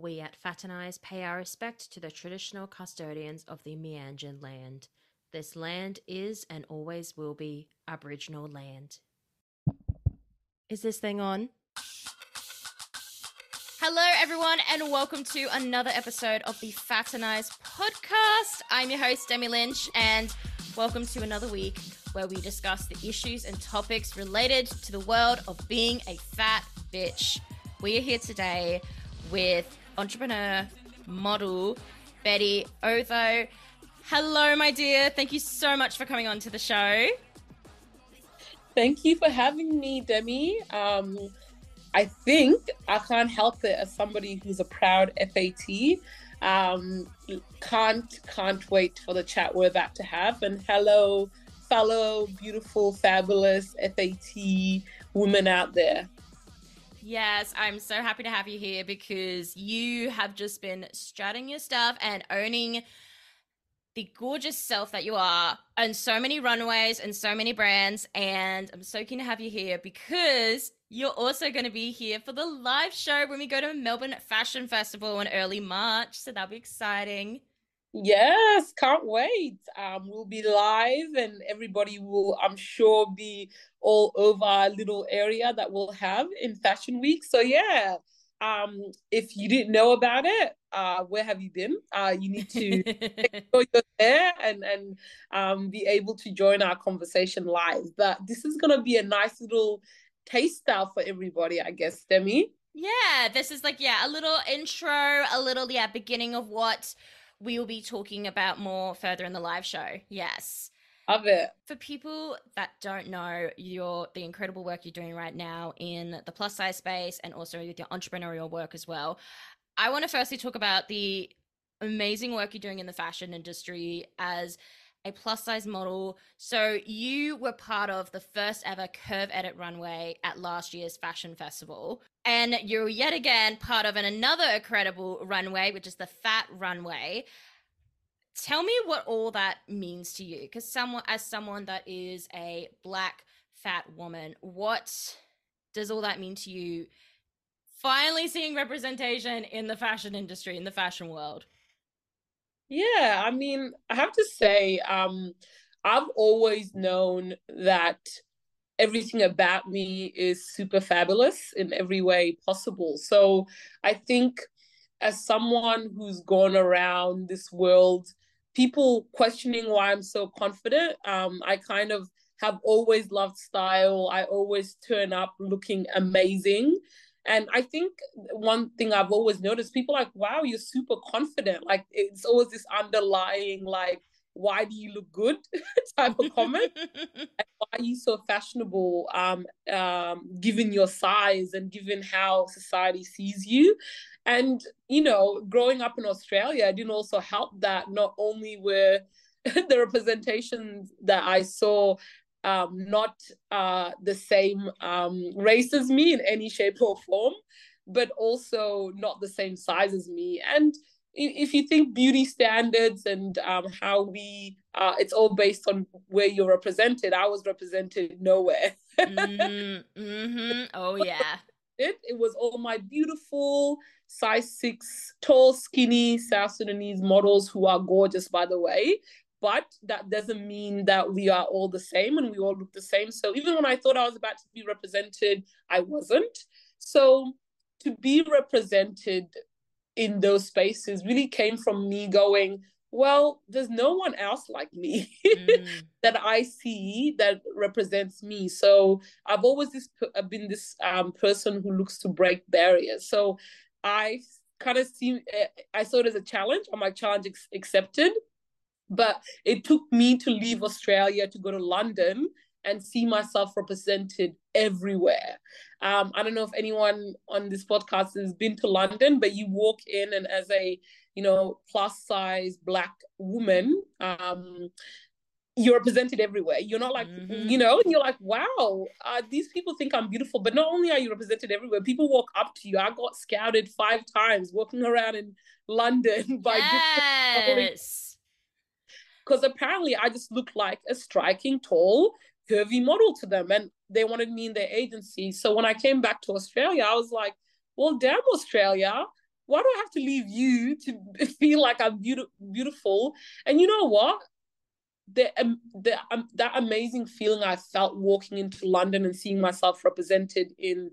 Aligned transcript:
We 0.00 0.20
at 0.20 0.36
Faternise 0.40 1.02
pay 1.02 1.24
our 1.24 1.38
respect 1.38 1.92
to 1.92 1.98
the 1.98 2.12
traditional 2.12 2.68
custodians 2.68 3.44
of 3.48 3.64
the 3.64 3.74
Mianjin 3.74 4.40
land. 4.40 4.86
This 5.32 5.56
land 5.56 5.98
is 6.06 6.46
and 6.48 6.64
always 6.68 7.16
will 7.16 7.34
be 7.34 7.66
Aboriginal 7.88 8.46
land. 8.48 8.98
Is 10.68 10.82
this 10.82 10.98
thing 10.98 11.20
on? 11.20 11.48
Hello, 13.80 14.06
everyone, 14.22 14.60
and 14.72 14.82
welcome 14.92 15.24
to 15.24 15.48
another 15.50 15.90
episode 15.92 16.42
of 16.42 16.60
the 16.60 16.70
Faternise 16.70 17.50
podcast. 17.64 18.62
I'm 18.70 18.90
your 18.90 19.00
host, 19.00 19.28
Demi 19.28 19.48
Lynch, 19.48 19.90
and 19.96 20.32
welcome 20.76 21.06
to 21.06 21.22
another 21.24 21.48
week 21.48 21.80
where 22.12 22.28
we 22.28 22.36
discuss 22.36 22.86
the 22.86 23.08
issues 23.08 23.44
and 23.44 23.60
topics 23.60 24.16
related 24.16 24.68
to 24.68 24.92
the 24.92 25.00
world 25.00 25.40
of 25.48 25.58
being 25.66 26.00
a 26.06 26.14
fat 26.36 26.62
bitch. 26.92 27.40
We 27.80 27.98
are 27.98 28.00
here 28.00 28.20
today 28.20 28.80
with 29.32 29.76
entrepreneur, 29.98 30.66
model, 31.06 31.76
Bedi 32.24 32.64
Othow. 32.82 33.48
Hello, 34.04 34.56
my 34.56 34.70
dear. 34.70 35.10
Thank 35.10 35.32
you 35.32 35.40
so 35.40 35.76
much 35.76 35.98
for 35.98 36.06
coming 36.06 36.28
on 36.28 36.38
to 36.38 36.50
the 36.50 36.58
show. 36.58 37.08
Thank 38.76 39.04
you 39.04 39.16
for 39.16 39.28
having 39.28 39.78
me, 39.80 40.00
Demi. 40.00 40.62
Um, 40.70 41.18
I 41.94 42.04
think 42.04 42.70
I 42.86 42.98
can't 43.00 43.30
help 43.30 43.64
it 43.64 43.76
as 43.76 43.92
somebody 43.92 44.40
who's 44.42 44.60
a 44.60 44.64
proud 44.64 45.12
FAT. 45.18 45.98
Um, 46.40 47.08
can't 47.60 48.20
can't 48.32 48.70
wait 48.70 49.00
for 49.04 49.14
the 49.14 49.24
chat 49.24 49.52
we're 49.52 49.66
about 49.66 49.96
to 49.96 50.04
have. 50.04 50.42
And 50.44 50.62
hello, 50.68 51.28
fellow 51.68 52.28
beautiful, 52.40 52.92
fabulous 52.92 53.74
FAT 53.96 54.82
women 55.12 55.48
out 55.48 55.74
there. 55.74 56.08
Yes, 57.08 57.54
I'm 57.56 57.78
so 57.78 57.94
happy 57.94 58.22
to 58.24 58.28
have 58.28 58.48
you 58.48 58.58
here 58.58 58.84
because 58.84 59.56
you 59.56 60.10
have 60.10 60.34
just 60.34 60.60
been 60.60 60.86
strutting 60.92 61.48
your 61.48 61.58
stuff 61.58 61.96
and 62.02 62.22
owning 62.28 62.82
the 63.94 64.10
gorgeous 64.14 64.58
self 64.58 64.92
that 64.92 65.04
you 65.04 65.14
are 65.14 65.58
on 65.78 65.94
so 65.94 66.20
many 66.20 66.38
runways 66.38 67.00
and 67.00 67.16
so 67.16 67.34
many 67.34 67.54
brands. 67.54 68.06
And 68.14 68.68
I'm 68.74 68.82
so 68.82 69.06
keen 69.06 69.20
to 69.20 69.24
have 69.24 69.40
you 69.40 69.48
here 69.48 69.80
because 69.82 70.70
you're 70.90 71.08
also 71.08 71.50
going 71.50 71.64
to 71.64 71.70
be 71.70 71.92
here 71.92 72.20
for 72.20 72.34
the 72.34 72.44
live 72.44 72.92
show 72.92 73.26
when 73.26 73.38
we 73.38 73.46
go 73.46 73.62
to 73.62 73.72
Melbourne 73.72 74.16
Fashion 74.28 74.68
Festival 74.68 75.18
in 75.20 75.28
early 75.28 75.60
March. 75.60 76.18
So 76.18 76.30
that'll 76.30 76.50
be 76.50 76.56
exciting. 76.56 77.40
Yes, 77.94 78.74
can't 78.78 79.06
wait. 79.06 79.56
Um, 79.78 80.08
we'll 80.08 80.26
be 80.26 80.42
live 80.42 81.14
and 81.16 81.40
everybody 81.48 81.98
will, 81.98 82.38
I'm 82.42 82.56
sure, 82.56 83.06
be 83.16 83.48
all 83.80 84.12
over 84.16 84.44
our 84.44 84.70
little 84.70 85.06
area 85.10 85.52
that 85.54 85.72
we'll 85.72 85.92
have 85.92 86.26
in 86.40 86.54
Fashion 86.56 87.00
Week. 87.00 87.24
So, 87.24 87.40
yeah, 87.40 87.96
um, 88.40 88.80
if 89.10 89.36
you 89.36 89.48
didn't 89.48 89.72
know 89.72 89.92
about 89.92 90.24
it, 90.24 90.52
uh, 90.72 91.04
where 91.04 91.24
have 91.24 91.40
you 91.40 91.50
been? 91.50 91.76
Uh, 91.92 92.14
you 92.18 92.30
need 92.30 92.50
to 92.50 92.82
make 92.86 93.44
sure 93.52 93.64
you're 93.72 93.82
there 93.98 94.32
and 94.42 94.62
and 94.62 94.98
um, 95.32 95.70
be 95.70 95.86
able 95.86 96.14
to 96.16 96.32
join 96.32 96.62
our 96.62 96.76
conversation 96.76 97.44
live. 97.46 97.84
But 97.96 98.18
this 98.26 98.44
is 98.44 98.56
gonna 98.56 98.82
be 98.82 98.96
a 98.96 99.02
nice 99.02 99.40
little 99.40 99.80
taster 100.26 100.84
for 100.94 101.02
everybody, 101.04 101.60
I 101.60 101.70
guess, 101.70 102.04
Demi. 102.04 102.52
Yeah, 102.74 103.28
this 103.32 103.50
is 103.50 103.64
like 103.64 103.80
yeah, 103.80 104.06
a 104.06 104.08
little 104.08 104.38
intro, 104.50 105.24
a 105.32 105.40
little 105.40 105.70
yeah, 105.70 105.86
beginning 105.88 106.34
of 106.34 106.48
what 106.48 106.94
we 107.40 107.58
will 107.58 107.66
be 107.66 107.82
talking 107.82 108.26
about 108.26 108.58
more 108.58 108.94
further 108.94 109.24
in 109.24 109.32
the 109.32 109.40
live 109.40 109.64
show. 109.64 109.98
Yes. 110.08 110.70
Love 111.08 111.26
it. 111.26 111.48
For 111.66 111.74
people 111.76 112.36
that 112.54 112.70
don't 112.82 113.08
know 113.08 113.48
your 113.56 114.08
the 114.14 114.24
incredible 114.24 114.62
work 114.62 114.84
you're 114.84 114.92
doing 114.92 115.14
right 115.14 115.34
now 115.34 115.72
in 115.78 116.20
the 116.26 116.32
plus 116.32 116.54
size 116.54 116.76
space 116.76 117.18
and 117.24 117.32
also 117.32 117.58
with 117.58 117.78
your 117.78 117.88
entrepreneurial 117.88 118.50
work 118.50 118.74
as 118.74 118.86
well, 118.86 119.18
I 119.78 119.90
want 119.90 120.02
to 120.02 120.08
firstly 120.08 120.36
talk 120.36 120.54
about 120.54 120.88
the 120.88 121.30
amazing 121.80 122.34
work 122.34 122.52
you're 122.52 122.60
doing 122.60 122.78
in 122.78 122.86
the 122.86 122.92
fashion 122.92 123.32
industry 123.32 124.04
as 124.18 124.58
a 125.04 125.12
plus 125.12 125.44
size 125.44 125.66
model. 125.66 126.18
So 126.36 126.78
you 126.84 127.36
were 127.36 127.52
part 127.52 127.88
of 127.88 128.10
the 128.12 128.20
first 128.20 128.62
ever 128.66 128.88
Curve 128.88 129.30
Edit 129.32 129.56
runway 129.56 130.16
at 130.24 130.38
last 130.38 130.74
year's 130.74 130.96
fashion 130.96 131.34
festival. 131.36 132.02
And 132.24 132.58
you're 132.62 132.88
yet 132.88 133.14
again 133.14 133.56
part 133.56 133.86
of 133.86 133.96
an 133.96 134.04
another 134.04 134.44
incredible 134.54 135.20
runway, 135.24 135.72
which 135.72 135.86
is 135.86 135.94
the 135.94 136.06
Fat 136.06 136.46
Runway. 136.50 137.24
Tell 138.44 138.62
me 138.62 138.72
what 138.84 139.04
all 139.06 139.32
that 139.32 139.58
means 139.68 140.12
to 140.14 140.24
you, 140.24 140.42
because 140.42 140.70
someone, 140.70 141.02
as 141.08 141.24
someone 141.24 141.64
that 141.64 141.82
is 141.86 142.28
a 142.34 142.68
black 142.84 143.24
fat 143.54 143.84
woman, 143.96 144.36
what 144.40 145.16
does 145.74 145.90
all 145.90 146.02
that 146.02 146.20
mean 146.20 146.36
to 146.36 146.50
you? 146.50 146.86
Finally, 147.82 148.28
seeing 148.28 148.54
representation 148.54 149.44
in 149.44 149.66
the 149.66 149.76
fashion 149.76 150.14
industry, 150.14 150.56
in 150.56 150.64
the 150.64 150.70
fashion 150.70 151.08
world. 151.08 151.46
Yeah, 152.68 153.22
I 153.24 153.30
mean, 153.30 153.72
I 153.90 153.96
have 153.96 154.12
to 154.12 154.24
say, 154.24 154.78
um, 154.80 155.32
I've 155.84 156.08
always 156.14 156.74
known 156.74 157.34
that 157.48 158.08
everything 158.78 159.22
about 159.22 159.68
me 159.68 160.12
is 160.14 160.48
super 160.48 160.80
fabulous 160.80 161.52
in 161.56 161.72
every 161.72 162.02
way 162.02 162.36
possible. 162.46 162.98
So 162.98 163.46
I 163.82 163.94
think 163.94 164.40
as 165.00 165.24
someone 165.24 165.90
who's 165.96 166.20
gone 166.20 166.56
around 166.56 167.28
this 167.28 167.50
world, 167.50 168.08
people 168.58 169.06
questioning 169.12 169.70
why 169.70 169.92
I'm 169.92 170.02
so 170.02 170.26
confident, 170.36 170.96
um, 171.04 171.40
I 171.46 171.58
kind 171.58 171.92
of 171.92 172.08
have 172.40 172.58
always 172.64 173.08
loved 173.12 173.38
style. 173.38 174.10
I 174.12 174.24
always 174.24 174.76
turn 174.86 175.12
up 175.12 175.34
looking 175.38 175.86
amazing. 175.94 176.76
And 177.24 177.48
I 177.54 177.62
think 177.62 177.92
one 178.32 178.70
thing 178.70 178.92
I've 178.92 179.12
always 179.12 179.38
noticed, 179.38 179.72
people 179.72 179.94
like, 179.94 180.10
wow, 180.12 180.40
you're 180.42 180.58
super 180.58 180.96
confident. 181.08 181.64
Like 181.64 181.86
it's 181.92 182.24
always 182.24 182.48
this 182.48 182.64
underlying, 182.76 183.64
like, 183.64 184.00
why 184.32 184.64
do 184.64 184.74
you 184.74 184.92
look 184.92 185.12
good 185.12 185.36
type 185.96 186.16
of 186.18 186.34
comment. 186.34 186.72
why 187.58 187.68
are 187.78 187.82
you 187.82 187.94
so 187.94 188.18
fashionable, 188.26 189.08
um, 189.14 189.46
um, 189.72 190.28
given 190.40 190.72
your 190.72 190.88
size 190.88 191.52
and 191.52 191.70
given 191.70 192.02
how 192.02 192.46
society 192.48 193.04
sees 193.04 193.46
you? 193.46 193.76
And, 194.28 194.62
you 194.88 195.02
know, 195.02 195.40
growing 195.48 195.80
up 195.80 195.98
in 195.98 196.04
Australia 196.04 196.66
it 196.66 196.76
didn't 196.76 196.92
also 196.92 197.18
help 197.18 197.58
that 197.60 197.90
not 197.90 198.14
only 198.18 198.58
were 198.58 199.00
the 199.44 199.78
representations 199.78 200.92
that 201.02 201.24
I 201.24 201.42
saw 201.42 201.96
um, 202.44 202.84
not 202.88 203.20
uh, 203.50 203.92
the 204.02 204.14
same 204.14 204.70
um, 204.80 205.30
race 205.34 205.72
as 205.72 205.88
me 205.88 206.12
in 206.12 206.20
any 206.20 206.50
shape 206.50 206.76
or 206.80 206.96
form, 207.06 207.32
but 207.86 208.10
also 208.18 208.92
not 208.94 209.20
the 209.20 209.28
same 209.28 209.56
size 209.56 209.94
as 209.94 210.08
me. 210.10 210.42
And 210.46 210.74
if 211.14 211.54
you 211.54 211.66
think 211.66 211.94
beauty 211.94 212.26
standards 212.26 213.06
and 213.06 213.38
um, 213.38 213.64
how 213.80 214.02
we, 214.02 214.58
uh, 214.74 214.94
it's 214.98 215.14
all 215.14 215.34
based 215.34 215.66
on 215.68 215.86
where 216.08 216.26
you're 216.26 216.48
represented. 216.48 217.12
I 217.12 217.26
was 217.26 217.42
represented 217.46 218.20
nowhere. 218.20 218.76
mm-hmm. 219.00 220.00
mm-hmm. 220.00 220.64
Oh 220.74 220.96
yeah. 220.96 221.38
It, 221.78 221.96
it 222.02 222.18
was 222.18 222.34
all 222.34 222.58
my 222.58 222.78
beautiful 222.78 223.78
size 224.06 224.58
six, 224.58 225.14
tall, 225.20 225.52
skinny 225.52 226.18
South 226.18 226.52
Sudanese 226.52 227.00
models 227.00 227.48
who 227.48 227.66
are 227.66 227.78
gorgeous, 227.78 228.28
by 228.28 228.46
the 228.46 228.58
way 228.58 229.00
but 229.40 229.66
that 229.84 230.10
doesn't 230.10 230.46
mean 230.46 230.84
that 230.86 231.12
we 231.12 231.28
are 231.28 231.44
all 231.44 231.68
the 231.68 231.78
same 231.78 232.18
and 232.18 232.30
we 232.30 232.38
all 232.38 232.56
look 232.56 232.72
the 232.72 232.82
same. 232.82 233.10
So 233.10 233.34
even 233.36 233.54
when 233.54 233.66
I 233.66 233.76
thought 233.76 233.96
I 233.96 234.04
was 234.04 234.16
about 234.16 234.38
to 234.38 234.44
be 234.52 234.64
represented, 234.66 235.44
I 235.70 235.80
wasn't. 235.80 236.36
So 236.78 237.34
to 237.80 237.94
be 237.96 238.22
represented 238.22 239.26
in 239.96 240.20
those 240.20 240.46
spaces 240.46 241.04
really 241.04 241.28
came 241.28 241.56
from 241.56 241.88
me 241.88 242.08
going, 242.08 242.62
well, 242.90 243.42
there's 243.48 243.68
no 243.68 243.94
one 243.94 244.14
else 244.14 244.48
like 244.48 244.72
me 244.72 245.10
mm. 245.26 245.68
that 246.02 246.20
I 246.22 246.42
see 246.42 247.14
that 247.18 247.42
represents 247.54 248.22
me. 248.22 248.48
So 248.48 249.00
I've 249.26 249.44
always 249.44 249.70
this 249.70 249.88
I've 250.16 250.30
been 250.30 250.48
this 250.48 250.74
um, 250.82 251.12
person 251.12 251.62
who 251.62 251.72
looks 251.72 251.98
to 251.98 252.08
break 252.08 252.48
barriers. 252.50 253.08
So 253.08 253.38
I 253.84 254.20
kind 254.58 254.78
of 254.78 254.86
see 254.86 255.20
eh, 255.32 255.46
I 255.74 255.82
saw 255.82 255.98
it 255.98 256.06
as 256.06 256.14
a 256.14 256.22
challenge. 256.22 256.66
I'm 256.72 256.80
like 256.80 256.94
challenge 256.94 257.26
ex- 257.26 257.48
accepted, 257.54 258.12
but 258.88 259.22
it 259.44 259.64
took 259.64 259.82
me 259.92 260.16
to 260.18 260.30
leave 260.30 260.62
Australia 260.62 261.28
to 261.28 261.38
go 261.38 261.50
to 261.50 261.58
London 261.58 262.28
and 262.64 262.82
see 262.82 263.06
myself 263.06 263.52
represented 263.56 264.34
everywhere. 264.54 265.38
Um, 265.80 266.10
I 266.14 266.22
don't 266.22 266.34
know 266.34 266.42
if 266.42 266.50
anyone 266.56 267.14
on 267.28 267.48
this 267.48 267.64
podcast 267.64 268.18
has 268.18 268.34
been 268.34 268.56
to 268.56 268.66
London, 268.66 269.20
but 269.20 269.34
you 269.34 269.46
walk 269.48 269.78
in 269.86 270.12
and 270.12 270.26
as 270.26 270.50
a 270.50 270.78
you 271.18 271.24
know 271.24 271.58
plus 271.68 272.04
size 272.06 272.56
black 272.56 272.94
woman, 273.18 273.82
um, 273.98 274.70
you're 275.56 275.74
represented 275.76 276.20
everywhere. 276.20 276.60
You're 276.60 276.78
not 276.78 276.94
like 276.94 277.08
mm-hmm. 277.08 277.48
you 277.48 277.58
know, 277.58 277.80
and 277.80 277.90
you're 277.90 278.06
like, 278.08 278.14
wow, 278.20 278.86
uh, 279.04 279.22
these 279.28 279.48
people 279.48 279.74
think 279.74 279.92
I'm 279.94 280.08
beautiful. 280.08 280.38
But 280.38 280.54
not 280.54 280.68
only 280.70 280.92
are 280.92 280.98
you 280.98 281.10
represented 281.10 281.50
everywhere, 281.50 281.80
people 281.80 282.08
walk 282.08 282.28
up 282.36 282.54
to 282.58 282.68
you. 282.68 282.78
I 282.78 282.90
got 282.90 283.16
scouted 283.16 283.68
five 283.68 284.02
times 284.16 284.52
walking 284.52 284.84
around 284.84 285.16
in 285.16 285.34
London 285.66 286.38
by 286.42 286.58
yes. 286.58 287.46
different 287.46 287.80
because 289.26 289.42
apparently 289.42 289.96
I 289.96 290.08
just 290.08 290.30
look 290.30 290.50
like 290.54 290.78
a 290.88 290.94
striking, 290.94 291.58
tall, 291.58 292.14
curvy 292.48 292.82
model 292.82 293.12
to 293.14 293.26
them 293.26 293.50
and 293.50 293.72
they 293.90 294.04
wanted 294.04 294.30
me 294.30 294.46
in 294.46 294.52
their 294.54 294.68
agency. 294.70 295.32
So 295.32 295.52
when 295.52 295.64
I 295.64 295.74
came 295.74 296.00
back 296.00 296.22
to 296.22 296.32
Australia, 296.32 296.84
I 296.86 296.94
was 296.94 297.10
like, 297.10 297.34
well, 297.76 297.98
damn 297.98 298.20
Australia, 298.32 299.04
why 299.48 299.62
do 299.62 299.66
I 299.76 299.78
have 299.78 299.90
to 299.92 300.00
leave 300.00 300.28
you 300.28 300.76
to 300.76 301.26
feel 301.40 301.60
like 301.60 301.80
I'm 301.80 301.98
beautiful? 301.98 302.30
beautiful? 302.52 303.14
And 303.46 303.60
you 303.60 303.66
know 303.66 303.88
what? 303.88 304.20
The, 305.10 305.32
um, 305.40 305.58
the 305.74 305.98
um, 306.10 306.28
that 306.34 306.52
amazing 306.54 307.06
feeling 307.06 307.42
I 307.42 307.56
felt 307.56 307.96
walking 307.96 308.36
into 308.36 308.68
London 308.68 309.06
and 309.06 309.16
seeing 309.16 309.40
myself 309.40 309.82
represented 309.82 310.52
in 310.58 310.90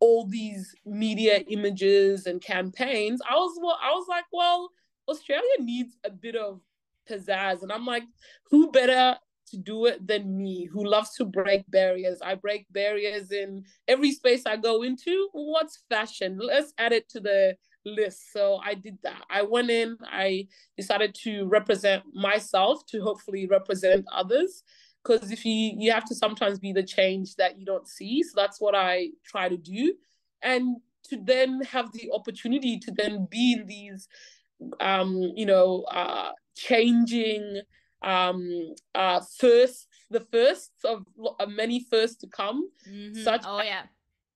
all 0.00 0.26
these 0.26 0.74
media 0.84 1.38
images 1.48 2.26
and 2.26 2.42
campaigns, 2.42 3.22
I 3.28 3.36
was 3.36 3.58
well, 3.62 3.78
I 3.82 3.92
was 3.92 4.06
like, 4.06 4.26
well, 4.30 4.70
Australia 5.08 5.56
needs 5.60 5.96
a 6.04 6.10
bit 6.10 6.36
of 6.36 6.60
pizzazz, 7.08 7.62
and 7.62 7.72
I'm 7.72 7.86
like, 7.86 8.02
who 8.50 8.70
better 8.70 9.16
to 9.46 9.56
do 9.56 9.86
it 9.86 10.06
than 10.06 10.36
me 10.36 10.66
who 10.66 10.84
loves 10.84 11.14
to 11.14 11.24
break 11.24 11.70
barriers. 11.70 12.18
I 12.22 12.34
break 12.34 12.66
barriers 12.70 13.30
in 13.30 13.64
every 13.88 14.12
space 14.12 14.44
I 14.46 14.56
go 14.56 14.82
into. 14.82 15.28
What's 15.32 15.82
fashion? 15.88 16.38
Let's 16.40 16.72
add 16.78 16.92
it 16.92 17.08
to 17.10 17.20
the 17.20 17.56
list. 17.84 18.32
So 18.32 18.60
I 18.64 18.74
did 18.74 18.98
that. 19.02 19.22
I 19.30 19.42
went 19.42 19.70
in, 19.70 19.96
I 20.10 20.48
decided 20.76 21.14
to 21.22 21.46
represent 21.46 22.02
myself 22.14 22.86
to 22.88 23.02
hopefully 23.02 23.46
represent 23.46 24.04
others. 24.12 24.62
Because 25.02 25.30
if 25.30 25.44
you 25.44 25.74
you 25.78 25.92
have 25.92 26.06
to 26.06 26.14
sometimes 26.14 26.58
be 26.58 26.72
the 26.72 26.82
change 26.82 27.36
that 27.36 27.58
you 27.58 27.66
don't 27.66 27.86
see. 27.86 28.22
So 28.22 28.32
that's 28.36 28.60
what 28.60 28.74
I 28.74 29.08
try 29.26 29.48
to 29.48 29.56
do. 29.56 29.94
And 30.42 30.76
to 31.10 31.18
then 31.22 31.60
have 31.70 31.92
the 31.92 32.10
opportunity 32.14 32.78
to 32.78 32.90
then 32.90 33.26
be 33.30 33.52
in 33.52 33.66
these 33.66 34.08
um, 34.80 35.32
you 35.36 35.44
know, 35.44 35.84
uh 35.90 36.32
changing 36.56 37.60
um, 38.04 38.74
uh, 38.94 39.20
first, 39.38 39.88
the 40.10 40.20
firsts 40.20 40.84
of, 40.84 41.04
many 41.48 41.84
firsts 41.90 42.16
to 42.18 42.26
come. 42.28 42.68
Mm-hmm. 42.88 43.22
Such 43.22 43.42
oh 43.46 43.62
yeah. 43.62 43.82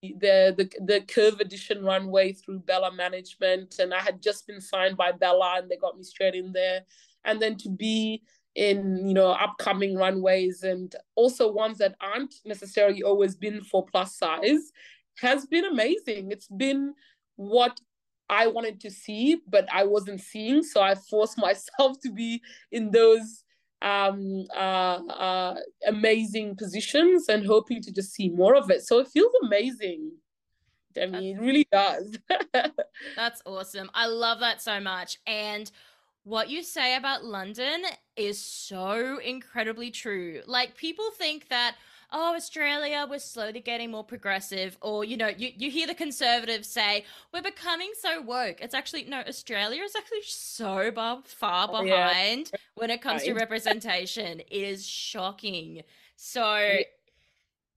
The, 0.02 0.54
the 0.56 0.70
the 0.84 1.00
curve 1.00 1.40
edition 1.40 1.82
runway 1.82 2.32
through 2.32 2.60
Bella 2.60 2.92
Management, 2.92 3.80
and 3.80 3.92
I 3.92 4.00
had 4.00 4.22
just 4.22 4.46
been 4.46 4.60
signed 4.60 4.96
by 4.96 5.10
Bella, 5.10 5.56
and 5.58 5.68
they 5.68 5.76
got 5.76 5.96
me 5.96 6.04
straight 6.04 6.34
in 6.34 6.52
there. 6.52 6.82
And 7.24 7.42
then 7.42 7.56
to 7.58 7.68
be 7.68 8.22
in 8.54 9.06
you 9.06 9.14
know 9.14 9.30
upcoming 9.32 9.96
runways 9.96 10.62
and 10.62 10.94
also 11.14 11.50
ones 11.50 11.78
that 11.78 11.94
aren't 12.00 12.34
necessarily 12.44 13.02
always 13.02 13.36
been 13.36 13.62
for 13.62 13.84
plus 13.86 14.16
size 14.16 14.72
has 15.20 15.46
been 15.46 15.64
amazing. 15.64 16.30
It's 16.30 16.48
been 16.48 16.94
what 17.36 17.80
I 18.28 18.46
wanted 18.46 18.80
to 18.80 18.90
see, 18.90 19.40
but 19.48 19.66
I 19.72 19.84
wasn't 19.84 20.20
seeing. 20.20 20.62
So 20.62 20.80
I 20.80 20.94
forced 20.94 21.38
myself 21.48 22.00
to 22.02 22.12
be 22.12 22.42
in 22.72 22.90
those 22.90 23.44
um, 23.82 24.44
uh, 24.54 25.00
uh, 25.08 25.54
amazing 25.86 26.56
positions 26.56 27.28
and 27.28 27.46
hoping 27.46 27.82
to 27.82 27.92
just 27.92 28.12
see 28.12 28.28
more 28.28 28.54
of 28.56 28.70
it. 28.70 28.82
So 28.82 28.98
it 28.98 29.08
feels 29.08 29.32
amazing. 29.42 30.12
I 31.00 31.06
mean, 31.06 31.36
it 31.36 31.40
really 31.40 31.68
does. 31.70 32.18
That's 33.16 33.42
awesome. 33.46 33.90
I 33.94 34.06
love 34.06 34.40
that 34.40 34.60
so 34.60 34.80
much. 34.80 35.18
And 35.26 35.70
what 36.24 36.50
you 36.50 36.62
say 36.62 36.96
about 36.96 37.24
London 37.24 37.84
is 38.16 38.42
so 38.42 39.18
incredibly 39.18 39.90
true. 39.90 40.42
Like, 40.46 40.76
people 40.76 41.10
think 41.12 41.48
that 41.48 41.76
oh, 42.12 42.34
Australia, 42.34 43.06
we're 43.08 43.18
slowly 43.18 43.60
getting 43.60 43.90
more 43.90 44.04
progressive. 44.04 44.78
Or, 44.80 45.04
you 45.04 45.16
know, 45.16 45.28
you, 45.28 45.50
you 45.56 45.70
hear 45.70 45.86
the 45.86 45.94
conservatives 45.94 46.68
say, 46.68 47.04
we're 47.32 47.42
becoming 47.42 47.92
so 48.00 48.22
woke. 48.22 48.60
It's 48.60 48.74
actually, 48.74 49.04
no, 49.04 49.20
Australia 49.20 49.82
is 49.82 49.94
actually 49.96 50.22
so 50.24 50.90
far 51.24 51.68
behind 51.68 52.50
oh, 52.52 52.54
yeah. 52.54 52.58
when 52.74 52.90
it 52.90 53.02
comes 53.02 53.22
right. 53.22 53.28
to 53.28 53.34
representation. 53.34 54.40
It 54.40 54.46
is 54.50 54.86
shocking. 54.86 55.82
So, 56.16 56.78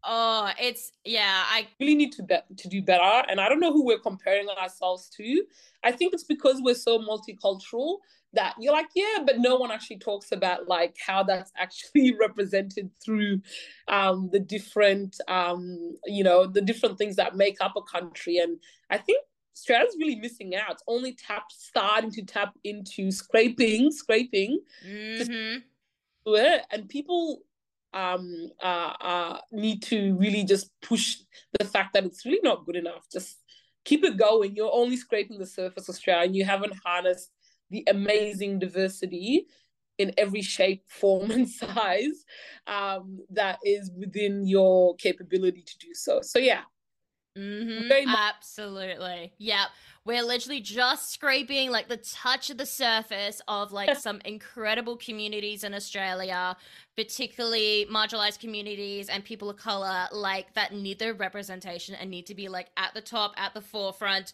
Oh, 0.04 0.50
it's 0.60 0.94
yeah. 1.06 1.44
I 1.48 1.68
really 1.80 1.94
need 1.94 2.12
to 2.14 2.24
be- 2.24 2.56
to 2.58 2.68
do 2.68 2.82
better, 2.82 3.24
and 3.30 3.40
I 3.40 3.48
don't 3.48 3.60
know 3.60 3.72
who 3.72 3.86
we're 3.86 4.00
comparing 4.00 4.50
ourselves 4.50 5.08
to. 5.18 5.44
I 5.84 5.92
think 5.92 6.14
it's 6.14 6.24
because 6.24 6.60
we're 6.60 6.74
so 6.74 6.98
multicultural 6.98 7.98
that 8.34 8.56
you're 8.60 8.74
like, 8.74 8.90
yeah, 8.96 9.20
but 9.26 9.40
no 9.40 9.56
one 9.56 9.72
actually 9.72 10.00
talks 10.00 10.32
about 10.32 10.68
like 10.68 10.96
how 11.06 11.24
that's 11.24 11.52
actually 11.58 12.16
represented 12.20 12.90
through 13.04 13.42
um, 13.88 14.30
the 14.32 14.40
different, 14.40 15.18
um, 15.28 15.98
you 16.06 16.24
know, 16.24 16.46
the 16.46 16.62
different 16.62 16.98
things 16.98 17.16
that 17.18 17.36
make 17.36 17.58
up 17.62 17.74
a 17.76 17.82
country. 17.82 18.38
And 18.38 18.58
I 18.90 18.98
think 18.98 19.24
Australia's 19.56 19.96
really 20.00 20.16
missing 20.16 20.56
out. 20.56 20.72
It's 20.72 20.84
only 20.88 21.14
tap 21.14 21.46
starting 21.52 22.12
to 22.12 22.24
tap 22.24 22.54
into 22.64 23.12
scraping, 23.12 23.92
scraping, 23.92 24.62
mm-hmm. 24.86 25.58
it, 26.26 26.62
and 26.72 26.90
people 26.90 27.42
um 27.94 28.50
uh, 28.64 28.94
uh 29.02 29.38
need 29.52 29.84
to 29.84 30.16
really 30.16 30.46
just 30.46 30.72
push 30.82 31.18
the 31.60 31.66
fact 31.66 31.92
that 31.94 32.06
it's 32.06 32.26
really 32.26 32.40
not 32.42 32.66
good 32.66 32.78
enough. 32.78 33.06
Just 33.12 33.38
keep 33.84 34.04
it 34.04 34.18
going. 34.18 34.56
You're 34.56 34.74
only 34.74 34.96
scraping 34.96 35.38
the 35.38 35.46
surface, 35.46 35.90
Australia, 35.90 36.26
and 36.26 36.36
you 36.36 36.46
haven't 36.46 36.74
harnessed 36.86 37.32
the 37.72 37.84
amazing 37.88 38.60
diversity 38.60 39.48
in 39.98 40.14
every 40.18 40.42
shape, 40.42 40.84
form, 40.88 41.32
and 41.32 41.50
size 41.50 42.26
um, 42.68 43.20
that 43.30 43.60
is 43.66 43.92
within 43.98 44.46
your 44.46 44.96
capability 44.96 45.64
to 45.64 45.78
do 45.80 45.94
so. 45.94 46.22
So, 46.22 46.40
yeah. 46.40 46.62
Mm-hmm. 47.38 48.10
Absolutely. 48.10 49.32
Yeah. 49.38 49.66
We're 50.04 50.24
literally 50.24 50.60
just 50.60 51.14
scraping 51.14 51.72
like 51.72 51.88
the 51.88 51.98
touch 51.98 52.50
of 52.50 52.58
the 52.58 52.66
surface 52.66 53.42
of 53.48 53.72
like 53.72 53.96
some 54.00 54.20
incredible 54.26 54.98
communities 54.98 55.64
in 55.64 55.74
Australia, 55.74 56.58
particularly 56.98 57.88
marginalized 57.90 58.40
communities 58.40 59.08
and 59.08 59.24
people 59.24 59.50
of 59.50 59.58
color, 59.58 60.08
like 60.12 60.54
that 60.56 60.74
need 60.74 61.00
their 61.00 61.14
representation 61.14 61.96
and 61.96 62.10
need 62.10 62.26
to 62.26 62.36
be 62.36 62.50
like 62.50 62.68
at 62.76 62.94
the 62.94 63.02
top, 63.02 63.34
at 63.38 63.54
the 63.54 63.62
forefront 63.62 64.34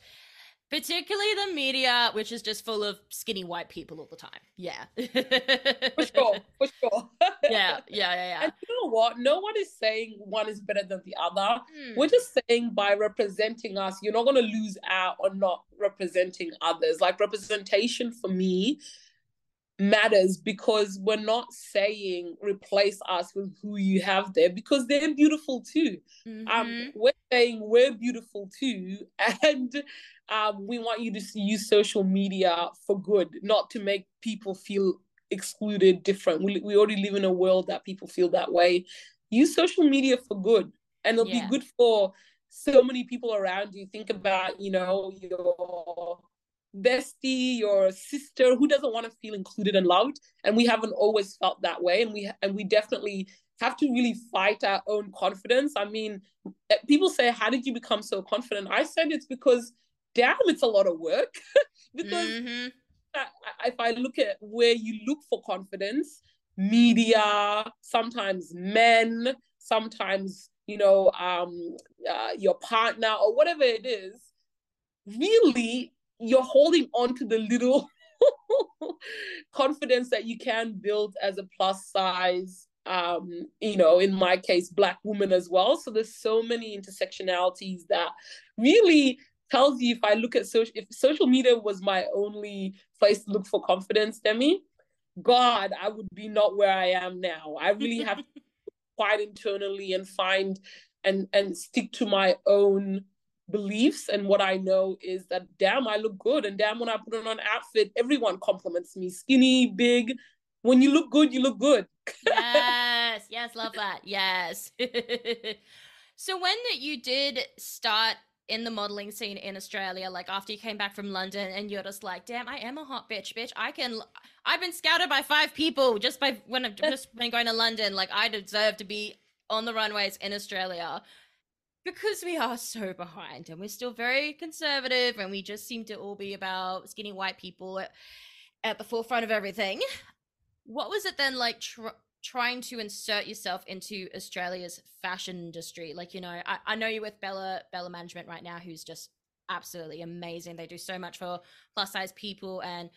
Particularly 0.70 1.34
the 1.46 1.54
media, 1.54 2.10
which 2.14 2.32
is 2.32 2.42
just 2.42 2.66
full 2.66 2.84
of 2.84 3.00
skinny 3.10 3.46
white 3.46 3.70
people 3.70 4.00
all 4.00 4.08
the 4.10 4.18
time. 4.18 4.30
Yeah. 4.58 4.84
for 4.96 6.06
sure. 6.06 6.38
For 6.58 6.68
sure. 6.80 7.10
yeah. 7.44 7.80
Yeah. 7.80 7.80
Yeah. 7.88 8.16
Yeah. 8.16 8.44
And 8.44 8.54
you 8.68 8.76
know 8.76 8.90
what? 8.90 9.18
No 9.18 9.40
one 9.40 9.54
is 9.58 9.72
saying 9.74 10.18
one 10.20 10.50
is 10.50 10.60
better 10.60 10.84
than 10.84 11.02
the 11.06 11.16
other. 11.22 11.62
Mm. 11.74 11.96
We're 11.96 12.10
just 12.10 12.38
saying 12.50 12.72
by 12.74 12.96
representing 12.96 13.78
us, 13.78 14.00
you're 14.02 14.12
not 14.12 14.24
going 14.24 14.36
to 14.36 14.42
lose 14.42 14.78
out 14.90 15.16
on 15.24 15.40
not 15.40 15.64
representing 15.80 16.52
others. 16.62 17.00
Like 17.00 17.20
representation 17.20 18.12
for 18.12 18.28
me 18.28 18.80
matters 19.79 20.38
because 20.38 21.00
we're 21.01 21.17
not 21.17 21.51
saying 21.53 22.36
replace 22.41 23.00
us 23.07 23.36
with 23.36 23.53
who 23.62 23.77
you 23.77 24.01
have 24.01 24.34
there 24.34 24.50
because 24.50 24.88
they're 24.88 25.13
beautiful 25.13 25.62
too. 25.62 25.98
Um, 26.25 26.34
mm-hmm. 26.34 26.48
Um, 26.48 26.91
we're 26.96 27.12
saying 27.31 27.60
we're 27.62 27.93
beautiful 27.93 28.50
too, 28.57 28.98
and 29.43 29.84
um, 30.29 30.65
we 30.67 30.79
want 30.79 31.01
you 31.01 31.13
to 31.13 31.22
use 31.36 31.69
social 31.69 32.03
media 32.03 32.69
for 32.86 33.00
good, 33.00 33.29
not 33.41 33.69
to 33.72 33.79
make 33.79 34.07
people 34.22 34.55
feel 34.55 35.00
excluded, 35.31 36.03
different. 36.03 36.43
We 36.43 36.60
we 36.63 36.75
already 36.75 37.01
live 37.01 37.15
in 37.15 37.25
a 37.25 37.31
world 37.31 37.67
that 37.67 37.86
people 37.86 38.07
feel 38.07 38.29
that 38.29 38.51
way. 38.51 38.86
Use 39.29 39.55
social 39.55 39.84
media 39.84 40.17
for 40.17 40.41
good, 40.41 40.72
and 41.03 41.17
it'll 41.17 41.31
yeah. 41.31 41.48
be 41.48 41.50
good 41.50 41.63
for 41.77 42.13
so 42.50 42.81
many 42.81 43.03
people 43.03 43.36
around 43.36 43.74
you. 43.74 43.88
Think 43.91 44.10
about 44.10 44.60
you 44.60 44.72
know 44.72 45.12
your 45.22 46.19
bestie, 46.76 47.58
your 47.58 47.92
sister, 47.92 48.56
who 48.56 48.68
doesn't 48.68 48.94
want 48.94 49.06
to 49.06 49.18
feel 49.22 49.34
included 49.34 49.76
and 49.76 49.88
loved? 49.88 50.20
And 50.44 50.56
we 50.56 50.66
haven't 50.66 50.92
always 50.92 51.36
felt 51.38 51.62
that 51.62 51.84
way, 51.84 52.02
and 52.02 52.14
we 52.14 52.30
and 52.42 52.56
we 52.56 52.64
definitely 52.64 53.28
have 53.60 53.78
to 53.78 53.92
really 53.92 54.16
fight 54.32 54.64
our 54.64 54.82
own 54.88 55.12
confidence. 55.16 55.74
I 55.76 55.86
mean, 55.86 56.22
eh, 56.70 56.78
people 56.88 57.10
say, 57.10 57.32
"How 57.32 57.50
did 57.50 57.66
you 57.66 57.74
become 57.74 58.02
so 58.02 58.22
confident?" 58.22 58.68
I 58.72 58.84
said 58.84 59.12
it's 59.12 59.26
because, 59.26 59.74
damn, 60.14 60.36
it's 60.42 60.64
a 60.64 60.68
lot 60.68 60.88
of 60.88 61.00
work. 61.00 61.34
because 61.96 62.28
mm-hmm. 62.28 62.68
if 63.66 63.76
I 63.80 63.92
look 63.92 64.20
at 64.20 64.38
where 64.42 64.74
you 64.74 65.00
look 65.08 65.20
for 65.30 65.42
confidence, 65.44 66.22
media, 66.58 67.66
sometimes 67.82 68.52
men, 68.54 69.36
sometimes 69.60 70.50
you 70.68 70.78
know 70.78 71.12
um, 71.20 71.76
uh, 72.10 72.32
your 72.38 72.56
partner 72.56 73.14
or 73.22 73.36
whatever 73.36 73.64
it 73.64 73.86
is, 73.86 74.16
really 75.06 75.94
you're 76.20 76.44
holding 76.44 76.88
on 76.94 77.16
to 77.16 77.26
the 77.26 77.40
little 77.40 77.88
confidence 79.54 80.10
that 80.10 80.26
you 80.26 80.38
can 80.38 80.74
build 80.82 81.16
as 81.22 81.38
a 81.38 81.48
plus 81.58 81.88
size 81.88 82.68
um, 82.88 83.48
you 83.60 83.78
know, 83.78 84.00
in 84.00 84.14
my 84.14 84.38
case, 84.38 84.70
black 84.70 85.00
woman 85.04 85.32
as 85.32 85.50
well. 85.50 85.76
So 85.76 85.92
there's 85.92 86.16
so 86.16 86.42
many 86.42 86.78
intersectionalities 86.78 87.82
that 87.90 88.10
really 88.58 89.20
tells 89.52 89.82
you 89.82 89.96
if 89.96 90.04
I 90.04 90.14
look 90.14 90.36
at 90.36 90.46
social 90.46 90.72
if 90.76 90.86
social 90.92 91.28
media 91.28 91.58
was 91.58 91.82
my 91.82 92.06
only 92.16 92.76
place 93.00 93.24
to 93.24 93.32
look 93.32 93.46
for 93.46 93.62
confidence, 93.62 94.20
Demi, 94.20 94.62
God, 95.22 95.72
I 95.80 95.90
would 95.90 96.08
be 96.14 96.28
not 96.28 96.58
where 96.58 96.72
I 96.72 96.88
am 96.88 97.22
now. 97.22 97.56
I 97.60 97.72
really 97.72 98.00
have 98.00 98.18
to 98.18 98.24
fight 98.98 99.22
internally 99.22 99.94
and 99.94 100.08
find 100.08 100.60
and 101.04 101.28
and 101.34 101.58
stick 101.58 101.92
to 101.94 102.06
my 102.06 102.36
own 102.46 103.04
beliefs 103.50 104.10
and 104.10 104.27
what 104.27 104.42
I 104.42 104.58
know 104.58 104.98
is 105.01 105.25
that 105.27 105.46
damn 105.58 105.88
I 105.88 105.98
look 105.98 106.18
good. 106.20 106.46
And 106.46 106.58
damn 106.58 106.80
when 106.80 106.89
I 106.89 106.98
put 106.98 107.20
on 107.20 107.27
an 107.27 107.39
outfit 107.54 107.92
everyone 107.96 108.39
compliments 108.39 108.96
me. 108.96 109.10
Skinny 109.10 109.68
big. 109.68 110.13
When 110.62 110.82
you 110.82 110.92
look 110.92 111.12
good 111.12 111.34
you 111.34 111.42
look 111.42 111.60
good. 111.60 111.88
Yes. 112.25 113.25
Yes. 113.30 113.56
Love 113.56 113.74
that. 113.74 114.01
Yes. 114.04 114.72
So 116.20 116.39
when 116.39 116.56
you 116.75 117.00
did 117.00 117.42
start 117.60 118.16
in 118.48 118.63
the 118.63 118.72
modeling 118.72 119.12
scene 119.12 119.38
in 119.38 119.56
Australia 119.56 120.10
like 120.10 120.30
after 120.30 120.51
you 120.51 120.58
came 120.58 120.77
back 120.77 120.96
from 120.96 121.12
London 121.12 121.51
and 121.51 121.70
you're 121.70 121.84
just 121.84 122.04
like 122.04 122.25
damn 122.25 122.48
I 122.48 122.58
am 122.58 122.80
a 122.80 122.84
hot 122.84 123.08
bitch 123.08 123.36
bitch. 123.36 123.51
I 123.56 123.72
can 123.72 124.00
I've 124.44 124.60
been 124.60 124.74
scouted 124.74 125.10
by 125.10 125.22
five 125.22 125.54
people 125.54 126.00
just 126.00 126.20
by 126.20 126.38
when 126.48 126.66
I've 126.66 126.75
just 126.92 127.16
been 127.16 127.30
going 127.30 127.46
to 127.46 127.54
London. 127.54 127.94
Like 127.94 128.10
I 128.12 128.30
deserve 128.30 128.77
to 128.77 128.84
be 128.84 129.16
on 129.50 129.66
the 129.66 129.74
runways 129.75 130.18
in 130.18 130.34
Australia 130.34 131.04
because 131.88 132.22
we 132.25 132.36
are 132.36 132.58
so 132.58 132.91
behind 132.91 133.48
and 133.50 133.62
we're 133.62 133.70
still 133.70 133.91
very 133.91 134.34
conservative 134.34 135.20
and 135.20 135.32
we 135.32 135.41
just 135.41 135.65
seem 135.65 135.86
to 135.86 135.96
all 135.96 136.15
be 136.15 136.34
about 136.34 136.89
skinny 136.89 137.13
white 137.13 137.38
people 137.38 137.79
at, 137.79 137.91
at 138.65 138.77
the 138.77 138.84
forefront 138.84 139.24
of 139.24 139.32
everything. 139.32 139.82
What 140.65 140.89
was 140.89 141.06
it 141.06 141.17
then 141.17 141.38
like 141.38 141.62
tr- 141.62 141.96
trying 142.22 142.60
to 142.60 142.79
insert 142.79 143.25
yourself 143.25 143.63
into 143.67 144.10
Australia's 144.13 144.82
fashion 145.01 145.38
industry? 145.39 145.94
Like, 145.96 146.13
you 146.13 146.20
know, 146.20 146.41
I, 146.46 146.58
I 146.65 146.75
know 146.75 146.88
you're 146.88 147.01
with 147.01 147.22
Bella 147.22 147.62
Bella 147.72 147.89
Management 147.89 148.27
right 148.27 148.44
now, 148.44 148.58
who's 148.58 148.84
just 148.84 149.10
absolutely 149.50 150.01
amazing. 150.01 150.58
They 150.58 150.67
do 150.67 150.77
so 150.77 151.00
much 151.00 151.17
for 151.17 151.39
plus 151.74 151.94
size 151.94 152.12
people. 152.12 152.62
And 152.63 152.89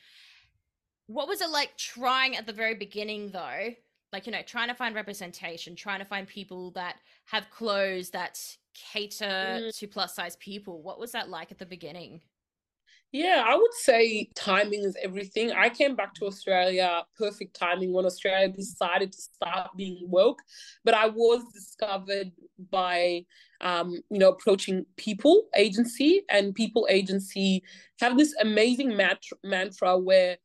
what 1.06 1.28
was 1.28 1.40
it 1.40 1.50
like 1.50 1.76
trying 1.76 2.36
at 2.36 2.46
the 2.46 2.52
very 2.52 2.74
beginning 2.74 3.30
though? 3.30 3.68
Like, 4.12 4.26
you 4.26 4.32
know, 4.32 4.42
trying 4.44 4.66
to 4.66 4.74
find 4.74 4.96
representation, 4.96 5.76
trying 5.76 6.00
to 6.00 6.04
find 6.04 6.26
people 6.26 6.72
that 6.72 6.96
have 7.26 7.48
clothes 7.50 8.10
that 8.10 8.40
cater 8.74 9.24
mm. 9.26 9.78
to 9.78 9.86
plus 9.86 10.14
size 10.14 10.36
people. 10.36 10.82
What 10.82 10.98
was 10.98 11.12
that 11.12 11.28
like 11.28 11.50
at 11.50 11.58
the 11.58 11.66
beginning? 11.66 12.20
Yeah, 13.12 13.42
I 13.44 13.56
would 13.56 13.74
say 13.74 14.28
timing 14.36 14.84
is 14.84 14.96
everything. 15.02 15.50
I 15.50 15.68
came 15.68 15.96
back 15.96 16.14
to 16.14 16.26
Australia, 16.26 17.02
perfect 17.18 17.56
timing 17.58 17.92
when 17.92 18.04
Australia 18.04 18.48
decided 18.48 19.10
to 19.12 19.20
start 19.20 19.70
being 19.76 20.08
woke. 20.08 20.38
But 20.84 20.94
I 20.94 21.08
was 21.08 21.42
discovered 21.52 22.30
by, 22.70 23.24
um, 23.60 24.00
you 24.10 24.18
know, 24.20 24.28
approaching 24.28 24.86
People 24.96 25.48
Agency, 25.56 26.22
and 26.30 26.54
People 26.54 26.86
Agency 26.88 27.64
have 27.98 28.16
this 28.16 28.32
amazing 28.40 28.96
mat- 28.96 29.24
mantra 29.42 29.98
where 29.98 30.36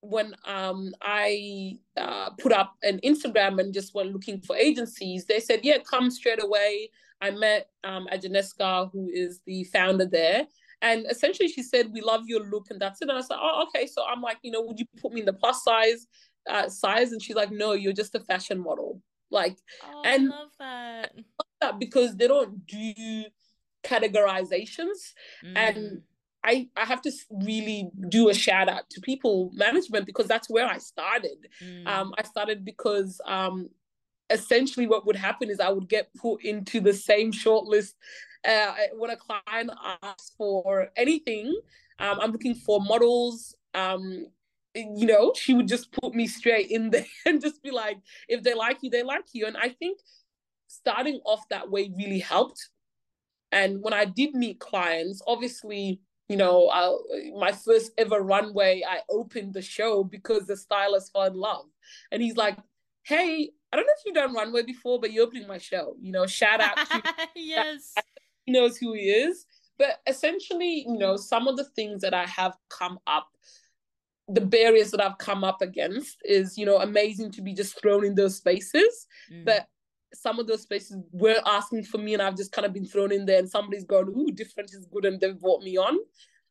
when 0.00 0.34
um, 0.46 0.92
I 1.02 1.78
uh, 1.98 2.30
put 2.38 2.52
up 2.52 2.74
an 2.82 3.00
Instagram 3.04 3.60
and 3.60 3.74
just 3.74 3.94
went 3.94 4.12
looking 4.12 4.40
for 4.40 4.56
agencies, 4.56 5.26
they 5.26 5.40
said, 5.40 5.60
yeah, 5.62 5.78
come 5.78 6.10
straight 6.10 6.42
away. 6.42 6.90
I 7.24 7.30
met 7.30 7.68
um, 7.84 8.06
Ajaneska, 8.12 8.90
who 8.92 9.08
is 9.08 9.40
the 9.46 9.64
founder 9.64 10.04
there. 10.04 10.46
And 10.82 11.06
essentially 11.10 11.48
she 11.48 11.62
said, 11.62 11.90
we 11.90 12.02
love 12.02 12.22
your 12.26 12.44
look 12.44 12.66
and 12.70 12.78
that's 12.78 13.00
it. 13.00 13.08
And 13.08 13.16
I 13.16 13.22
said, 13.22 13.38
oh, 13.40 13.64
okay. 13.66 13.86
So 13.86 14.04
I'm 14.06 14.20
like, 14.20 14.38
you 14.42 14.50
know, 14.50 14.60
would 14.60 14.78
you 14.78 14.84
put 15.00 15.12
me 15.12 15.20
in 15.20 15.26
the 15.26 15.32
plus 15.32 15.64
size 15.64 16.06
uh, 16.48 16.68
size? 16.68 17.12
And 17.12 17.22
she's 17.22 17.36
like, 17.36 17.50
no, 17.50 17.72
you're 17.72 17.94
just 17.94 18.14
a 18.14 18.20
fashion 18.20 18.62
model. 18.62 19.00
Like, 19.30 19.56
oh, 19.82 20.02
and 20.04 20.30
I 20.30 20.36
love 20.36 20.50
that. 20.58 21.12
I 21.14 21.16
love 21.16 21.54
that 21.62 21.78
because 21.78 22.16
they 22.16 22.28
don't 22.28 22.66
do 22.66 23.24
categorizations. 23.82 25.14
Mm. 25.42 25.56
And 25.56 26.02
I, 26.44 26.68
I 26.76 26.84
have 26.84 27.00
to 27.02 27.12
really 27.30 27.88
do 28.10 28.28
a 28.28 28.34
shout 28.34 28.68
out 28.68 28.90
to 28.90 29.00
people 29.00 29.50
management 29.54 30.04
because 30.04 30.26
that's 30.26 30.50
where 30.50 30.66
I 30.66 30.76
started. 30.76 31.48
Mm. 31.64 31.86
Um, 31.86 32.14
I 32.18 32.22
started 32.24 32.66
because 32.66 33.18
um, 33.24 33.70
essentially 34.30 34.86
what 34.86 35.06
would 35.06 35.16
happen 35.16 35.50
is 35.50 35.60
I 35.60 35.70
would 35.70 35.88
get 35.88 36.14
put 36.14 36.44
into 36.44 36.80
the 36.80 36.92
same 36.92 37.32
shortlist 37.32 37.94
uh, 38.46 38.74
when 38.96 39.10
a 39.10 39.16
client 39.16 39.70
asks 40.02 40.32
for 40.36 40.88
anything. 40.96 41.54
Um, 41.98 42.18
I'm 42.20 42.32
looking 42.32 42.54
for 42.54 42.80
models. 42.80 43.54
Um, 43.74 44.26
you 44.74 45.06
know, 45.06 45.32
she 45.36 45.54
would 45.54 45.68
just 45.68 45.92
put 45.92 46.14
me 46.14 46.26
straight 46.26 46.70
in 46.70 46.90
there 46.90 47.06
and 47.26 47.40
just 47.40 47.62
be 47.62 47.70
like, 47.70 47.98
if 48.28 48.42
they 48.42 48.54
like 48.54 48.78
you, 48.82 48.90
they 48.90 49.02
like 49.02 49.26
you. 49.32 49.46
And 49.46 49.56
I 49.56 49.68
think 49.68 50.00
starting 50.66 51.20
off 51.24 51.48
that 51.50 51.70
way 51.70 51.90
really 51.96 52.18
helped. 52.18 52.68
And 53.52 53.82
when 53.82 53.94
I 53.94 54.04
did 54.04 54.34
meet 54.34 54.58
clients, 54.58 55.22
obviously, 55.26 56.00
you 56.28 56.36
know, 56.36 56.68
I, 56.72 56.96
my 57.38 57.52
first 57.52 57.92
ever 57.98 58.20
runway, 58.20 58.82
I 58.88 59.00
opened 59.08 59.54
the 59.54 59.62
show 59.62 60.02
because 60.02 60.46
the 60.46 60.56
stylist 60.56 61.12
fell 61.12 61.24
in 61.24 61.34
love. 61.34 61.66
And 62.10 62.20
he's 62.20 62.36
like, 62.36 62.58
hey, 63.04 63.50
I 63.74 63.76
don't 63.76 63.86
know 63.86 63.92
if 63.98 64.04
you've 64.06 64.14
done 64.14 64.32
runway 64.32 64.62
before, 64.62 65.00
but 65.00 65.12
you're 65.12 65.26
opening 65.26 65.48
my 65.48 65.58
show. 65.58 65.96
You 66.00 66.12
know, 66.12 66.28
shout 66.28 66.60
out 66.60 66.76
to 66.76 67.02
yes. 67.34 67.92
He 68.46 68.52
knows 68.52 68.76
who 68.76 68.92
he 68.92 69.10
is. 69.10 69.46
But 69.80 70.00
essentially, 70.06 70.84
you 70.86 70.96
know, 70.96 71.16
some 71.16 71.48
of 71.48 71.56
the 71.56 71.64
things 71.64 72.00
that 72.02 72.14
I 72.14 72.24
have 72.26 72.54
come 72.68 73.00
up, 73.08 73.26
the 74.28 74.40
barriers 74.40 74.92
that 74.92 75.04
I've 75.04 75.18
come 75.18 75.42
up 75.42 75.60
against 75.60 76.18
is, 76.24 76.56
you 76.56 76.64
know, 76.64 76.78
amazing 76.78 77.32
to 77.32 77.42
be 77.42 77.52
just 77.52 77.80
thrown 77.82 78.04
in 78.04 78.14
those 78.14 78.36
spaces. 78.36 79.08
Mm. 79.32 79.44
But 79.44 79.66
some 80.12 80.38
of 80.38 80.46
those 80.46 80.62
spaces 80.62 80.98
were 81.10 81.40
asking 81.44 81.82
for 81.82 81.98
me 81.98 82.14
and 82.14 82.22
I've 82.22 82.36
just 82.36 82.52
kind 82.52 82.66
of 82.66 82.72
been 82.72 82.86
thrown 82.86 83.10
in 83.10 83.26
there 83.26 83.40
and 83.40 83.50
somebody's 83.50 83.84
gone, 83.84 84.08
ooh, 84.08 84.30
different 84.32 84.70
is 84.72 84.86
good 84.86 85.04
and 85.04 85.20
they've 85.20 85.36
brought 85.36 85.64
me 85.64 85.76
on. 85.76 85.98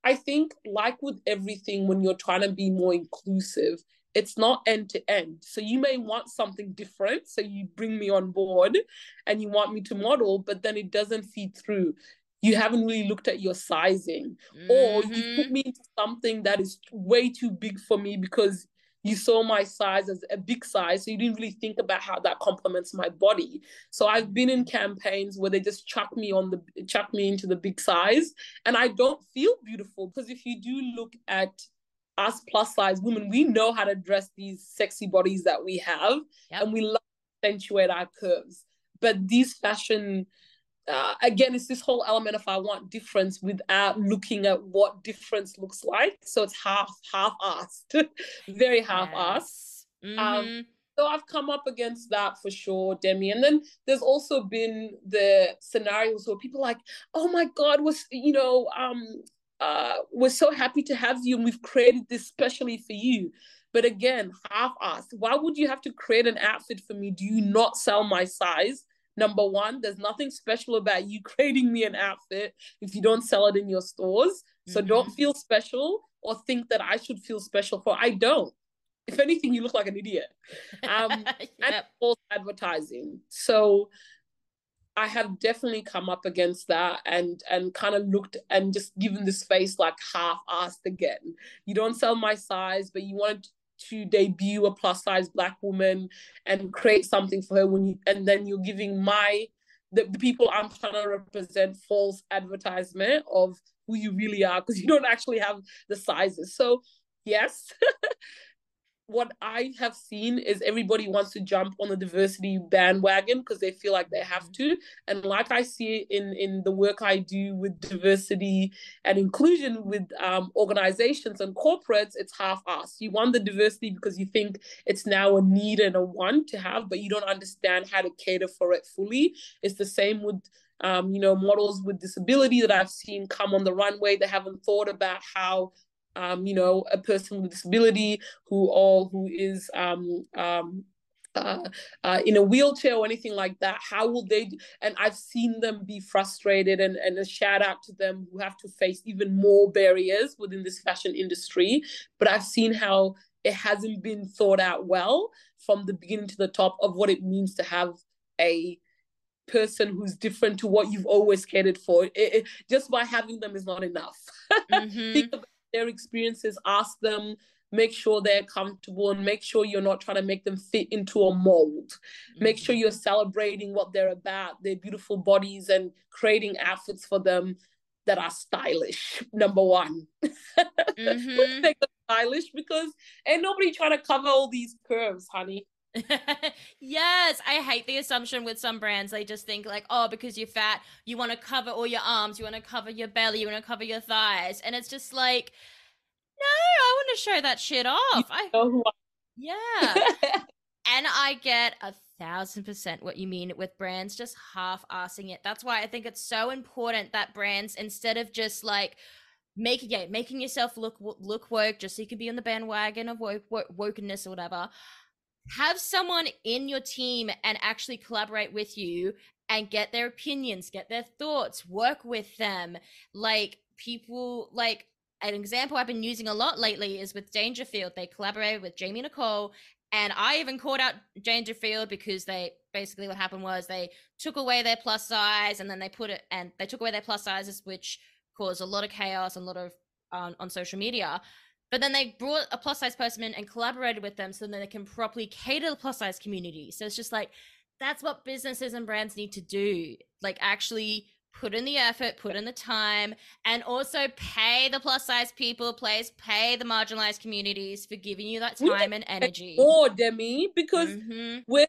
I 0.03 0.15
think, 0.15 0.53
like 0.65 1.01
with 1.01 1.22
everything, 1.25 1.88
when 1.88 2.03
you're 2.03 2.15
trying 2.15 2.42
to 2.42 2.51
be 2.51 2.70
more 2.70 2.94
inclusive, 2.94 3.82
it's 4.15 4.38
not 4.38 4.62
end 4.67 4.89
to 4.89 5.10
end. 5.10 5.38
So 5.41 5.62
you 5.62 5.79
may 5.79 5.98
want 5.98 6.29
something 6.29 6.74
different. 6.74 7.27
So 7.27 7.41
you 7.41 7.67
bring 7.75 7.98
me 7.98 8.10
on 8.10 8.32
board 8.32 8.77
and 9.25 9.41
you 9.41 9.50
want 9.50 9.74
me 9.74 9.82
to 9.82 9.96
model, 9.96 10.39
but 10.39 10.63
then 10.63 10.77
it 10.77 10.91
doesn't 10.91 11.24
feed 11.24 11.55
through. 11.55 11.96
You 12.41 12.55
haven't 12.55 12.86
really 12.86 13.08
looked 13.08 13.27
at 13.27 13.39
your 13.39 13.53
sizing, 13.53 14.36
mm-hmm. 14.55 14.70
or 14.70 15.03
you 15.03 15.36
put 15.36 15.46
mm-hmm. 15.46 15.53
me 15.53 15.63
into 15.65 15.82
something 15.98 16.43
that 16.43 16.60
is 16.60 16.77
way 16.91 17.29
too 17.29 17.50
big 17.50 17.79
for 17.79 17.98
me 17.98 18.17
because 18.17 18.67
you 19.03 19.15
saw 19.15 19.43
my 19.43 19.63
size 19.63 20.10
as 20.10 20.24
a 20.32 20.38
big 20.38 20.63
size. 20.63 21.03
So 21.03 21.12
you 21.12 21.17
didn't 21.17 21.36
really 21.36 21.51
think 21.51 21.77
about 21.79 22.01
how 22.01 22.20
that 22.20 22.39
complements 22.39 22.93
my 22.93 23.10
body. 23.10 23.62
So 23.91 24.08
I've 24.08 24.34
been 24.34 24.50
in 24.50 24.65
campaigns 24.65 25.38
where 25.38 25.50
they 25.50 25.60
just 25.60 25.88
chuck 25.88 26.15
me 26.15 26.32
on 26.32 26.50
the 26.50 26.84
chuck 26.86 27.13
me 27.13 27.27
into 27.27 27.48
the 27.48 27.55
big 27.55 27.79
size 27.79 28.34
and 28.65 28.77
I 28.77 28.89
don't 28.89 29.22
feel 29.34 29.53
beautiful 29.63 30.08
because 30.08 30.29
if 30.29 30.46
you 30.46 30.62
do 30.62 30.82
look 30.96 31.13
at 31.27 31.51
us 32.17 32.41
plus 32.50 32.75
size 32.75 33.01
women, 33.01 33.29
we 33.29 33.43
know 33.43 33.74
how 33.74 33.84
to 33.84 33.96
dress 33.96 34.29
these 34.38 34.65
sexy 34.67 35.08
bodies 35.08 35.43
that 35.43 35.63
we 35.63 35.77
have, 35.77 36.20
yep. 36.51 36.63
and 36.63 36.74
we 36.74 36.82
love 36.82 36.98
to 37.41 37.48
accentuate 37.48 37.89
our 37.89 38.08
curves. 38.20 38.65
But 39.01 39.27
these 39.27 39.53
fashion, 39.55 40.27
uh, 40.88 41.15
again, 41.22 41.55
it's 41.55 41.67
this 41.67 41.82
whole 41.82 42.03
element 42.08 42.36
of 42.36 42.48
I 42.48 42.58
want 42.58 42.89
difference 42.89 43.41
without 43.41 44.00
looking 44.00 44.46
at 44.46 44.63
what 44.63 45.03
difference 45.03 45.58
looks 45.58 45.84
like. 45.84 46.17
So 46.24 46.43
it's 46.43 46.55
half 46.62 46.91
half 47.12 47.34
assed, 47.41 48.08
very 48.48 48.82
half 48.82 49.10
assed. 49.12 49.86
Yes. 50.01 50.17
Um, 50.17 50.17
mm-hmm. 50.17 50.20
Um, 50.20 50.65
so 50.98 51.08
I've 51.08 51.25
come 51.25 51.50
up 51.50 51.65
against 51.65 52.10
that 52.12 52.39
for 52.41 52.51
sure, 52.51 52.98
Demi. 53.01 53.32
And 53.32 53.43
then 53.43 53.63
there's 53.88 54.01
also 54.01 54.43
been 54.43 54.91
the 55.08 55.55
scenarios 55.60 56.27
where 56.27 56.38
people 56.38 56.62
like, 56.62 56.77
oh 57.13 57.27
my 57.29 57.46
God, 57.55 57.82
was 57.82 58.05
you 58.12 58.32
know, 58.32 58.70
um, 58.77 59.24
uh, 59.63 59.96
we're 60.12 60.29
so 60.29 60.51
happy 60.51 60.84
to 60.84 60.93
have 60.93 61.17
you 61.24 61.38
and 61.38 61.46
we've 61.46 61.62
created 61.62 62.03
this 62.10 62.27
specially 62.27 62.77
for 62.77 62.91
you. 62.91 63.32
But 63.72 63.86
again, 63.86 64.34
half 64.51 64.74
asked, 64.82 65.13
why 65.17 65.36
would 65.36 65.58
you 65.58 65.70
have 65.70 65.79
to 65.82 65.93
create 65.93 66.27
an 66.27 66.38
outfit 66.38 66.82
for 66.86 66.93
me? 66.93 67.12
Do 67.12 67.24
you 67.24 67.39
not 67.39 67.77
sell 67.77 68.03
my 68.03 68.25
size? 68.25 68.84
Number 69.15 69.48
one, 69.48 69.79
there's 69.79 69.98
nothing 69.98 70.32
special 70.32 70.75
about 70.75 71.08
you 71.08 71.22
creating 71.24 71.72
me 71.72 71.86
an 71.86 71.96
outfit 71.96 72.53
if 72.82 72.93
you 72.93 73.01
don't 73.01 73.22
sell 73.24 73.48
it 73.48 73.55
in 73.55 73.70
your 73.70 73.82
stores. 73.82 74.43
So 74.67 74.79
mm-hmm. 74.79 74.89
don't 74.89 75.12
feel 75.12 75.34
special 75.34 76.01
or 76.22 76.36
think 76.46 76.67
that 76.70 76.82
I 76.82 76.98
should 76.98 77.20
feel 77.20 77.39
special 77.39 77.79
for. 77.79 77.96
I 77.98 78.10
don't. 78.10 78.53
If 79.08 79.20
anything, 79.20 79.53
you 79.53 79.63
look 79.63 79.74
like 79.74 79.88
an 79.88 79.98
idiot. 79.98 80.27
Um, 80.88 81.24
yep. 81.39 81.51
And 81.62 81.84
false 82.00 82.20
advertising. 82.32 83.22
So 83.29 83.89
I 84.95 85.07
have 85.07 85.39
definitely 85.39 85.81
come 85.81 86.09
up 86.09 86.25
against 86.25 86.67
that 86.67 87.01
and 87.05 87.41
and 87.50 87.73
kind 87.73 87.95
of 87.95 88.07
looked 88.07 88.38
and 88.50 88.73
just 88.73 88.97
given 89.00 89.25
this 89.25 89.43
face 89.43 89.79
like 89.79 89.95
half-assed 90.13 90.85
again. 90.85 91.35
You 91.65 91.73
don't 91.73 91.95
sell 91.95 92.15
my 92.15 92.35
size, 92.35 92.91
but 92.91 93.03
you 93.03 93.15
wanted 93.15 93.47
to 93.89 94.05
debut 94.05 94.65
a 94.65 94.73
plus 94.73 95.03
size 95.03 95.29
black 95.29 95.57
woman 95.62 96.09
and 96.45 96.71
create 96.71 97.05
something 97.05 97.41
for 97.41 97.57
her 97.57 97.67
when 97.67 97.88
you 97.88 98.00
and 98.05 98.27
then 98.27 98.45
you're 98.45 98.59
giving 98.59 99.01
my 99.03 99.47
the, 99.91 100.05
the 100.09 100.19
people 100.19 100.50
I'm 100.51 100.69
trying 100.69 100.93
to 100.93 101.07
represent 101.07 101.77
false 101.77 102.23
advertisement 102.31 103.25
of 103.31 103.57
who 103.88 103.95
you 103.95 104.12
really 104.13 104.43
are 104.43 104.62
because 104.62 104.79
you 104.79 104.88
don't 104.88 105.05
actually 105.05 105.39
have 105.39 105.62
the 105.89 105.95
sizes. 105.95 106.55
So 106.55 106.81
yes, 107.25 107.71
what 109.07 109.31
I 109.41 109.74
have 109.79 109.95
seen 109.95 110.39
is 110.39 110.62
everybody 110.62 111.07
wants 111.07 111.31
to 111.31 111.41
jump 111.41 111.75
on 111.79 111.89
the 111.89 111.98
diversity 111.98 112.60
bandwagon 112.69 113.39
because 113.39 113.60
they 113.60 113.72
feel 113.72 113.91
like 113.91 114.10
they 114.10 114.22
have 114.22 114.51
to. 114.53 114.77
And 115.07 115.25
like 115.25 115.51
I 115.51 115.62
see 115.62 116.07
in 116.10 116.33
in 116.33 116.63
the 116.63 116.72
work 116.72 117.01
I 117.01 117.17
do 117.17 117.55
with 117.55 117.79
diversity 117.81 118.72
and 119.03 119.17
inclusion 119.17 119.83
with 119.83 120.07
um, 120.22 120.51
organizations 120.55 121.41
and 121.41 121.55
corporates, 121.55 122.13
it's 122.15 122.38
half-assed. 122.38 122.95
You 123.00 123.12
want 123.12 123.33
the 123.33 123.39
diversity 123.39 123.89
because 123.89 124.17
you 124.17 124.25
think 124.25 124.60
it's 124.86 125.05
now 125.05 125.38
a 125.38 125.41
need 125.41 125.79
and 125.79 125.95
a 125.95 126.01
want 126.01 126.48
to 126.50 126.57
have, 126.57 126.89
but 126.89 127.00
you 127.00 127.10
don't 127.10 127.24
understand 127.24 127.89
how 127.91 128.01
to 128.01 128.10
cater 128.17 128.48
for 128.48 128.72
it 128.74 128.88
fully. 128.95 129.36
It's 129.62 129.75
the 129.75 129.86
same 129.86 130.24
with 130.24 130.41
um, 130.81 131.12
you 131.12 131.19
know, 131.19 131.36
models 131.36 131.81
with 131.81 132.01
disability 132.01 132.60
that 132.62 132.72
I've 132.72 132.89
seen 132.89 133.27
come 133.27 133.53
on 133.53 133.63
the 133.63 133.74
runway. 133.74 134.17
They 134.17 134.27
haven't 134.27 134.63
thought 134.65 134.89
about 134.89 135.19
how 135.33 135.72
um, 136.15 136.46
you 136.46 136.53
know, 136.53 136.86
a 136.91 136.98
person 136.98 137.41
with 137.41 137.51
disability 137.51 138.20
who 138.48 138.70
all 138.70 139.10
who 139.10 139.27
is 139.27 139.70
um, 139.74 140.25
um, 140.38 140.86
uh, 141.36 141.67
uh, 142.03 142.20
in 142.25 142.38
a 142.38 142.41
wheelchair 142.41 142.96
or 142.96 143.05
anything 143.05 143.34
like 143.34 143.58
that 143.60 143.79
how 143.89 144.08
will 144.08 144.24
they 144.27 144.46
do? 144.46 144.58
and 144.84 144.93
i've 145.00 145.15
seen 145.15 145.60
them 145.62 145.84
be 145.84 146.00
frustrated 146.00 146.79
and, 146.79 146.96
and 146.98 147.17
a 147.17 147.25
shout 147.25 147.62
out 147.62 147.82
to 147.82 147.91
them 147.93 148.27
who 148.32 148.38
have 148.38 148.55
to 148.55 148.67
face 148.67 149.01
even 149.05 149.36
more 149.36 149.72
barriers 149.72 150.36
within 150.38 150.62
this 150.62 150.79
fashion 150.82 151.15
industry 151.15 151.82
but 152.20 152.27
i've 152.27 152.43
seen 152.43 152.72
how 152.72 153.15
it 153.43 153.53
hasn't 153.53 154.03
been 154.03 154.27
thought 154.27 154.60
out 154.60 154.86
well 154.86 155.32
from 155.65 155.86
the 155.86 155.93
beginning 155.93 156.27
to 156.27 156.38
the 156.38 156.48
top 156.48 156.77
of 156.82 156.96
what 156.96 157.10
it 157.10 157.24
means 157.24 157.55
to 157.55 157.63
have 157.63 157.93
a 158.39 158.77
person 159.48 159.89
who's 159.89 160.15
different 160.15 160.60
to 160.60 160.67
what 160.67 160.91
you've 160.91 161.05
always 161.05 161.46
catered 161.46 161.77
for 161.77 162.05
it, 162.05 162.12
it, 162.15 162.48
just 162.70 162.91
by 162.91 163.03
having 163.03 163.39
them 163.39 163.55
is 163.55 163.65
not 163.65 163.84
enough 163.84 164.17
mm-hmm. 164.72 165.13
think 165.13 165.34
about 165.34 165.48
their 165.74 165.88
experiences, 165.88 166.58
ask 166.65 167.00
them, 167.01 167.36
make 167.72 167.92
sure 167.92 168.22
they're 168.22 168.44
comfortable, 168.44 169.12
and 169.12 169.25
make 169.25 169.44
sure 169.44 169.65
you're 169.65 169.82
not 169.82 170.00
trying 170.00 170.18
to 170.18 170.22
make 170.22 170.46
them 170.46 170.58
fit 170.58 170.88
into 170.92 171.24
a 171.24 171.36
mold. 171.36 171.98
Make 172.38 172.58
sure 172.58 172.74
mm-hmm. 172.74 172.82
you're 172.82 172.92
celebrating 172.92 173.74
what 173.74 173.92
they're 173.92 174.10
about, 174.12 174.62
their 174.63 174.75
beautiful 174.75 175.18
bodies, 175.18 175.70
and 175.70 175.92
creating 176.10 176.58
outfits 176.60 177.06
for 177.06 177.20
them 177.20 177.58
that 178.06 178.18
are 178.18 178.30
stylish. 178.30 179.24
Number 179.34 179.63
one, 179.63 180.08
mm-hmm. 180.24 181.62
make 181.62 181.80
them 181.80 181.89
stylish 182.10 182.51
because 182.53 182.89
ain't 183.27 183.42
nobody 183.42 183.72
trying 183.72 183.98
to 183.98 184.03
cover 184.03 184.27
all 184.27 184.50
these 184.50 184.75
curves, 184.88 185.27
honey. 185.32 185.65
yes, 186.79 187.41
I 187.47 187.55
hate 187.55 187.85
the 187.85 187.97
assumption 187.97 188.43
with 188.43 188.59
some 188.59 188.79
brands. 188.79 189.12
They 189.12 189.23
just 189.23 189.45
think 189.45 189.65
like, 189.65 189.85
oh, 189.89 190.07
because 190.07 190.38
you're 190.38 190.47
fat, 190.47 190.81
you 191.05 191.17
want 191.17 191.31
to 191.31 191.38
cover 191.38 191.69
all 191.69 191.85
your 191.85 192.01
arms, 192.05 192.39
you 192.39 192.45
want 192.45 192.55
to 192.55 192.62
cover 192.62 192.89
your 192.89 193.07
belly, 193.07 193.41
you 193.41 193.47
want 193.47 193.63
to 193.63 193.67
cover 193.67 193.83
your 193.83 194.00
thighs, 194.00 194.62
and 194.62 194.75
it's 194.75 194.88
just 194.88 195.13
like, 195.13 195.51
no, 196.39 196.45
I 196.45 196.95
want 196.97 197.09
to 197.13 197.21
show 197.21 197.41
that 197.41 197.59
shit 197.59 197.85
off. 197.85 198.25
I, 198.29 198.50
yeah, 199.38 199.93
and 200.95 201.05
I 201.07 201.38
get 201.41 201.75
a 201.81 201.93
thousand 202.19 202.63
percent 202.63 203.03
what 203.03 203.17
you 203.17 203.27
mean 203.27 203.51
with 203.55 203.77
brands 203.77 204.15
just 204.15 204.35
half-assing 204.55 205.31
it. 205.31 205.41
That's 205.43 205.63
why 205.63 205.81
I 205.81 205.88
think 205.88 206.05
it's 206.05 206.21
so 206.21 206.50
important 206.50 207.12
that 207.12 207.35
brands, 207.35 207.75
instead 207.75 208.17
of 208.17 208.33
just 208.33 208.63
like 208.63 208.97
making 209.55 209.91
yeah, 209.91 210.07
making 210.09 210.41
yourself 210.41 210.75
look 210.75 210.95
look 211.00 211.51
woke, 211.51 211.77
just 211.77 211.95
so 211.95 212.01
you 212.01 212.07
can 212.07 212.17
be 212.17 212.29
on 212.29 212.35
the 212.35 212.41
bandwagon 212.41 213.09
of 213.09 213.19
woke, 213.19 213.43
woke 213.51 213.67
wokeness 213.77 214.25
or 214.25 214.31
whatever 214.31 214.69
have 215.50 215.79
someone 215.79 216.27
in 216.43 216.69
your 216.69 216.79
team 216.79 217.29
and 217.43 217.57
actually 217.62 217.97
collaborate 217.97 218.53
with 218.53 218.77
you 218.77 219.13
and 219.50 219.69
get 219.69 219.91
their 219.91 220.08
opinions, 220.08 220.69
get 220.69 220.89
their 220.89 221.03
thoughts, 221.03 221.67
work 221.67 222.06
with 222.06 222.38
them. 222.38 222.77
Like 223.13 223.58
people 223.77 224.49
like 224.53 224.86
an 225.21 225.34
example 225.34 225.77
I've 225.77 225.88
been 225.88 226.03
using 226.03 226.27
a 226.27 226.34
lot 226.34 226.60
lately 226.60 226.99
is 226.99 227.13
with 227.13 227.32
Dangerfield. 227.32 227.93
They 227.95 228.08
collaborated 228.08 228.62
with 228.62 228.75
Jamie 228.75 229.01
Nicole 229.01 229.53
and 229.93 230.12
I 230.17 230.38
even 230.38 230.58
called 230.58 230.79
out 230.79 230.95
Dangerfield 231.21 231.88
because 231.88 232.25
they 232.25 232.53
basically 232.73 233.08
what 233.08 233.15
happened 233.15 233.43
was 233.43 233.67
they 233.67 233.91
took 234.17 234.38
away 234.38 234.63
their 234.63 234.75
plus 234.75 235.08
size 235.08 235.60
and 235.60 235.69
then 235.69 235.79
they 235.79 235.88
put 235.88 236.10
it 236.10 236.23
and 236.32 236.51
they 236.58 236.65
took 236.65 236.82
away 236.82 236.89
their 236.89 237.01
plus 237.01 237.23
sizes, 237.23 237.62
which 237.63 237.99
caused 238.36 238.62
a 238.62 238.65
lot 238.65 238.84
of 238.84 238.89
chaos 238.89 239.36
and 239.36 239.43
a 239.43 239.45
lot 239.45 239.58
of 239.58 239.71
on, 240.12 240.36
on 240.39 240.49
social 240.49 240.79
media. 240.79 241.21
But 241.71 241.82
then 241.82 241.91
they 241.91 242.15
brought 242.19 242.45
a 242.52 242.58
plus 242.58 242.80
size 242.80 242.95
person 242.95 243.23
in 243.23 243.34
and 243.34 243.49
collaborated 243.49 244.04
with 244.04 244.15
them 244.15 244.32
so 244.32 244.45
that 244.45 244.60
they 244.60 244.67
can 244.67 244.86
properly 244.86 245.28
cater 245.28 245.69
the 245.69 245.76
plus 245.76 245.99
size 245.99 246.19
community. 246.19 246.71
So 246.71 246.86
it's 246.86 246.95
just 246.95 247.12
like 247.12 247.32
that's 247.80 248.04
what 248.04 248.23
businesses 248.23 248.73
and 248.73 248.86
brands 248.86 249.17
need 249.17 249.32
to 249.34 249.41
do. 249.41 249.95
Like 250.21 250.38
actually 250.39 251.08
put 251.34 251.54
in 251.56 251.65
the 251.65 251.78
effort, 251.78 252.17
put 252.17 252.36
in 252.36 252.45
the 252.45 252.52
time, 252.52 253.15
and 253.43 253.63
also 253.63 254.08
pay 254.15 254.69
the 254.69 254.80
plus 254.80 255.06
size 255.06 255.32
people, 255.32 255.73
please 255.73 256.12
pay 256.12 256.56
the 256.56 256.65
marginalized 256.65 257.19
communities 257.19 257.86
for 257.86 257.95
giving 257.95 258.28
you 258.28 258.39
that 258.39 258.56
time 258.58 258.93
and 258.93 259.04
energy. 259.08 259.56
More, 259.58 259.89
Demi, 259.89 260.52
because 260.56 260.89
mm-hmm. 260.89 261.39
we're 261.47 261.65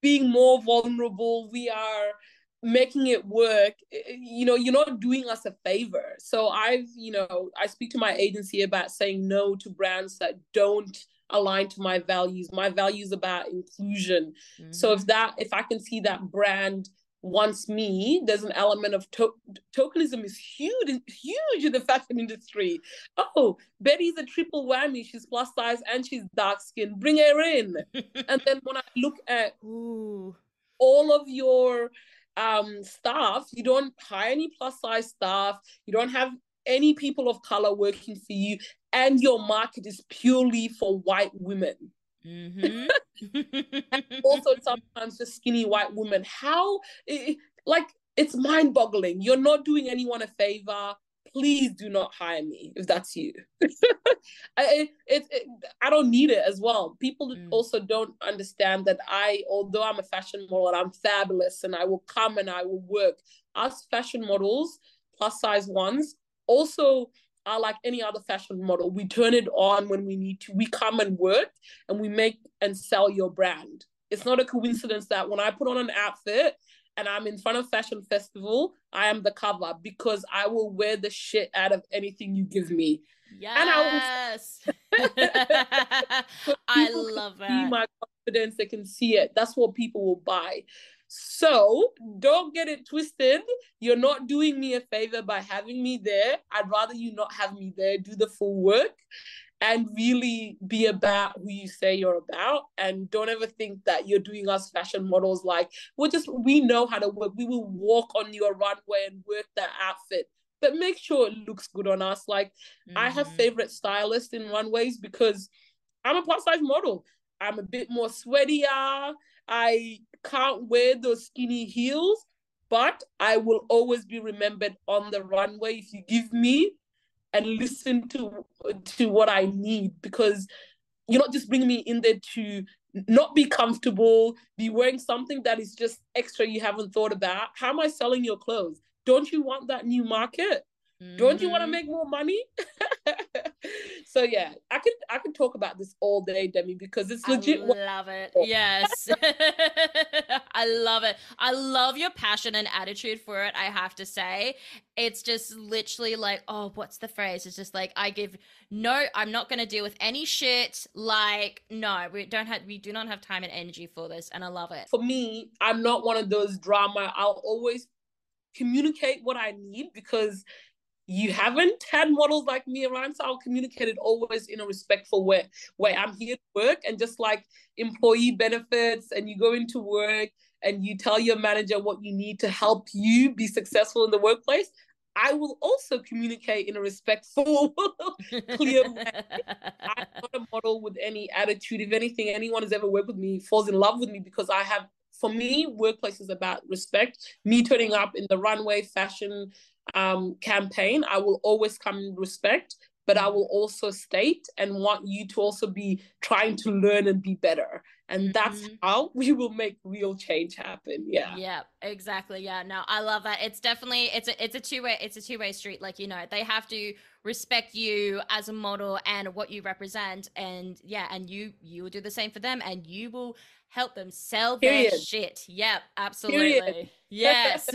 being 0.00 0.30
more 0.30 0.62
vulnerable. 0.62 1.50
We 1.50 1.68
are 1.68 2.12
making 2.62 3.06
it 3.06 3.24
work 3.26 3.74
eh, 3.92 3.98
eh, 4.08 4.16
you 4.18 4.44
know 4.44 4.56
you're 4.56 4.72
not 4.72 5.00
doing 5.00 5.28
us 5.28 5.46
a 5.46 5.54
favor 5.64 6.14
so 6.18 6.48
i've 6.48 6.88
you 6.96 7.12
know 7.12 7.50
i 7.60 7.66
speak 7.66 7.90
to 7.90 7.98
my 7.98 8.14
agency 8.14 8.62
about 8.62 8.90
saying 8.90 9.26
no 9.26 9.54
to 9.54 9.70
brands 9.70 10.18
that 10.18 10.38
don't 10.52 11.06
align 11.30 11.68
to 11.68 11.80
my 11.80 11.98
values 11.98 12.48
my 12.52 12.68
values 12.68 13.12
about 13.12 13.48
inclusion 13.48 14.32
mm-hmm. 14.60 14.72
so 14.72 14.92
if 14.92 15.00
mm-hmm. 15.00 15.06
that 15.06 15.34
if 15.38 15.52
i 15.52 15.62
can 15.62 15.78
see 15.78 16.00
that 16.00 16.20
brand 16.30 16.88
wants 17.22 17.68
me 17.68 18.22
there's 18.26 18.44
an 18.44 18.52
element 18.52 18.94
of 18.94 19.08
to- 19.10 19.34
tokenism 19.76 20.24
is 20.24 20.38
huge 20.38 21.00
huge 21.08 21.64
in 21.64 21.72
the 21.72 21.80
fashion 21.80 22.18
industry 22.18 22.80
oh 23.36 23.56
Bedi's 23.82 24.16
a 24.18 24.24
triple 24.24 24.66
whammy 24.66 25.04
she's 25.04 25.26
plus 25.26 25.48
size 25.54 25.82
and 25.92 26.06
she's 26.06 26.22
dark 26.36 26.60
skinned 26.60 26.98
bring 27.00 27.18
her 27.18 27.40
in 27.40 27.74
and 28.28 28.40
then 28.46 28.60
when 28.62 28.76
i 28.76 28.82
look 28.96 29.16
at 29.26 29.56
Ooh. 29.64 30.34
all 30.78 31.12
of 31.12 31.28
your 31.28 31.90
um, 32.38 32.82
staff, 32.84 33.48
you 33.52 33.62
don't 33.62 33.92
hire 34.00 34.30
any 34.30 34.48
plus 34.56 34.80
size 34.80 35.10
staff, 35.10 35.58
you 35.86 35.92
don't 35.92 36.10
have 36.10 36.32
any 36.66 36.94
people 36.94 37.28
of 37.28 37.42
color 37.42 37.74
working 37.74 38.16
for 38.16 38.32
you, 38.32 38.58
and 38.92 39.20
your 39.20 39.40
market 39.40 39.86
is 39.86 40.02
purely 40.08 40.68
for 40.68 40.98
white 41.00 41.30
women. 41.34 41.74
Mm-hmm. 42.24 42.86
also, 44.24 44.54
sometimes 44.62 45.18
just 45.18 45.36
skinny 45.36 45.64
white 45.64 45.94
women. 45.94 46.24
How, 46.26 46.80
like, 47.66 47.88
it's 48.16 48.36
mind 48.36 48.74
boggling. 48.74 49.20
You're 49.20 49.36
not 49.36 49.64
doing 49.64 49.88
anyone 49.88 50.22
a 50.22 50.26
favor 50.26 50.94
please 51.38 51.72
do 51.72 51.88
not 51.88 52.12
hire 52.14 52.42
me 52.42 52.72
if 52.74 52.86
that's 52.86 53.14
you. 53.14 53.32
I, 54.56 54.88
it, 55.06 55.24
it, 55.30 55.46
I 55.80 55.90
don't 55.90 56.10
need 56.10 56.30
it 56.30 56.42
as 56.46 56.60
well. 56.60 56.96
People 57.00 57.34
mm. 57.34 57.48
also 57.50 57.78
don't 57.80 58.14
understand 58.26 58.86
that 58.86 58.98
I, 59.06 59.44
although 59.48 59.82
I'm 59.82 59.98
a 59.98 60.02
fashion 60.02 60.46
model 60.50 60.68
and 60.68 60.76
I'm 60.76 60.90
fabulous 60.90 61.62
and 61.64 61.76
I 61.76 61.84
will 61.84 62.02
come 62.08 62.38
and 62.38 62.50
I 62.50 62.64
will 62.64 62.82
work, 62.86 63.18
us 63.54 63.86
fashion 63.90 64.26
models, 64.26 64.78
plus 65.16 65.40
size 65.40 65.68
ones, 65.68 66.16
also 66.46 67.10
are 67.46 67.60
like 67.60 67.76
any 67.84 68.02
other 68.02 68.20
fashion 68.20 68.62
model. 68.62 68.90
We 68.90 69.06
turn 69.06 69.34
it 69.34 69.48
on 69.54 69.88
when 69.88 70.04
we 70.04 70.16
need 70.16 70.40
to. 70.42 70.52
We 70.54 70.66
come 70.66 71.00
and 71.00 71.18
work 71.18 71.50
and 71.88 72.00
we 72.00 72.08
make 72.08 72.38
and 72.60 72.76
sell 72.76 73.08
your 73.08 73.30
brand. 73.30 73.86
It's 74.10 74.24
not 74.24 74.40
a 74.40 74.44
coincidence 74.44 75.06
that 75.08 75.28
when 75.28 75.40
I 75.40 75.50
put 75.50 75.68
on 75.68 75.78
an 75.78 75.90
outfit 75.90 76.54
and 76.98 77.08
I'm 77.08 77.28
in 77.28 77.38
front 77.38 77.56
of 77.56 77.68
fashion 77.70 78.02
festival, 78.02 78.74
I 78.92 79.06
am 79.06 79.22
the 79.22 79.30
cover 79.30 79.72
because 79.80 80.24
I 80.32 80.48
will 80.48 80.70
wear 80.70 80.96
the 80.96 81.10
shit 81.10 81.48
out 81.54 81.72
of 81.72 81.84
anything 81.92 82.34
you 82.34 82.44
give 82.44 82.70
me. 82.70 83.02
Yes. 83.38 84.60
I, 84.98 86.24
so 86.44 86.54
I 86.66 86.90
love 86.92 87.38
that. 87.38 87.70
my 87.70 87.86
confidence, 88.26 88.56
they 88.58 88.66
can 88.66 88.84
see 88.84 89.16
it. 89.16 89.32
That's 89.36 89.56
what 89.56 89.74
people 89.74 90.04
will 90.04 90.22
buy. 90.26 90.64
So 91.06 91.92
don't 92.18 92.52
get 92.52 92.68
it 92.68 92.86
twisted. 92.88 93.42
You're 93.78 93.96
not 93.96 94.26
doing 94.26 94.58
me 94.58 94.74
a 94.74 94.80
favor 94.80 95.22
by 95.22 95.40
having 95.40 95.82
me 95.82 96.00
there. 96.02 96.38
I'd 96.50 96.68
rather 96.68 96.94
you 96.94 97.14
not 97.14 97.32
have 97.32 97.54
me 97.54 97.72
there. 97.76 97.98
Do 97.98 98.16
the 98.16 98.26
full 98.26 98.60
work 98.60 98.96
and 99.60 99.88
really 99.96 100.56
be 100.66 100.86
about 100.86 101.32
who 101.36 101.50
you 101.50 101.68
say 101.68 101.94
you're 101.94 102.22
about. 102.30 102.64
And 102.76 103.10
don't 103.10 103.28
ever 103.28 103.46
think 103.46 103.84
that 103.86 104.08
you're 104.08 104.20
doing 104.20 104.48
us 104.48 104.70
fashion 104.70 105.08
models. 105.08 105.44
Like 105.44 105.70
we're 105.96 106.08
just 106.08 106.28
we 106.32 106.60
know 106.60 106.86
how 106.86 106.98
to 106.98 107.08
work. 107.08 107.32
We 107.36 107.46
will 107.46 107.66
walk 107.66 108.14
on 108.14 108.32
your 108.32 108.54
runway 108.54 109.06
and 109.10 109.24
work 109.28 109.46
that 109.56 109.70
outfit. 109.82 110.26
But 110.60 110.74
make 110.74 110.98
sure 110.98 111.28
it 111.28 111.48
looks 111.48 111.68
good 111.68 111.88
on 111.88 112.02
us. 112.02 112.24
Like 112.28 112.48
mm-hmm. 112.88 112.98
i 112.98 113.10
have 113.10 113.26
mm-hmm. 113.26 113.36
favorite 113.36 113.70
stylists 113.70 114.32
in 114.32 114.48
runways 114.48 114.98
because 114.98 115.48
i'm 116.04 116.16
a 116.16 116.22
plus 116.22 116.44
size 116.44 116.62
model. 116.62 117.04
I'm 117.40 117.58
a 117.58 117.62
bit 117.62 117.88
more 117.90 118.08
sweatier. 118.08 119.12
I 119.46 119.98
can't 120.24 120.66
wear 120.68 120.96
those 120.96 121.26
skinny 121.26 121.64
heels 121.64 122.24
but 122.70 123.02
I 123.18 123.38
will 123.38 123.64
always 123.68 124.04
be 124.04 124.20
remembered 124.20 124.76
on 124.86 125.10
the 125.10 125.22
runway. 125.24 125.76
If 125.76 125.92
you 125.92 126.02
give 126.06 126.32
me 126.32 126.72
and 127.32 127.46
listen 127.46 128.08
to 128.08 128.44
to 128.84 129.08
what 129.08 129.28
I 129.28 129.46
need 129.46 129.92
because 130.02 130.46
you're 131.08 131.20
not 131.20 131.32
just 131.32 131.48
bringing 131.48 131.68
me 131.68 131.76
in 131.76 132.00
there 132.00 132.18
to 132.34 132.64
not 133.06 133.34
be 133.34 133.44
comfortable, 133.44 134.36
be 134.56 134.70
wearing 134.70 134.98
something 134.98 135.42
that 135.44 135.60
is 135.60 135.74
just 135.74 136.00
extra 136.14 136.46
you 136.46 136.60
haven't 136.60 136.92
thought 136.92 137.12
about. 137.12 137.48
How 137.54 137.70
am 137.70 137.80
I 137.80 137.88
selling 137.88 138.24
your 138.24 138.36
clothes? 138.36 138.80
Don't 139.04 139.30
you 139.30 139.42
want 139.42 139.68
that 139.68 139.86
new 139.86 140.04
market? 140.04 140.64
Mm-hmm. 141.02 141.16
Don't 141.16 141.40
you 141.40 141.48
want 141.48 141.60
to 141.60 141.64
mm-hmm. 141.64 141.72
make 141.72 141.86
more 141.86 142.06
money? 142.06 142.42
so 144.06 144.22
yeah, 144.22 144.52
I 144.70 144.80
can 144.80 144.92
I 145.08 145.18
can 145.18 145.32
talk 145.32 145.54
about 145.54 145.78
this 145.78 145.94
all 146.00 146.22
day, 146.22 146.48
Demi, 146.48 146.74
because 146.74 147.10
it's 147.10 147.26
legit. 147.28 147.60
I 147.60 147.64
love 147.66 148.08
it. 148.08 148.32
Yes. 148.36 149.08
I 150.58 150.66
love 150.66 151.04
it. 151.04 151.16
I 151.38 151.52
love 151.52 151.96
your 151.96 152.10
passion 152.10 152.56
and 152.56 152.66
attitude 152.76 153.20
for 153.20 153.44
it, 153.44 153.54
I 153.56 153.66
have 153.66 153.94
to 153.94 154.04
say. 154.04 154.56
It's 154.96 155.22
just 155.22 155.54
literally 155.54 156.16
like, 156.16 156.42
oh, 156.48 156.72
what's 156.74 156.98
the 156.98 157.06
phrase? 157.06 157.46
It's 157.46 157.54
just 157.54 157.74
like 157.74 157.92
I 157.94 158.10
give 158.10 158.36
no, 158.68 159.04
I'm 159.14 159.30
not 159.30 159.48
gonna 159.48 159.66
deal 159.66 159.84
with 159.84 159.94
any 160.00 160.24
shit. 160.24 160.84
Like, 160.94 161.62
no, 161.70 162.08
we 162.12 162.26
don't 162.26 162.46
have 162.46 162.62
we 162.66 162.78
do 162.78 162.92
not 162.92 163.06
have 163.06 163.20
time 163.20 163.44
and 163.44 163.52
energy 163.52 163.86
for 163.86 164.08
this, 164.08 164.30
and 164.32 164.42
I 164.44 164.48
love 164.48 164.72
it. 164.72 164.88
For 164.90 165.00
me, 165.00 165.52
I'm 165.60 165.80
not 165.80 166.04
one 166.04 166.16
of 166.16 166.28
those 166.28 166.58
drama. 166.58 167.12
I'll 167.14 167.40
always 167.44 167.86
communicate 168.56 169.20
what 169.22 169.36
I 169.36 169.54
need 169.56 169.90
because 169.94 170.44
you 171.06 171.32
haven't 171.32 171.84
had 171.88 172.10
models 172.10 172.46
like 172.46 172.66
me 172.66 172.84
around, 172.84 173.14
so 173.14 173.24
I'll 173.24 173.38
communicate 173.38 173.86
it 173.86 173.96
always 173.98 174.48
in 174.48 174.58
a 174.58 174.66
respectful 174.66 175.24
way. 175.24 175.48
Way 175.78 175.94
I'm 175.94 176.16
here 176.16 176.34
to 176.34 176.66
work, 176.66 176.78
and 176.84 176.98
just 176.98 177.20
like 177.20 177.44
employee 177.76 178.32
benefits, 178.32 179.12
and 179.12 179.28
you 179.28 179.38
go 179.38 179.52
into 179.52 179.78
work 179.78 180.30
and 180.62 180.84
you 180.84 180.96
tell 180.96 181.18
your 181.18 181.38
manager 181.38 181.78
what 181.78 182.02
you 182.02 182.12
need 182.12 182.40
to 182.40 182.48
help 182.48 182.88
you 182.92 183.34
be 183.34 183.46
successful 183.46 184.04
in 184.04 184.10
the 184.10 184.18
workplace. 184.18 184.70
I 185.16 185.32
will 185.32 185.58
also 185.60 185.98
communicate 185.98 186.68
in 186.68 186.76
a 186.76 186.80
respectful, 186.80 187.74
clear 188.50 188.82
way. 188.92 189.04
I'm 189.82 190.06
not 190.14 190.30
a 190.34 190.40
model 190.52 190.80
with 190.80 190.96
any 191.02 191.28
attitude. 191.32 191.80
If 191.80 191.92
anything, 191.92 192.28
anyone 192.28 192.62
has 192.62 192.72
ever 192.72 192.88
worked 192.88 193.08
with 193.08 193.16
me 193.16 193.40
falls 193.40 193.68
in 193.68 193.74
love 193.74 193.98
with 193.98 194.10
me 194.10 194.20
because 194.20 194.48
I 194.48 194.62
have 194.62 194.86
for 195.20 195.30
me, 195.30 195.66
workplace 195.66 196.20
is 196.20 196.30
about 196.30 196.62
respect. 196.68 197.18
Me 197.44 197.62
turning 197.62 197.92
up 197.92 198.12
in 198.14 198.26
the 198.30 198.38
runway 198.38 198.82
fashion 198.82 199.50
um, 199.94 200.36
campaign, 200.40 201.04
I 201.08 201.18
will 201.18 201.40
always 201.42 201.76
come 201.76 201.98
in 201.98 202.14
respect, 202.16 202.76
but 203.06 203.16
I 203.16 203.26
will 203.28 203.48
also 203.50 203.90
state 203.90 204.46
and 204.58 204.74
want 204.74 205.08
you 205.08 205.26
to 205.28 205.40
also 205.40 205.66
be 205.66 206.02
trying 206.20 206.56
to 206.56 206.70
learn 206.70 207.08
and 207.08 207.20
be 207.20 207.34
better. 207.34 207.82
And 208.08 208.32
that's 208.32 208.62
mm-hmm. 208.62 208.74
how 208.82 209.10
we 209.14 209.32
will 209.32 209.50
make 209.50 209.78
real 209.84 210.14
change 210.16 210.56
happen. 210.56 211.04
Yeah. 211.06 211.36
Yeah, 211.36 211.60
exactly. 211.82 212.42
Yeah. 212.42 212.62
No, 212.62 212.82
I 212.86 213.00
love 213.00 213.22
that. 213.24 213.38
It's 213.42 213.60
definitely 213.60 214.06
it's 214.06 214.28
a 214.28 214.44
it's 214.44 214.54
a 214.54 214.60
two 214.60 214.82
way 214.82 214.96
it's 215.00 215.16
a 215.16 215.22
two 215.22 215.38
way 215.38 215.52
street. 215.52 215.82
Like, 215.82 215.98
you 215.98 216.06
know, 216.06 216.24
they 216.30 216.42
have 216.42 216.66
to 216.68 216.94
respect 217.24 217.74
you 217.74 218.20
as 218.30 218.48
a 218.48 218.52
model 218.52 218.98
and 219.06 219.34
what 219.34 219.50
you 219.50 219.62
represent. 219.62 220.30
And 220.36 220.80
yeah, 220.82 221.06
and 221.10 221.28
you 221.28 221.52
you 221.60 221.82
will 221.82 221.90
do 221.90 222.00
the 222.00 222.10
same 222.10 222.30
for 222.30 222.38
them 222.38 222.62
and 222.64 222.86
you 222.86 223.10
will 223.10 223.36
help 223.68 223.94
them 223.94 224.10
sell 224.10 224.58
Period. 224.58 224.92
their 224.92 224.98
shit. 224.98 225.44
Yep, 225.46 225.82
absolutely. 225.96 226.60
Period. 226.60 226.90
Yes. 227.10 227.68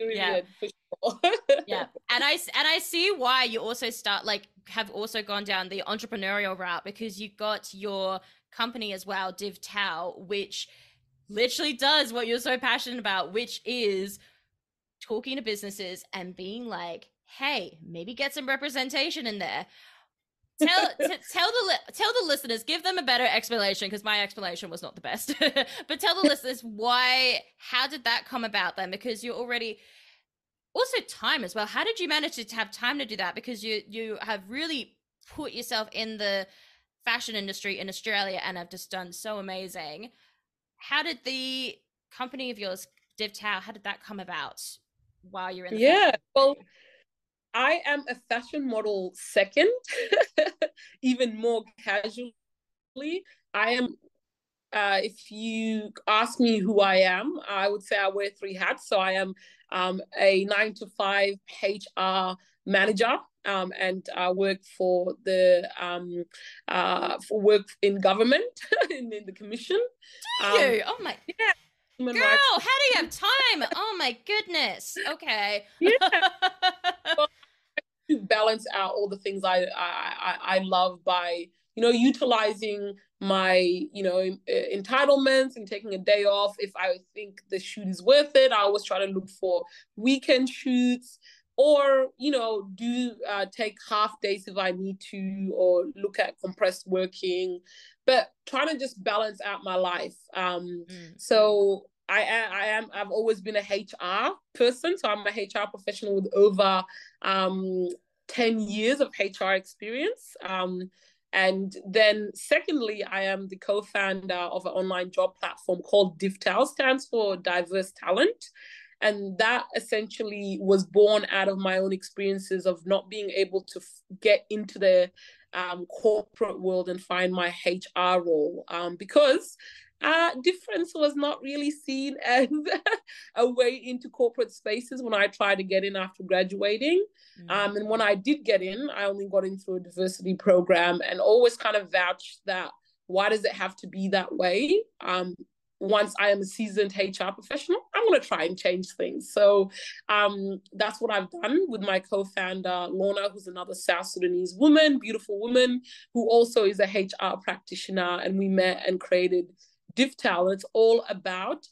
yeah. 0.00 0.40
Sure. 0.60 1.20
yeah. 1.66 1.86
And 2.10 2.24
I 2.24 2.32
and 2.32 2.66
I 2.68 2.78
see 2.78 3.12
why 3.14 3.44
you 3.44 3.60
also 3.60 3.90
start 3.90 4.24
like 4.24 4.48
have 4.68 4.90
also 4.90 5.22
gone 5.22 5.44
down 5.44 5.68
the 5.68 5.82
entrepreneurial 5.86 6.58
route 6.58 6.84
because 6.84 7.20
you 7.20 7.30
got 7.36 7.72
your 7.72 8.20
company 8.50 8.92
as 8.92 9.06
well, 9.06 9.32
DivTal, 9.32 10.26
which 10.26 10.68
literally 11.28 11.74
does 11.74 12.12
what 12.12 12.26
you're 12.26 12.38
so 12.38 12.58
passionate 12.58 12.98
about, 12.98 13.32
which 13.32 13.60
is 13.64 14.18
talking 15.00 15.36
to 15.36 15.42
businesses 15.42 16.04
and 16.12 16.36
being 16.36 16.66
like, 16.66 17.08
hey, 17.26 17.78
maybe 17.86 18.14
get 18.14 18.34
some 18.34 18.48
representation 18.48 19.26
in 19.26 19.38
there. 19.38 19.66
Tell 20.60 20.88
t- 21.00 21.16
tell 21.30 21.50
the 21.50 21.66
li- 21.66 21.92
tell 21.92 22.12
the 22.20 22.26
listeners 22.26 22.64
give 22.64 22.82
them 22.82 22.98
a 22.98 23.02
better 23.02 23.26
explanation 23.26 23.86
because 23.86 24.02
my 24.02 24.22
explanation 24.22 24.70
was 24.70 24.82
not 24.82 24.94
the 24.94 25.00
best. 25.00 25.34
But 25.88 26.00
tell 26.00 26.20
the 26.20 26.28
listeners 26.28 26.62
why 26.62 27.40
how 27.58 27.86
did 27.86 28.04
that 28.04 28.24
come 28.26 28.44
about 28.44 28.76
then? 28.76 28.90
Because 28.90 29.22
you're 29.22 29.36
already 29.36 29.78
also 30.74 30.98
time 31.08 31.44
as 31.44 31.54
well. 31.54 31.66
How 31.66 31.84
did 31.84 32.00
you 32.00 32.08
manage 32.08 32.36
to 32.36 32.56
have 32.56 32.70
time 32.70 32.98
to 32.98 33.04
do 33.04 33.16
that? 33.16 33.34
Because 33.34 33.62
you 33.62 33.82
you 33.88 34.18
have 34.20 34.42
really 34.48 34.96
put 35.28 35.52
yourself 35.52 35.88
in 35.92 36.16
the 36.16 36.46
fashion 37.08 37.34
industry 37.34 37.78
in 37.78 37.88
australia 37.88 38.38
and 38.44 38.58
have 38.58 38.68
just 38.68 38.90
done 38.90 39.10
so 39.12 39.38
amazing 39.38 40.10
how 40.76 41.02
did 41.02 41.18
the 41.24 41.74
company 42.14 42.50
of 42.50 42.58
yours 42.58 42.86
DivTal 43.18 43.62
how 43.62 43.72
did 43.72 43.84
that 43.84 44.02
come 44.02 44.20
about 44.20 44.60
while 45.30 45.50
you're 45.50 45.66
in 45.66 45.74
the 45.74 45.80
yeah 45.80 46.12
well 46.34 46.54
I 47.54 47.80
am 47.86 48.04
a 48.08 48.14
fashion 48.28 48.68
model 48.68 49.12
second, 49.14 49.70
even 51.02 51.40
more 51.40 51.64
casually. 51.82 52.34
I 53.54 53.70
am, 53.70 53.96
uh, 54.72 55.00
if 55.02 55.30
you 55.30 55.90
ask 56.06 56.38
me 56.38 56.58
who 56.58 56.80
I 56.80 56.96
am, 56.96 57.40
I 57.48 57.68
would 57.68 57.82
say 57.82 57.96
I 57.96 58.08
wear 58.08 58.28
three 58.38 58.54
hats. 58.54 58.86
So 58.86 58.98
I 58.98 59.12
am 59.12 59.34
um, 59.72 60.00
a 60.16 60.44
nine 60.44 60.74
to 60.74 60.86
five 60.96 61.34
HR 61.62 62.36
manager 62.66 63.18
um, 63.48 63.72
and 63.78 64.06
I 64.14 64.30
work 64.30 64.58
for 64.76 65.14
the 65.24 65.68
um, 65.80 66.24
uh, 66.68 67.18
for 67.26 67.40
work 67.40 67.68
in 67.82 68.00
government 68.00 68.60
in, 68.90 69.12
in 69.12 69.24
the 69.26 69.32
commission. 69.32 69.80
Do 70.40 70.46
you? 70.48 70.82
Um, 70.82 70.94
oh 70.98 71.02
my! 71.02 71.16
Yeah. 71.26 71.52
Girl, 72.00 72.14
how 72.14 72.58
do 72.60 72.84
you 72.90 72.94
have 72.96 73.10
time? 73.10 73.68
oh 73.74 73.96
my 73.98 74.16
goodness. 74.24 74.94
Okay. 75.10 75.64
Yeah. 75.80 75.90
well, 77.16 77.28
to 78.08 78.20
balance 78.20 78.66
out 78.72 78.92
all 78.92 79.08
the 79.08 79.18
things 79.18 79.42
I, 79.44 79.66
I 79.76 80.36
I 80.42 80.58
love 80.62 81.04
by 81.04 81.46
you 81.74 81.82
know 81.82 81.90
utilizing 81.90 82.94
my 83.20 83.56
you 83.92 84.04
know 84.04 84.36
entitlements 84.72 85.56
and 85.56 85.66
taking 85.66 85.94
a 85.94 85.98
day 85.98 86.24
off 86.24 86.54
if 86.60 86.70
I 86.76 86.98
think 87.14 87.40
the 87.50 87.58
shoot 87.58 87.88
is 87.88 88.02
worth 88.02 88.36
it. 88.36 88.52
I 88.52 88.60
always 88.60 88.84
try 88.84 89.04
to 89.04 89.12
look 89.12 89.28
for 89.28 89.64
weekend 89.96 90.48
shoots 90.48 91.18
or 91.58 92.06
you 92.16 92.30
know 92.30 92.70
do 92.76 93.12
uh, 93.28 93.44
take 93.52 93.76
half 93.90 94.18
days 94.22 94.46
if 94.46 94.56
I 94.56 94.70
need 94.70 95.00
to 95.10 95.52
or 95.54 95.86
look 95.96 96.18
at 96.18 96.40
compressed 96.40 96.86
working, 96.86 97.60
but 98.06 98.32
trying 98.46 98.68
to 98.68 98.78
just 98.78 99.02
balance 99.02 99.40
out 99.44 99.64
my 99.64 99.74
life. 99.74 100.16
Um, 100.34 100.86
mm. 100.88 101.12
So 101.16 101.86
I 102.08 102.20
am, 102.20 102.52
I 102.52 102.66
am 102.66 102.86
I've 102.94 103.10
always 103.10 103.40
been 103.40 103.56
a 103.56 103.60
HR 103.60 104.36
person, 104.54 104.96
so 104.96 105.08
I'm 105.08 105.26
a 105.26 105.30
HR 105.30 105.66
professional 105.68 106.14
with 106.14 106.32
over 106.32 106.84
um, 107.22 107.88
10 108.28 108.60
years 108.60 109.00
of 109.00 109.12
HR 109.18 109.52
experience. 109.52 110.36
Um, 110.46 110.90
and 111.32 111.74
then 111.86 112.30
secondly, 112.34 113.04
I 113.04 113.22
am 113.24 113.48
the 113.48 113.56
co-founder 113.56 114.34
of 114.34 114.64
an 114.64 114.72
online 114.72 115.10
job 115.10 115.34
platform 115.36 115.82
called 115.82 116.18
DivTal, 116.18 116.66
stands 116.68 117.04
for 117.04 117.36
Diverse 117.36 117.92
Talent. 117.92 118.50
And 119.00 119.38
that 119.38 119.66
essentially 119.76 120.58
was 120.60 120.84
born 120.84 121.26
out 121.30 121.48
of 121.48 121.58
my 121.58 121.78
own 121.78 121.92
experiences 121.92 122.66
of 122.66 122.84
not 122.86 123.08
being 123.08 123.30
able 123.30 123.62
to 123.62 123.80
f- 123.80 124.20
get 124.20 124.44
into 124.50 124.78
the 124.78 125.10
um, 125.52 125.86
corporate 125.86 126.60
world 126.60 126.88
and 126.88 127.00
find 127.00 127.32
my 127.32 127.54
HR 127.64 128.20
role 128.20 128.64
um, 128.68 128.96
because 128.96 129.56
uh, 130.00 130.30
difference 130.42 130.92
was 130.94 131.16
not 131.16 131.42
really 131.42 131.70
seen 131.70 132.16
as 132.24 132.48
a 133.36 133.48
way 133.48 133.80
into 133.82 134.08
corporate 134.08 134.52
spaces 134.52 135.02
when 135.02 135.14
I 135.14 135.26
tried 135.26 135.56
to 135.56 135.64
get 135.64 135.84
in 135.84 135.96
after 135.96 136.22
graduating. 136.22 137.04
Mm-hmm. 137.40 137.50
Um, 137.50 137.76
and 137.76 137.88
when 137.88 138.00
I 138.00 138.14
did 138.14 138.44
get 138.44 138.62
in, 138.62 138.90
I 138.90 139.04
only 139.04 139.28
got 139.28 139.44
in 139.44 139.58
through 139.58 139.76
a 139.76 139.80
diversity 139.80 140.34
program 140.34 141.00
and 141.06 141.20
always 141.20 141.56
kind 141.56 141.76
of 141.76 141.90
vouched 141.90 142.40
that 142.46 142.70
why 143.06 143.30
does 143.30 143.44
it 143.44 143.52
have 143.52 143.74
to 143.76 143.86
be 143.86 144.08
that 144.08 144.36
way? 144.36 144.82
Um, 145.00 145.34
once 145.80 146.14
I 146.18 146.30
am 146.30 146.40
a 146.40 146.44
seasoned 146.44 146.94
HR 146.96 147.30
professional, 147.32 147.80
I'm 147.94 148.06
going 148.06 148.20
to 148.20 148.26
try 148.26 148.44
and 148.44 148.58
change 148.58 148.94
things. 148.96 149.32
So 149.32 149.70
um, 150.08 150.60
that's 150.72 151.00
what 151.00 151.12
I've 151.12 151.30
done 151.30 151.66
with 151.68 151.82
my 151.82 152.00
co 152.00 152.24
founder, 152.24 152.88
Lorna, 152.90 153.28
who's 153.32 153.46
another 153.46 153.74
South 153.74 154.06
Sudanese 154.06 154.54
woman, 154.54 154.98
beautiful 154.98 155.40
woman, 155.40 155.82
who 156.14 156.28
also 156.28 156.64
is 156.64 156.80
a 156.80 156.84
HR 156.84 157.36
practitioner. 157.42 158.20
And 158.22 158.38
we 158.38 158.48
met 158.48 158.82
and 158.86 159.00
created 159.00 159.46
DivTal. 159.96 160.52
It's 160.52 160.64
all 160.72 161.04
about 161.08 161.66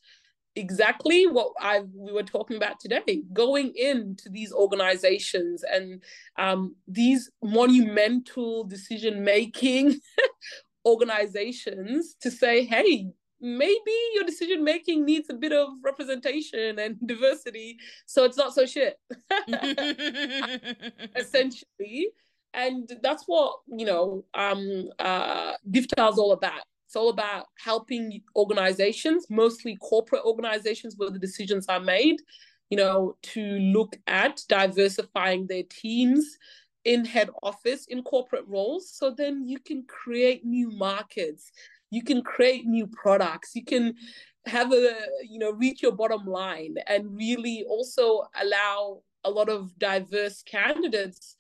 exactly 0.57 1.27
what 1.27 1.53
I 1.61 1.81
we 1.95 2.12
were 2.12 2.23
talking 2.23 2.57
about 2.57 2.81
today. 2.81 3.23
Going 3.33 3.73
into 3.77 4.29
these 4.29 4.53
organizations 4.53 5.62
and 5.62 6.03
um, 6.38 6.77
these 6.88 7.31
monumental 7.42 8.64
decision 8.64 9.23
making 9.25 10.01
organizations 10.87 12.16
to 12.23 12.31
say, 12.31 12.64
hey, 12.64 13.11
maybe 13.40 13.92
your 14.14 14.25
decision 14.25 14.64
making 14.64 15.05
needs 15.05 15.29
a 15.31 15.35
bit 15.35 15.53
of 15.53 15.68
representation 15.85 16.79
and 16.79 16.96
diversity 17.07 17.79
so 18.07 18.25
it's 18.25 18.37
not 18.37 18.55
so 18.55 18.64
shit 18.66 18.99
essentially 21.16 22.09
and 22.55 22.90
that's 23.03 23.25
what 23.27 23.59
you 23.68 23.85
know 23.85 24.25
um 24.35 24.88
uh 24.99 25.53
DivTal's 25.70 26.18
all 26.18 26.33
about 26.33 26.62
It's 26.87 26.96
all 26.96 27.09
about 27.11 27.46
helping 27.59 28.22
organizations, 28.37 29.27
mostly 29.29 29.77
corporate 29.77 30.22
organizations 30.25 30.94
where 30.96 31.11
the 31.11 31.18
decisions 31.18 31.66
are 31.68 31.81
made, 31.81 32.22
you 32.70 32.77
know, 32.77 33.16
to 33.35 33.42
look 33.42 33.96
at 34.07 34.40
diversifying 34.49 35.46
their 35.49 35.64
teams 35.64 36.38
in 36.85 37.05
head 37.05 37.29
office, 37.42 37.87
in 37.87 38.03
corporate 38.05 38.46
roles. 38.46 38.88
So 38.90 39.11
then 39.11 39.49
you 39.49 39.59
can 39.59 39.83
create 39.88 40.44
new 40.44 40.70
markets, 40.70 41.51
you 41.90 42.03
can 42.03 42.22
create 42.22 42.66
new 42.66 42.87
products, 42.87 43.53
you 43.55 43.64
can 43.64 43.94
have 44.46 44.72
a, 44.72 44.96
you 45.29 45.38
know, 45.38 45.51
reach 45.51 45.83
your 45.83 45.92
bottom 45.92 46.25
line 46.25 46.77
and 46.87 47.16
really 47.16 47.64
also 47.68 48.22
allow 48.40 49.03
a 49.25 49.31
lot 49.31 49.49
of 49.49 49.77
diverse 49.79 50.42
candidates 50.42 51.37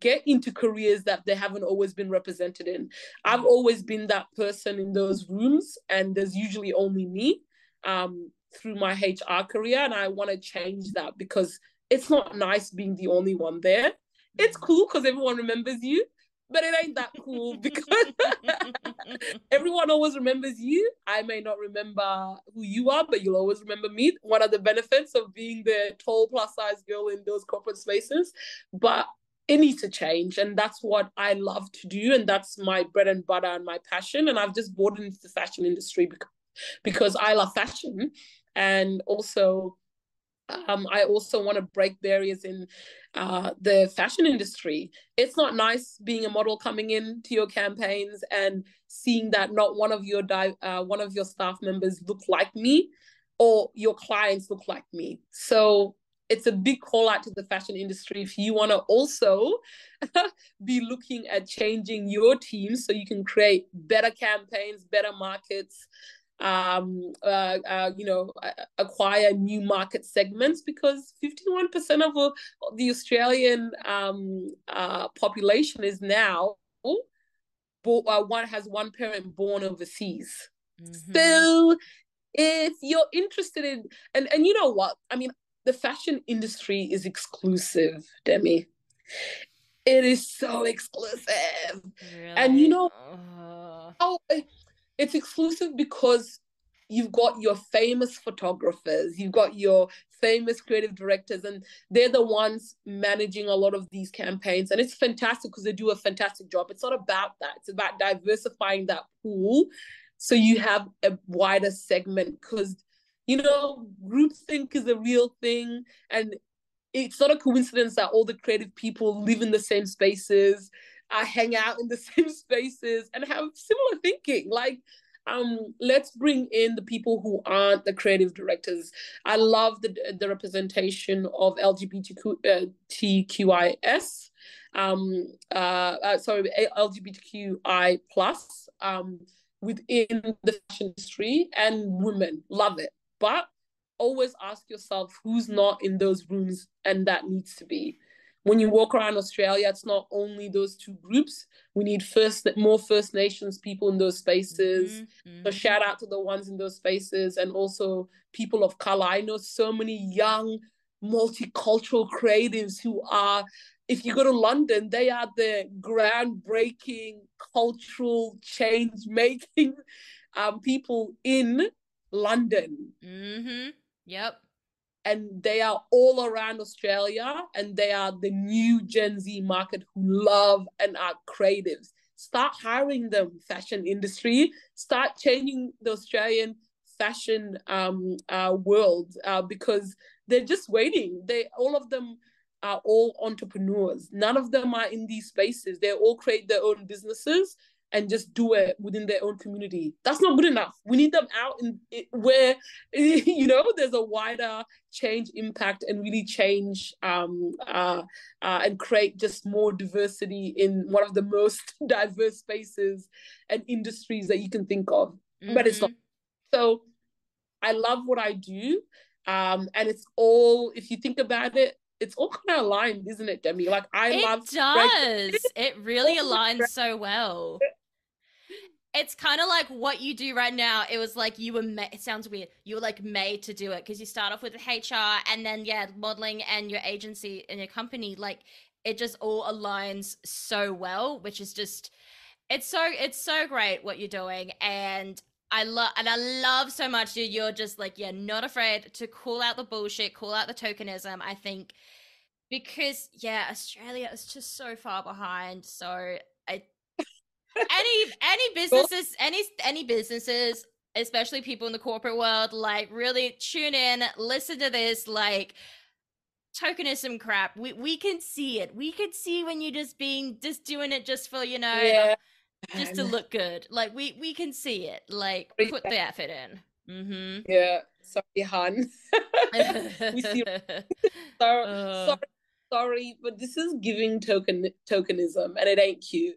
get 0.00 0.22
into 0.26 0.52
careers 0.52 1.04
that 1.04 1.24
they 1.26 1.34
haven't 1.34 1.62
always 1.62 1.94
been 1.94 2.10
represented 2.10 2.66
in. 2.66 2.88
I've 3.24 3.44
always 3.44 3.82
been 3.82 4.06
that 4.08 4.26
person 4.36 4.78
in 4.78 4.92
those 4.92 5.28
rooms, 5.28 5.78
and 5.88 6.14
there's 6.14 6.34
usually 6.34 6.72
only 6.72 7.06
me 7.06 7.42
um, 7.84 8.30
through 8.58 8.76
my 8.76 8.92
HR 8.92 9.44
career. 9.44 9.78
And 9.78 9.94
I 9.94 10.08
want 10.08 10.30
to 10.30 10.38
change 10.38 10.92
that 10.92 11.16
because 11.18 11.60
it's 11.90 12.10
not 12.10 12.36
nice 12.36 12.70
being 12.70 12.96
the 12.96 13.08
only 13.08 13.34
one 13.34 13.60
there. 13.60 13.92
It's 14.38 14.56
cool 14.56 14.86
because 14.86 15.04
everyone 15.04 15.36
remembers 15.36 15.82
you, 15.82 16.04
but 16.50 16.64
it 16.64 16.74
ain't 16.82 16.96
that 16.96 17.10
cool 17.24 17.56
because 17.60 17.84
everyone 19.50 19.90
always 19.90 20.14
remembers 20.14 20.58
you. 20.58 20.90
I 21.06 21.22
may 21.22 21.40
not 21.40 21.58
remember 21.58 22.36
who 22.54 22.62
you 22.62 22.90
are, 22.90 23.04
but 23.08 23.22
you'll 23.22 23.36
always 23.36 23.60
remember 23.60 23.88
me. 23.88 24.16
One 24.22 24.42
of 24.42 24.50
the 24.50 24.58
benefits 24.58 25.14
of 25.14 25.32
being 25.32 25.62
the 25.64 25.94
tall 25.98 26.28
plus 26.28 26.54
size 26.54 26.82
girl 26.88 27.08
in 27.08 27.22
those 27.26 27.44
corporate 27.44 27.78
spaces. 27.78 28.32
But 28.72 29.06
it 29.48 29.58
needs 29.58 29.80
to 29.80 29.88
change 29.88 30.38
and 30.38 30.56
that's 30.56 30.80
what 30.80 31.10
i 31.16 31.32
love 31.32 31.72
to 31.72 31.88
do 31.88 32.14
and 32.14 32.24
that's 32.24 32.56
my 32.56 32.84
bread 32.84 33.08
and 33.08 33.26
butter 33.26 33.48
and 33.48 33.64
my 33.64 33.78
passion 33.90 34.28
and 34.28 34.38
i've 34.38 34.54
just 34.54 34.76
bought 34.76 34.96
into 35.00 35.18
the 35.24 35.28
fashion 35.28 35.66
industry 35.66 36.06
because, 36.06 36.28
because 36.84 37.16
i 37.16 37.32
love 37.32 37.52
fashion 37.52 38.12
and 38.54 39.02
also 39.06 39.76
um, 40.68 40.86
I 40.90 41.04
also 41.04 41.42
want 41.42 41.56
to 41.56 41.62
break 41.62 42.00
barriers 42.00 42.44
in 42.44 42.66
uh, 43.14 43.50
the 43.60 43.90
fashion 43.96 44.26
industry. 44.26 44.90
It's 45.16 45.36
not 45.36 45.54
nice 45.54 45.98
being 46.02 46.24
a 46.24 46.30
model 46.30 46.56
coming 46.56 46.90
in 46.90 47.22
to 47.24 47.34
your 47.34 47.46
campaigns 47.46 48.22
and 48.30 48.64
seeing 48.86 49.30
that 49.30 49.52
not 49.52 49.76
one 49.76 49.92
of 49.92 50.04
your 50.04 50.22
di- 50.22 50.54
uh, 50.62 50.84
one 50.84 51.00
of 51.00 51.14
your 51.14 51.24
staff 51.24 51.58
members 51.62 52.00
look 52.06 52.22
like 52.28 52.54
me, 52.54 52.90
or 53.38 53.70
your 53.74 53.94
clients 53.94 54.50
look 54.50 54.62
like 54.68 54.84
me. 54.92 55.20
So 55.30 55.96
it's 56.30 56.46
a 56.46 56.52
big 56.52 56.80
call 56.80 57.08
out 57.10 57.24
to 57.24 57.32
the 57.34 57.42
fashion 57.44 57.76
industry 57.76 58.22
if 58.22 58.38
you 58.38 58.54
want 58.54 58.70
to 58.70 58.78
also 58.88 59.52
be 60.64 60.80
looking 60.80 61.26
at 61.26 61.46
changing 61.46 62.08
your 62.08 62.36
team 62.36 62.76
so 62.76 62.92
you 62.92 63.04
can 63.04 63.24
create 63.24 63.66
better 63.74 64.10
campaigns 64.10 64.84
better 64.84 65.12
markets 65.18 65.88
um, 66.40 67.12
uh, 67.22 67.58
uh, 67.68 67.90
you 67.96 68.04
know 68.04 68.32
acquire 68.78 69.32
new 69.32 69.60
market 69.60 70.04
segments 70.04 70.62
because 70.62 71.14
51% 71.22 72.02
of 72.02 72.32
the 72.76 72.90
australian 72.90 73.70
um, 73.84 74.48
uh, 74.68 75.08
population 75.08 75.84
is 75.84 76.00
now 76.00 76.56
bo- 77.84 78.04
uh, 78.06 78.22
one 78.22 78.46
has 78.46 78.66
one 78.66 78.90
parent 78.90 79.36
born 79.36 79.62
overseas 79.62 80.50
mm-hmm. 80.80 81.12
so 81.14 81.76
if 82.32 82.74
you're 82.82 83.06
interested 83.12 83.64
in 83.64 83.84
and 84.14 84.32
and 84.32 84.46
you 84.46 84.54
know 84.54 84.70
what 84.70 84.96
i 85.10 85.16
mean 85.16 85.30
the 85.64 85.72
fashion 85.72 86.20
industry 86.26 86.88
is 86.90 87.04
exclusive, 87.04 88.04
Demi. 88.24 88.66
It 89.84 90.04
is 90.04 90.28
so 90.28 90.64
exclusive. 90.64 91.82
Really? 92.14 92.34
And 92.36 92.58
you 92.58 92.68
know, 92.68 92.90
oh, 94.00 94.18
it's 95.00 95.14
exclusive 95.14 95.76
because 95.76 96.40
you've 96.88 97.12
got 97.12 97.40
your 97.40 97.56
famous 97.56 98.18
photographers, 98.18 99.18
you've 99.18 99.32
got 99.32 99.54
your 99.54 99.88
famous 100.20 100.60
creative 100.60 100.94
directors, 100.94 101.44
and 101.44 101.64
they're 101.90 102.08
the 102.08 102.22
ones 102.22 102.76
managing 102.84 103.48
a 103.48 103.54
lot 103.54 103.74
of 103.74 103.88
these 103.90 104.10
campaigns. 104.10 104.70
And 104.70 104.80
it's 104.80 104.94
fantastic 104.94 105.50
because 105.50 105.64
they 105.64 105.72
do 105.72 105.90
a 105.90 105.96
fantastic 105.96 106.50
job. 106.50 106.66
It's 106.70 106.82
not 106.82 106.92
about 106.92 107.32
that, 107.40 107.52
it's 107.56 107.68
about 107.68 107.98
diversifying 107.98 108.86
that 108.86 109.04
pool 109.22 109.66
so 110.22 110.34
you 110.34 110.58
have 110.58 110.86
a 111.02 111.16
wider 111.28 111.70
segment 111.70 112.38
because 112.42 112.76
you 113.30 113.36
know, 113.36 113.86
groupthink 114.04 114.74
is 114.74 114.88
a 114.88 114.96
real 114.96 115.36
thing. 115.40 115.84
And 116.10 116.34
it's 116.92 117.20
not 117.20 117.30
a 117.30 117.36
coincidence 117.36 117.94
that 117.94 118.10
all 118.10 118.24
the 118.24 118.34
creative 118.34 118.74
people 118.74 119.22
live 119.22 119.40
in 119.40 119.52
the 119.52 119.58
same 119.60 119.86
spaces, 119.86 120.68
uh, 121.10 121.24
hang 121.24 121.56
out 121.56 121.80
in 121.80 121.88
the 121.88 121.96
same 122.16 122.28
spaces, 122.28 123.08
and 123.14 123.24
have 123.24 123.44
similar 123.54 123.96
thinking. 124.02 124.50
Like, 124.50 124.80
um, 125.26 125.74
let's 125.80 126.12
bring 126.12 126.48
in 126.50 126.74
the 126.74 126.82
people 126.82 127.20
who 127.22 127.40
aren't 127.44 127.84
the 127.84 127.92
creative 127.92 128.34
directors. 128.34 128.90
I 129.24 129.36
love 129.36 129.80
the 129.82 129.94
the 130.18 130.28
representation 130.28 131.26
of 131.38 131.56
LGBTQIS, 131.56 134.30
um, 134.74 135.26
uh, 135.54 135.96
uh, 136.02 136.18
sorry, 136.18 136.50
LGBTQI 136.76 138.00
plus 138.12 138.68
um, 138.80 139.20
within 139.60 140.36
the 140.42 140.58
fashion 140.68 140.88
industry 140.88 141.48
and 141.56 142.02
women. 142.02 142.42
Love 142.48 142.78
it. 142.78 142.90
But 143.18 143.48
always 143.98 144.34
ask 144.42 144.68
yourself 144.70 145.18
who's 145.22 145.48
not 145.48 145.84
in 145.84 145.98
those 145.98 146.28
rooms 146.28 146.68
and 146.84 147.06
that 147.06 147.28
needs 147.28 147.54
to 147.56 147.66
be. 147.66 147.98
When 148.44 148.58
you 148.58 148.70
walk 148.70 148.94
around 148.94 149.16
Australia, 149.16 149.68
it's 149.68 149.84
not 149.84 150.06
only 150.10 150.48
those 150.48 150.76
two 150.76 150.94
groups. 151.02 151.46
We 151.74 151.84
need 151.84 152.02
first 152.02 152.48
more 152.56 152.78
First 152.78 153.12
Nations 153.12 153.58
people 153.58 153.90
in 153.90 153.98
those 153.98 154.18
spaces. 154.18 154.92
Mm-hmm. 154.92 155.42
So 155.42 155.50
mm-hmm. 155.50 155.56
shout 155.56 155.82
out 155.82 155.98
to 155.98 156.06
the 156.06 156.20
ones 156.20 156.48
in 156.48 156.56
those 156.56 156.76
spaces 156.76 157.36
and 157.36 157.52
also 157.52 158.08
people 158.32 158.64
of 158.64 158.78
color. 158.78 159.06
I 159.06 159.20
know 159.20 159.36
so 159.36 159.72
many 159.72 160.10
young 160.12 160.58
multicultural 161.02 162.08
creatives 162.10 162.80
who 162.80 163.02
are 163.10 163.44
if 163.88 164.04
you 164.04 164.14
go 164.14 164.22
to 164.22 164.30
London, 164.30 164.88
they 164.88 165.10
are 165.10 165.26
the 165.36 165.68
groundbreaking 165.80 167.16
cultural 167.52 168.38
change 168.40 169.00
making 169.06 169.74
um, 170.36 170.60
people 170.60 171.14
in 171.24 171.68
London. 172.12 172.92
Mm-hmm. 173.04 173.70
Yep. 174.06 174.34
And 175.04 175.42
they 175.42 175.60
are 175.62 175.82
all 175.90 176.26
around 176.26 176.60
Australia 176.60 177.42
and 177.54 177.74
they 177.76 177.92
are 177.92 178.12
the 178.12 178.30
new 178.30 178.82
Gen 178.82 179.18
Z 179.18 179.40
market 179.40 179.82
who 179.94 180.02
love 180.04 180.68
and 180.78 180.96
are 180.96 181.14
creatives. 181.26 181.92
Start 182.16 182.52
hiring 182.62 183.08
them, 183.08 183.40
fashion 183.48 183.86
industry. 183.86 184.52
Start 184.74 185.12
changing 185.18 185.72
the 185.80 185.92
Australian 185.92 186.56
fashion 186.98 187.56
um, 187.66 188.18
uh, 188.28 188.54
world 188.62 189.16
uh, 189.24 189.40
because 189.40 189.96
they're 190.28 190.44
just 190.44 190.68
waiting. 190.68 191.22
They 191.24 191.46
all 191.56 191.74
of 191.76 191.88
them 191.88 192.18
are 192.62 192.80
all 192.84 193.16
entrepreneurs. 193.22 194.10
None 194.12 194.36
of 194.36 194.50
them 194.50 194.74
are 194.74 194.86
in 194.86 195.06
these 195.06 195.28
spaces. 195.28 195.78
They 195.78 195.92
all 195.92 196.16
create 196.16 196.46
their 196.46 196.62
own 196.62 196.84
businesses 196.84 197.56
and 197.92 198.08
just 198.08 198.32
do 198.34 198.54
it 198.54 198.76
within 198.80 199.06
their 199.06 199.22
own 199.22 199.36
community. 199.38 199.94
That's 200.04 200.20
not 200.20 200.36
good 200.36 200.46
enough. 200.46 200.74
We 200.84 200.96
need 200.96 201.12
them 201.12 201.26
out 201.38 201.54
in 201.60 201.80
where 202.10 202.56
you 202.92 203.46
know 203.46 203.64
there's 203.76 203.94
a 203.94 204.02
wider 204.02 204.64
change 204.92 205.30
impact 205.34 205.84
and 205.86 206.02
really 206.02 206.24
change 206.24 206.94
um, 207.02 207.52
uh, 207.66 208.02
uh, 208.42 208.60
and 208.64 208.78
create 208.78 209.18
just 209.18 209.46
more 209.46 209.72
diversity 209.72 210.54
in 210.56 210.86
one 210.88 211.04
of 211.04 211.14
the 211.14 211.22
most 211.22 211.74
diverse 211.86 212.38
spaces 212.38 213.08
and 213.48 213.62
industries 213.66 214.28
that 214.28 214.38
you 214.38 214.50
can 214.50 214.66
think 214.66 214.90
of. 214.92 215.16
Mm-hmm. 215.42 215.54
But 215.54 215.66
it's 215.66 215.80
not. 215.80 215.90
Mm-hmm. 215.90 216.56
So 216.56 216.82
I 217.62 217.72
love 217.72 218.00
what 218.06 218.18
I 218.18 218.32
do. 218.32 218.82
Um, 219.26 219.68
and 219.74 219.88
it's 219.88 220.04
all, 220.16 220.72
if 220.74 220.90
you 220.90 220.96
think 220.96 221.18
about 221.18 221.56
it, 221.56 221.76
it's 222.00 222.14
all 222.16 222.30
kind 222.30 222.58
of 222.58 222.64
aligned, 222.64 223.06
isn't 223.08 223.28
it, 223.28 223.42
Demi? 223.42 223.68
Like 223.68 223.84
I 223.92 224.12
it 224.12 224.22
love. 224.22 224.40
It 224.40 224.54
does. 224.54 225.46
it 225.54 225.76
really 225.78 226.18
aligns 226.22 226.66
so 226.68 226.96
well 226.96 227.58
it's 228.94 229.14
kind 229.14 229.40
of 229.40 229.48
like 229.48 229.66
what 229.68 230.00
you 230.00 230.14
do 230.14 230.34
right 230.34 230.52
now. 230.52 230.84
It 230.90 230.98
was 230.98 231.14
like 231.14 231.38
you 231.38 231.52
were. 231.52 231.62
Ma- 231.62 231.88
it 231.92 232.00
sounds 232.00 232.28
weird. 232.28 232.48
You 232.64 232.76
were 232.76 232.80
like 232.80 233.02
made 233.02 233.42
to 233.44 233.54
do 233.54 233.72
it 233.72 233.84
because 233.84 234.00
you 234.00 234.06
start 234.06 234.32
off 234.32 234.42
with 234.42 234.54
HR 234.66 235.20
and 235.30 235.46
then 235.46 235.64
yeah, 235.64 235.86
modeling 235.96 236.42
and 236.42 236.70
your 236.70 236.80
agency 236.84 237.44
and 237.48 237.58
your 237.58 237.68
company. 237.68 238.16
Like 238.16 238.40
it 238.84 238.98
just 238.98 239.16
all 239.20 239.44
aligns 239.44 240.16
so 240.24 240.72
well, 240.72 241.20
which 241.20 241.40
is 241.40 241.52
just 241.52 241.90
it's 242.48 242.66
so 242.66 242.80
it's 242.84 243.20
so 243.20 243.46
great 243.46 243.84
what 243.84 243.98
you're 243.98 244.08
doing 244.08 244.52
and. 244.60 245.20
I 245.52 245.64
love 245.64 245.90
and 245.96 246.08
I 246.08 246.14
love 246.14 246.70
so 246.70 246.88
much 246.88 247.14
dude. 247.14 247.32
You're 247.32 247.50
just 247.50 247.76
like, 247.76 247.98
yeah, 247.98 248.12
not 248.12 248.44
afraid 248.44 248.94
to 248.94 249.08
call 249.08 249.42
out 249.42 249.56
the 249.56 249.64
bullshit, 249.64 250.14
call 250.14 250.32
out 250.32 250.46
the 250.46 250.54
tokenism. 250.54 251.18
I 251.20 251.34
think 251.34 251.72
because 252.50 253.08
yeah, 253.14 253.46
Australia 253.50 254.10
is 254.12 254.26
just 254.26 254.56
so 254.56 254.76
far 254.76 255.02
behind. 255.02 255.64
So 255.64 256.18
I 256.48 256.62
any 257.56 258.12
any 258.22 258.54
businesses 258.54 259.14
any 259.18 259.42
any 259.64 259.84
businesses 259.84 260.66
especially 260.96 261.40
people 261.40 261.66
in 261.66 261.72
the 261.72 261.78
corporate 261.78 262.16
world 262.16 262.52
like 262.52 262.88
really 262.92 263.36
tune 263.38 263.74
in 263.74 264.02
listen 264.16 264.58
to 264.58 264.70
this 264.70 265.06
like 265.06 265.54
tokenism 266.54 267.18
crap 267.18 267.56
we 267.56 267.72
we 267.72 267.96
can 267.96 268.20
see 268.20 268.60
it 268.60 268.74
we 268.74 268.90
can 268.90 269.12
see 269.12 269.44
when 269.44 269.60
you're 269.60 269.70
just 269.70 269.98
being 269.98 270.36
just 270.42 270.64
doing 270.64 270.90
it 270.90 271.04
just 271.04 271.30
for 271.30 271.44
you 271.44 271.58
know 271.58 271.80
yeah. 271.80 272.14
just 272.76 272.94
to 272.96 273.04
look 273.04 273.30
good. 273.30 273.66
Like 273.70 273.94
we 273.94 274.16
we 274.20 274.34
can 274.34 274.52
see 274.52 274.86
it. 274.86 275.02
Like 275.08 275.50
put 275.68 275.82
the 275.82 275.98
effort 275.98 276.30
in. 276.30 276.60
Mm-hmm. 276.88 277.50
Yeah. 277.50 277.78
Sorry, 278.02 278.42
Han. 278.42 278.90
sorry, 281.40 281.64
uh. 281.64 282.06
sorry, 282.06 282.18
sorry, 282.72 283.16
but 283.22 283.38
this 283.38 283.56
is 283.56 283.74
giving 283.80 284.20
token 284.20 284.66
tokenism, 284.90 285.54
and 285.56 285.68
it 285.68 285.78
ain't 285.78 286.02
cute. 286.02 286.36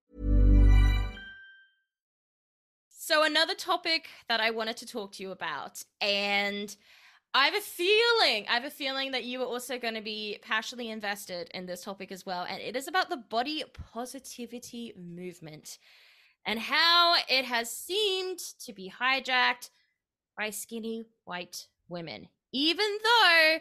So 3.11 3.23
another 3.23 3.55
topic 3.55 4.07
that 4.29 4.39
I 4.39 4.51
wanted 4.51 4.77
to 4.77 4.85
talk 4.85 5.11
to 5.15 5.23
you 5.23 5.31
about 5.31 5.83
and 5.99 6.73
I 7.33 7.43
have 7.43 7.55
a 7.55 7.59
feeling, 7.59 8.45
I 8.47 8.53
have 8.53 8.63
a 8.63 8.69
feeling 8.69 9.11
that 9.11 9.25
you 9.25 9.41
are 9.41 9.45
also 9.45 9.77
going 9.77 9.95
to 9.95 10.01
be 10.01 10.39
passionately 10.41 10.89
invested 10.89 11.51
in 11.53 11.65
this 11.65 11.83
topic 11.83 12.13
as 12.13 12.25
well. 12.25 12.45
And 12.49 12.61
it 12.61 12.77
is 12.77 12.87
about 12.87 13.09
the 13.09 13.17
body 13.17 13.65
positivity 13.91 14.93
movement 14.97 15.77
and 16.45 16.57
how 16.57 17.15
it 17.27 17.43
has 17.43 17.69
seemed 17.69 18.39
to 18.63 18.71
be 18.71 18.89
hijacked 18.89 19.71
by 20.37 20.49
skinny 20.49 21.03
white 21.25 21.67
women. 21.89 22.29
Even 22.53 22.97
though 23.03 23.57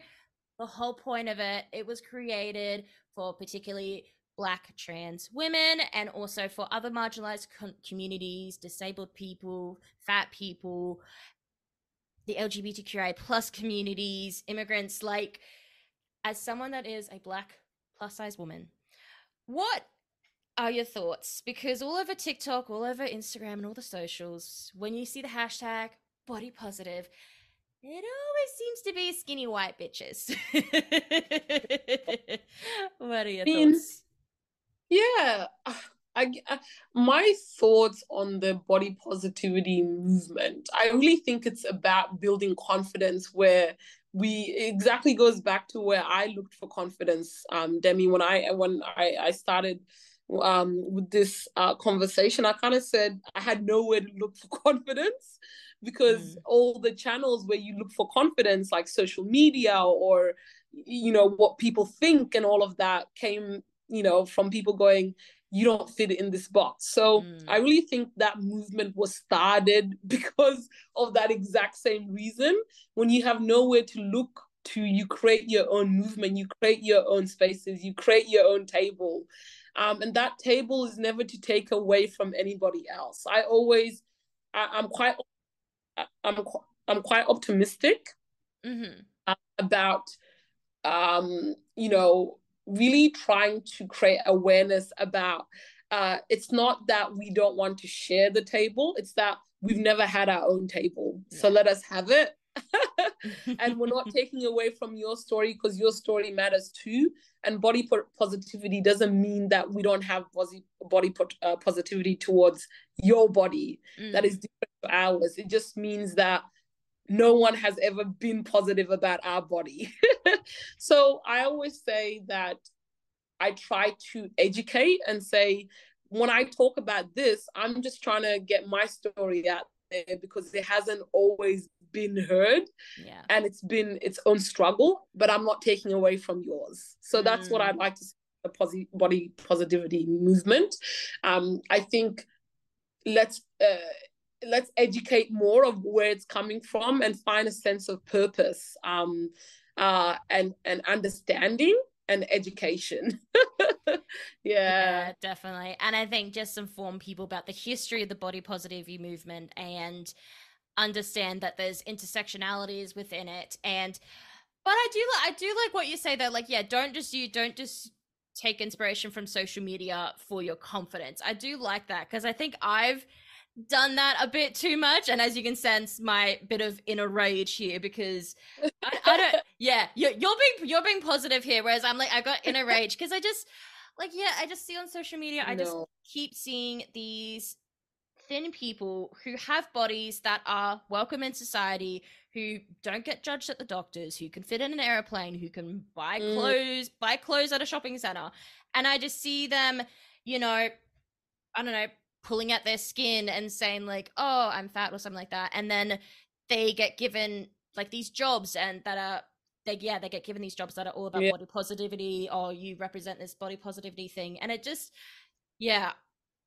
the 0.60 0.66
whole 0.66 0.94
point 0.94 1.28
of 1.28 1.40
it, 1.40 1.64
it 1.72 1.88
was 1.88 2.00
created 2.00 2.84
for 3.16 3.34
particularly 3.34 4.04
black 4.40 4.74
trans 4.74 5.28
women 5.34 5.82
and 5.92 6.08
also 6.08 6.48
for 6.48 6.66
other 6.70 6.90
marginalized 6.90 7.48
com- 7.58 7.74
communities, 7.86 8.56
disabled 8.56 9.12
people, 9.12 9.78
fat 10.06 10.28
people, 10.32 10.98
the 12.24 12.36
LGBTQI 12.36 13.14
plus 13.16 13.50
communities, 13.50 14.42
immigrants, 14.46 15.02
like 15.02 15.40
as 16.24 16.40
someone 16.40 16.70
that 16.70 16.86
is 16.86 17.10
a 17.12 17.18
black 17.18 17.58
plus 17.98 18.14
size 18.14 18.38
woman, 18.38 18.68
what 19.44 19.82
are 20.56 20.70
your 20.70 20.86
thoughts? 20.86 21.42
Because 21.44 21.82
all 21.82 21.96
over 21.96 22.14
TikTok, 22.14 22.70
all 22.70 22.82
over 22.82 23.06
Instagram, 23.06 23.54
and 23.54 23.66
all 23.66 23.74
the 23.74 23.82
socials, 23.82 24.72
when 24.74 24.94
you 24.94 25.04
see 25.04 25.20
the 25.20 25.28
hashtag 25.28 25.90
body 26.26 26.50
positive, 26.50 27.10
it 27.82 28.04
always 28.16 28.50
seems 28.56 28.80
to 28.86 28.94
be 28.94 29.12
skinny 29.12 29.46
white 29.46 29.78
bitches. 29.78 30.34
what 32.98 33.26
are 33.26 33.30
your 33.30 33.42
I 33.42 33.44
mean, 33.44 33.72
thoughts? 33.74 34.02
Yeah, 34.90 35.46
I, 36.16 36.32
I, 36.48 36.58
my 36.92 37.34
thoughts 37.58 38.02
on 38.10 38.40
the 38.40 38.54
body 38.54 38.96
positivity 39.02 39.82
movement 39.82 40.68
i 40.74 40.90
really 40.90 41.18
think 41.18 41.46
it's 41.46 41.64
about 41.64 42.20
building 42.20 42.56
confidence 42.58 43.30
where 43.32 43.76
we 44.12 44.52
exactly 44.58 45.14
goes 45.14 45.40
back 45.40 45.68
to 45.68 45.80
where 45.80 46.02
i 46.04 46.26
looked 46.36 46.54
for 46.54 46.68
confidence 46.68 47.44
um 47.52 47.80
demi 47.80 48.08
when 48.08 48.22
i 48.22 48.48
when 48.50 48.82
i 48.96 49.14
i 49.20 49.30
started 49.30 49.78
um 50.42 50.82
with 50.92 51.08
this 51.10 51.46
uh, 51.56 51.76
conversation 51.76 52.44
i 52.44 52.52
kind 52.52 52.74
of 52.74 52.82
said 52.82 53.20
i 53.36 53.40
had 53.40 53.64
nowhere 53.64 54.00
to 54.00 54.10
look 54.18 54.36
for 54.42 54.48
confidence 54.48 55.38
because 55.82 56.34
mm. 56.34 56.38
all 56.44 56.80
the 56.80 56.92
channels 56.92 57.46
where 57.46 57.58
you 57.58 57.76
look 57.78 57.92
for 57.92 58.08
confidence 58.08 58.72
like 58.72 58.88
social 58.88 59.24
media 59.24 59.80
or 59.80 60.32
you 60.72 61.12
know 61.12 61.30
what 61.30 61.58
people 61.58 61.86
think 61.86 62.34
and 62.34 62.44
all 62.44 62.62
of 62.62 62.76
that 62.76 63.06
came 63.14 63.62
you 63.90 64.02
know 64.02 64.24
from 64.24 64.50
people 64.50 64.74
going 64.74 65.14
you 65.50 65.64
don't 65.64 65.90
fit 65.90 66.12
in 66.12 66.30
this 66.30 66.48
box. 66.48 66.86
So 66.86 67.22
mm. 67.22 67.44
I 67.48 67.58
really 67.58 67.82
think 67.82 68.10
that 68.16 68.40
movement 68.40 68.96
was 68.96 69.16
started 69.16 69.98
because 70.06 70.68
of 70.96 71.14
that 71.14 71.30
exact 71.30 71.76
same 71.76 72.12
reason. 72.12 72.60
When 72.94 73.10
you 73.10 73.22
have 73.24 73.40
nowhere 73.40 73.82
to 73.82 74.00
look 74.00 74.42
to, 74.62 74.82
you 74.82 75.06
create 75.06 75.48
your 75.50 75.66
own 75.70 75.90
movement, 75.90 76.36
you 76.36 76.46
create 76.60 76.82
your 76.82 77.04
own 77.08 77.26
spaces, 77.26 77.82
you 77.82 77.94
create 77.94 78.28
your 78.28 78.46
own 78.46 78.66
table. 78.66 79.24
Um, 79.76 80.02
and 80.02 80.14
that 80.14 80.38
table 80.38 80.84
is 80.84 80.98
never 80.98 81.24
to 81.24 81.40
take 81.40 81.72
away 81.72 82.06
from 82.06 82.34
anybody 82.38 82.84
else. 82.92 83.24
I 83.28 83.42
always, 83.42 84.02
I, 84.52 84.78
am 84.78 84.88
quite, 84.88 85.14
I'm, 86.24 86.44
I'm 86.86 87.02
quite 87.02 87.26
optimistic 87.28 88.10
mm-hmm. 88.64 89.00
about, 89.58 90.10
um, 90.84 91.54
you 91.76 91.88
know, 91.88 92.39
really 92.66 93.10
trying 93.10 93.62
to 93.78 93.86
create 93.86 94.20
awareness 94.26 94.92
about 94.98 95.46
uh, 95.90 96.18
it's 96.28 96.52
not 96.52 96.86
that 96.86 97.16
we 97.16 97.30
don't 97.30 97.56
want 97.56 97.78
to 97.78 97.88
share 97.88 98.30
the 98.30 98.44
table, 98.44 98.94
it's 98.96 99.12
that 99.14 99.38
we've 99.60 99.78
never 99.78 100.06
had 100.06 100.28
our 100.28 100.48
own 100.48 100.68
table. 100.68 101.20
Yeah. 101.30 101.40
So 101.40 101.48
let 101.48 101.66
us 101.66 101.82
have 101.84 102.10
it. 102.10 102.30
and 103.58 103.78
we're 103.78 103.86
not 103.86 104.10
taking 104.10 104.44
away 104.44 104.70
from 104.70 104.96
your 104.96 105.16
story 105.16 105.52
because 105.52 105.78
your 105.78 105.92
story 105.92 106.30
matters 106.30 106.70
too. 106.70 107.10
And 107.44 107.60
body 107.60 107.88
positivity 108.18 108.80
doesn't 108.80 109.18
mean 109.18 109.48
that 109.48 109.70
we 109.72 109.82
don't 109.82 110.02
have 110.02 110.24
body 110.32 111.14
uh, 111.42 111.56
positivity 111.56 112.16
towards 112.16 112.66
your 113.02 113.28
body 113.28 113.80
mm. 114.00 114.12
that 114.12 114.24
is 114.24 114.38
different 114.38 114.72
to 114.84 114.94
ours. 114.94 115.34
It 115.38 115.48
just 115.48 115.76
means 115.76 116.14
that 116.16 116.42
no 117.10 117.34
one 117.34 117.54
has 117.54 117.76
ever 117.82 118.04
been 118.04 118.44
positive 118.44 118.90
about 118.90 119.18
our 119.24 119.42
body. 119.42 119.92
so 120.78 121.20
I 121.26 121.40
always 121.40 121.82
say 121.82 122.22
that 122.28 122.56
I 123.40 123.50
try 123.50 123.94
to 124.12 124.30
educate 124.38 125.00
and 125.08 125.20
say, 125.20 125.66
when 126.08 126.30
I 126.30 126.44
talk 126.44 126.78
about 126.78 127.12
this, 127.16 127.48
I'm 127.56 127.82
just 127.82 128.00
trying 128.00 128.22
to 128.22 128.38
get 128.38 128.68
my 128.68 128.86
story 128.86 129.48
out 129.48 129.64
there 129.90 130.18
because 130.20 130.54
it 130.54 130.64
hasn't 130.64 131.02
always 131.12 131.68
been 131.90 132.16
heard 132.16 132.62
yeah. 133.04 133.22
and 133.28 133.44
it's 133.44 133.60
been 133.60 133.98
its 134.02 134.20
own 134.24 134.38
struggle, 134.38 135.08
but 135.12 135.30
I'm 135.30 135.44
not 135.44 135.62
taking 135.62 135.92
away 135.92 136.16
from 136.16 136.44
yours. 136.44 136.96
So 137.00 137.22
that's 137.22 137.48
mm. 137.48 137.50
what 137.50 137.60
I'd 137.60 137.74
mm. 137.74 137.80
like 137.80 137.96
to 137.96 138.04
say 138.04 138.14
the 138.44 138.50
posi- 138.50 138.88
body 138.94 139.32
positivity 139.48 140.06
movement. 140.06 140.76
Um, 141.24 141.60
I 141.70 141.80
think 141.80 142.24
let's 143.04 143.42
uh, 143.60 143.76
let's 144.46 144.70
educate 144.76 145.32
more 145.32 145.64
of 145.64 145.84
where 145.84 146.10
it's 146.10 146.24
coming 146.24 146.60
from 146.60 147.02
and 147.02 147.18
find 147.18 147.48
a 147.48 147.52
sense 147.52 147.88
of 147.88 148.04
purpose 148.06 148.76
um, 148.84 149.30
uh, 149.76 150.16
and 150.28 150.54
and 150.64 150.82
understanding 150.86 151.78
and 152.08 152.26
education. 152.32 153.20
yeah. 153.86 153.96
yeah, 154.44 155.12
definitely. 155.20 155.76
And 155.80 155.94
I 155.94 156.06
think 156.06 156.32
just 156.32 156.58
inform 156.58 156.98
people 156.98 157.24
about 157.24 157.46
the 157.46 157.52
history 157.52 158.02
of 158.02 158.08
the 158.08 158.14
body 158.14 158.40
positivity 158.40 158.98
movement 158.98 159.52
and 159.56 160.12
understand 160.76 161.42
that 161.42 161.56
there's 161.56 161.82
intersectionalities 161.82 162.94
within 162.94 163.28
it 163.28 163.58
and 163.64 163.98
but 164.64 164.70
I 164.70 164.88
do 164.92 165.00
like 165.14 165.32
I 165.32 165.36
do 165.36 165.46
like 165.46 165.74
what 165.74 165.88
you 165.88 165.96
say 165.96 166.14
though 166.14 166.30
like 166.30 166.48
yeah 166.48 166.62
don't 166.62 166.94
just 166.94 167.12
you 167.12 167.28
don't 167.28 167.56
just 167.56 167.90
take 168.34 168.60
inspiration 168.60 169.10
from 169.10 169.26
social 169.26 169.62
media 169.62 170.12
for 170.28 170.42
your 170.42 170.56
confidence. 170.56 171.20
I 171.24 171.34
do 171.34 171.56
like 171.56 171.88
that 171.88 172.08
because 172.08 172.24
I 172.24 172.32
think 172.32 172.54
I've 172.62 173.04
done 173.68 173.96
that 173.96 174.16
a 174.20 174.28
bit 174.28 174.54
too 174.54 174.76
much 174.76 175.08
and 175.08 175.20
as 175.20 175.36
you 175.36 175.42
can 175.42 175.56
sense 175.56 176.00
my 176.00 176.38
bit 176.48 176.60
of 176.60 176.80
inner 176.86 177.08
rage 177.08 177.56
here 177.56 177.80
because 177.80 178.36
I, 178.82 178.98
I 179.04 179.16
don't 179.16 179.36
yeah 179.58 179.88
you're, 179.94 180.12
you're 180.12 180.36
being 180.36 180.70
you're 180.70 180.82
being 180.82 181.00
positive 181.00 181.44
here 181.44 181.62
whereas 181.62 181.84
i'm 181.84 181.98
like 181.98 182.12
i 182.12 182.20
got 182.20 182.38
inner 182.44 182.64
rage 182.64 182.96
because 182.96 183.12
i 183.12 183.20
just 183.20 183.48
like 183.98 184.10
yeah 184.14 184.30
i 184.38 184.46
just 184.46 184.66
see 184.66 184.76
on 184.76 184.88
social 184.88 185.18
media 185.18 185.44
i 185.46 185.54
no. 185.54 185.64
just 185.64 185.76
keep 186.04 186.34
seeing 186.34 186.84
these 186.94 187.56
thin 188.28 188.52
people 188.52 189.14
who 189.24 189.36
have 189.36 189.70
bodies 189.72 190.20
that 190.20 190.40
are 190.46 190.80
welcome 190.88 191.22
in 191.22 191.34
society 191.34 192.02
who 192.32 192.58
don't 192.84 193.04
get 193.04 193.24
judged 193.24 193.50
at 193.50 193.58
the 193.58 193.64
doctors 193.64 194.16
who 194.16 194.28
can 194.30 194.44
fit 194.44 194.60
in 194.60 194.72
an 194.72 194.80
airplane 194.80 195.34
who 195.34 195.50
can 195.50 195.84
buy 195.94 196.20
mm. 196.20 196.34
clothes 196.34 196.88
buy 196.88 197.16
clothes 197.16 197.50
at 197.50 197.60
a 197.60 197.66
shopping 197.66 197.98
center 197.98 198.30
and 198.74 198.86
i 198.86 198.96
just 198.96 199.20
see 199.20 199.48
them 199.48 199.82
you 200.24 200.38
know 200.38 200.48
i 200.48 200.70
don't 201.56 201.72
know 201.72 201.86
pulling 202.22 202.52
at 202.52 202.64
their 202.64 202.78
skin 202.78 203.28
and 203.28 203.50
saying 203.50 203.86
like, 203.86 204.10
"Oh, 204.16 204.50
I'm 204.52 204.68
fat" 204.68 204.92
or 204.92 204.98
something 204.98 205.18
like 205.18 205.30
that, 205.30 205.52
and 205.54 205.70
then 205.70 205.98
they 206.48 206.72
get 206.72 206.98
given 206.98 207.48
like 207.76 207.90
these 207.90 208.10
jobs 208.10 208.56
and 208.56 208.82
that 208.84 208.98
are 208.98 209.22
they 209.64 209.74
yeah 209.80 209.98
they 209.98 210.08
get 210.08 210.24
given 210.24 210.42
these 210.42 210.54
jobs 210.54 210.74
that 210.74 210.86
are 210.86 210.92
all 210.92 211.06
about 211.06 211.22
yeah. 211.22 211.30
body 211.30 211.46
positivity 211.46 212.28
or 212.32 212.52
you 212.52 212.76
represent 212.76 213.18
this 213.18 213.34
body 213.34 213.56
positivity 213.56 214.08
thing 214.08 214.38
and 214.40 214.50
it 214.50 214.62
just 214.62 214.92
yeah 215.58 215.92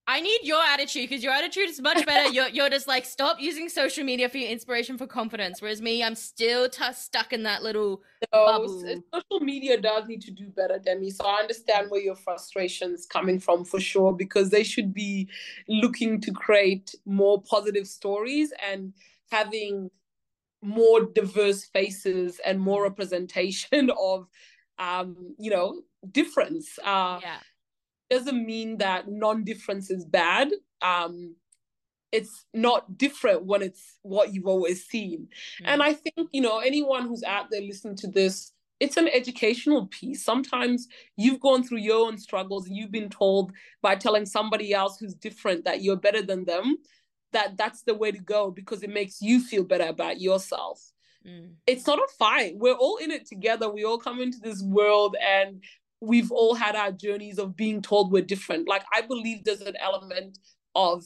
I 0.05 0.19
need 0.19 0.39
your 0.43 0.61
attitude 0.61 1.09
because 1.09 1.23
your 1.23 1.31
attitude 1.31 1.69
is 1.69 1.79
much 1.79 2.05
better. 2.05 2.29
you're, 2.29 2.49
you're 2.49 2.69
just 2.69 2.87
like, 2.87 3.05
stop 3.05 3.37
using 3.39 3.69
social 3.69 4.03
media 4.03 4.27
for 4.27 4.37
your 4.37 4.49
inspiration 4.49 4.97
for 4.97 5.07
confidence. 5.07 5.61
Whereas 5.61 5.81
me, 5.81 6.03
I'm 6.03 6.15
still 6.15 6.67
t- 6.67 6.83
stuck 6.91 7.31
in 7.31 7.43
that 7.43 7.63
little 7.63 8.01
no, 8.33 8.45
bubble. 8.45 8.79
Social 9.13 9.39
media 9.39 9.79
does 9.79 10.07
need 10.07 10.21
to 10.23 10.31
do 10.31 10.49
better, 10.49 10.77
Demi. 10.77 11.09
So 11.09 11.25
I 11.25 11.39
understand 11.39 11.89
where 11.89 12.01
your 12.01 12.15
frustration's 12.15 13.05
coming 13.05 13.39
from 13.39 13.63
for 13.63 13.79
sure, 13.79 14.13
because 14.13 14.49
they 14.49 14.63
should 14.63 14.93
be 14.93 15.29
looking 15.69 16.19
to 16.21 16.31
create 16.31 16.93
more 17.05 17.41
positive 17.41 17.87
stories 17.87 18.51
and 18.69 18.93
having 19.31 19.89
more 20.61 21.05
diverse 21.05 21.63
faces 21.63 22.41
and 22.45 22.59
more 22.59 22.83
representation 22.83 23.89
of, 24.01 24.27
um, 24.79 25.33
you 25.39 25.49
know, 25.49 25.81
difference. 26.11 26.77
Uh, 26.83 27.19
yeah 27.21 27.37
doesn't 28.09 28.45
mean 28.45 28.77
that 28.77 29.07
non-difference 29.07 29.89
is 29.89 30.05
bad. 30.05 30.49
Um, 30.81 31.35
it's 32.11 32.45
not 32.53 32.97
different 32.97 33.45
when 33.45 33.63
it's 33.63 33.97
what 34.03 34.33
you've 34.33 34.47
always 34.47 34.85
seen. 34.85 35.27
Mm. 35.61 35.65
And 35.65 35.83
I 35.83 35.93
think, 35.93 36.29
you 36.31 36.41
know, 36.41 36.59
anyone 36.59 37.07
who's 37.07 37.23
out 37.23 37.47
there 37.49 37.61
listening 37.61 37.95
to 37.97 38.07
this, 38.07 38.51
it's 38.79 38.97
an 38.97 39.07
educational 39.07 39.87
piece. 39.87 40.23
Sometimes 40.23 40.87
you've 41.17 41.39
gone 41.39 41.63
through 41.63 41.79
your 41.79 42.05
own 42.05 42.17
struggles 42.17 42.67
and 42.67 42.75
you've 42.75 42.91
been 42.91 43.09
told 43.09 43.51
by 43.81 43.95
telling 43.95 44.25
somebody 44.25 44.73
else 44.73 44.97
who's 44.99 45.15
different 45.15 45.65
that 45.65 45.81
you're 45.81 45.95
better 45.95 46.21
than 46.21 46.45
them, 46.45 46.77
that 47.31 47.57
that's 47.57 47.81
the 47.83 47.95
way 47.95 48.11
to 48.11 48.19
go 48.19 48.51
because 48.51 48.83
it 48.83 48.91
makes 48.91 49.21
you 49.21 49.39
feel 49.39 49.63
better 49.63 49.87
about 49.87 50.21
yourself. 50.21 50.79
Mm. 51.25 51.53
It's 51.65 51.87
not 51.87 51.99
a 51.99 52.07
fight. 52.19 52.53
We're 52.57 52.73
all 52.73 52.97
in 52.97 53.09
it 53.09 53.25
together. 53.25 53.69
We 53.71 53.85
all 53.85 53.97
come 53.97 54.21
into 54.21 54.39
this 54.39 54.61
world 54.61 55.15
and 55.19 55.63
we've 56.03 56.31
all 56.31 56.53
had 56.53 56.75
our 56.75 56.91
journeys 56.91 57.39
of 57.39 57.55
being 57.55 57.81
told 57.81 58.11
we're 58.11 58.21
different. 58.21 58.67
Like 58.67 58.83
I 58.93 59.01
believe 59.01 59.43
there's 59.43 59.61
an 59.61 59.77
element 59.79 60.37
of 60.75 61.03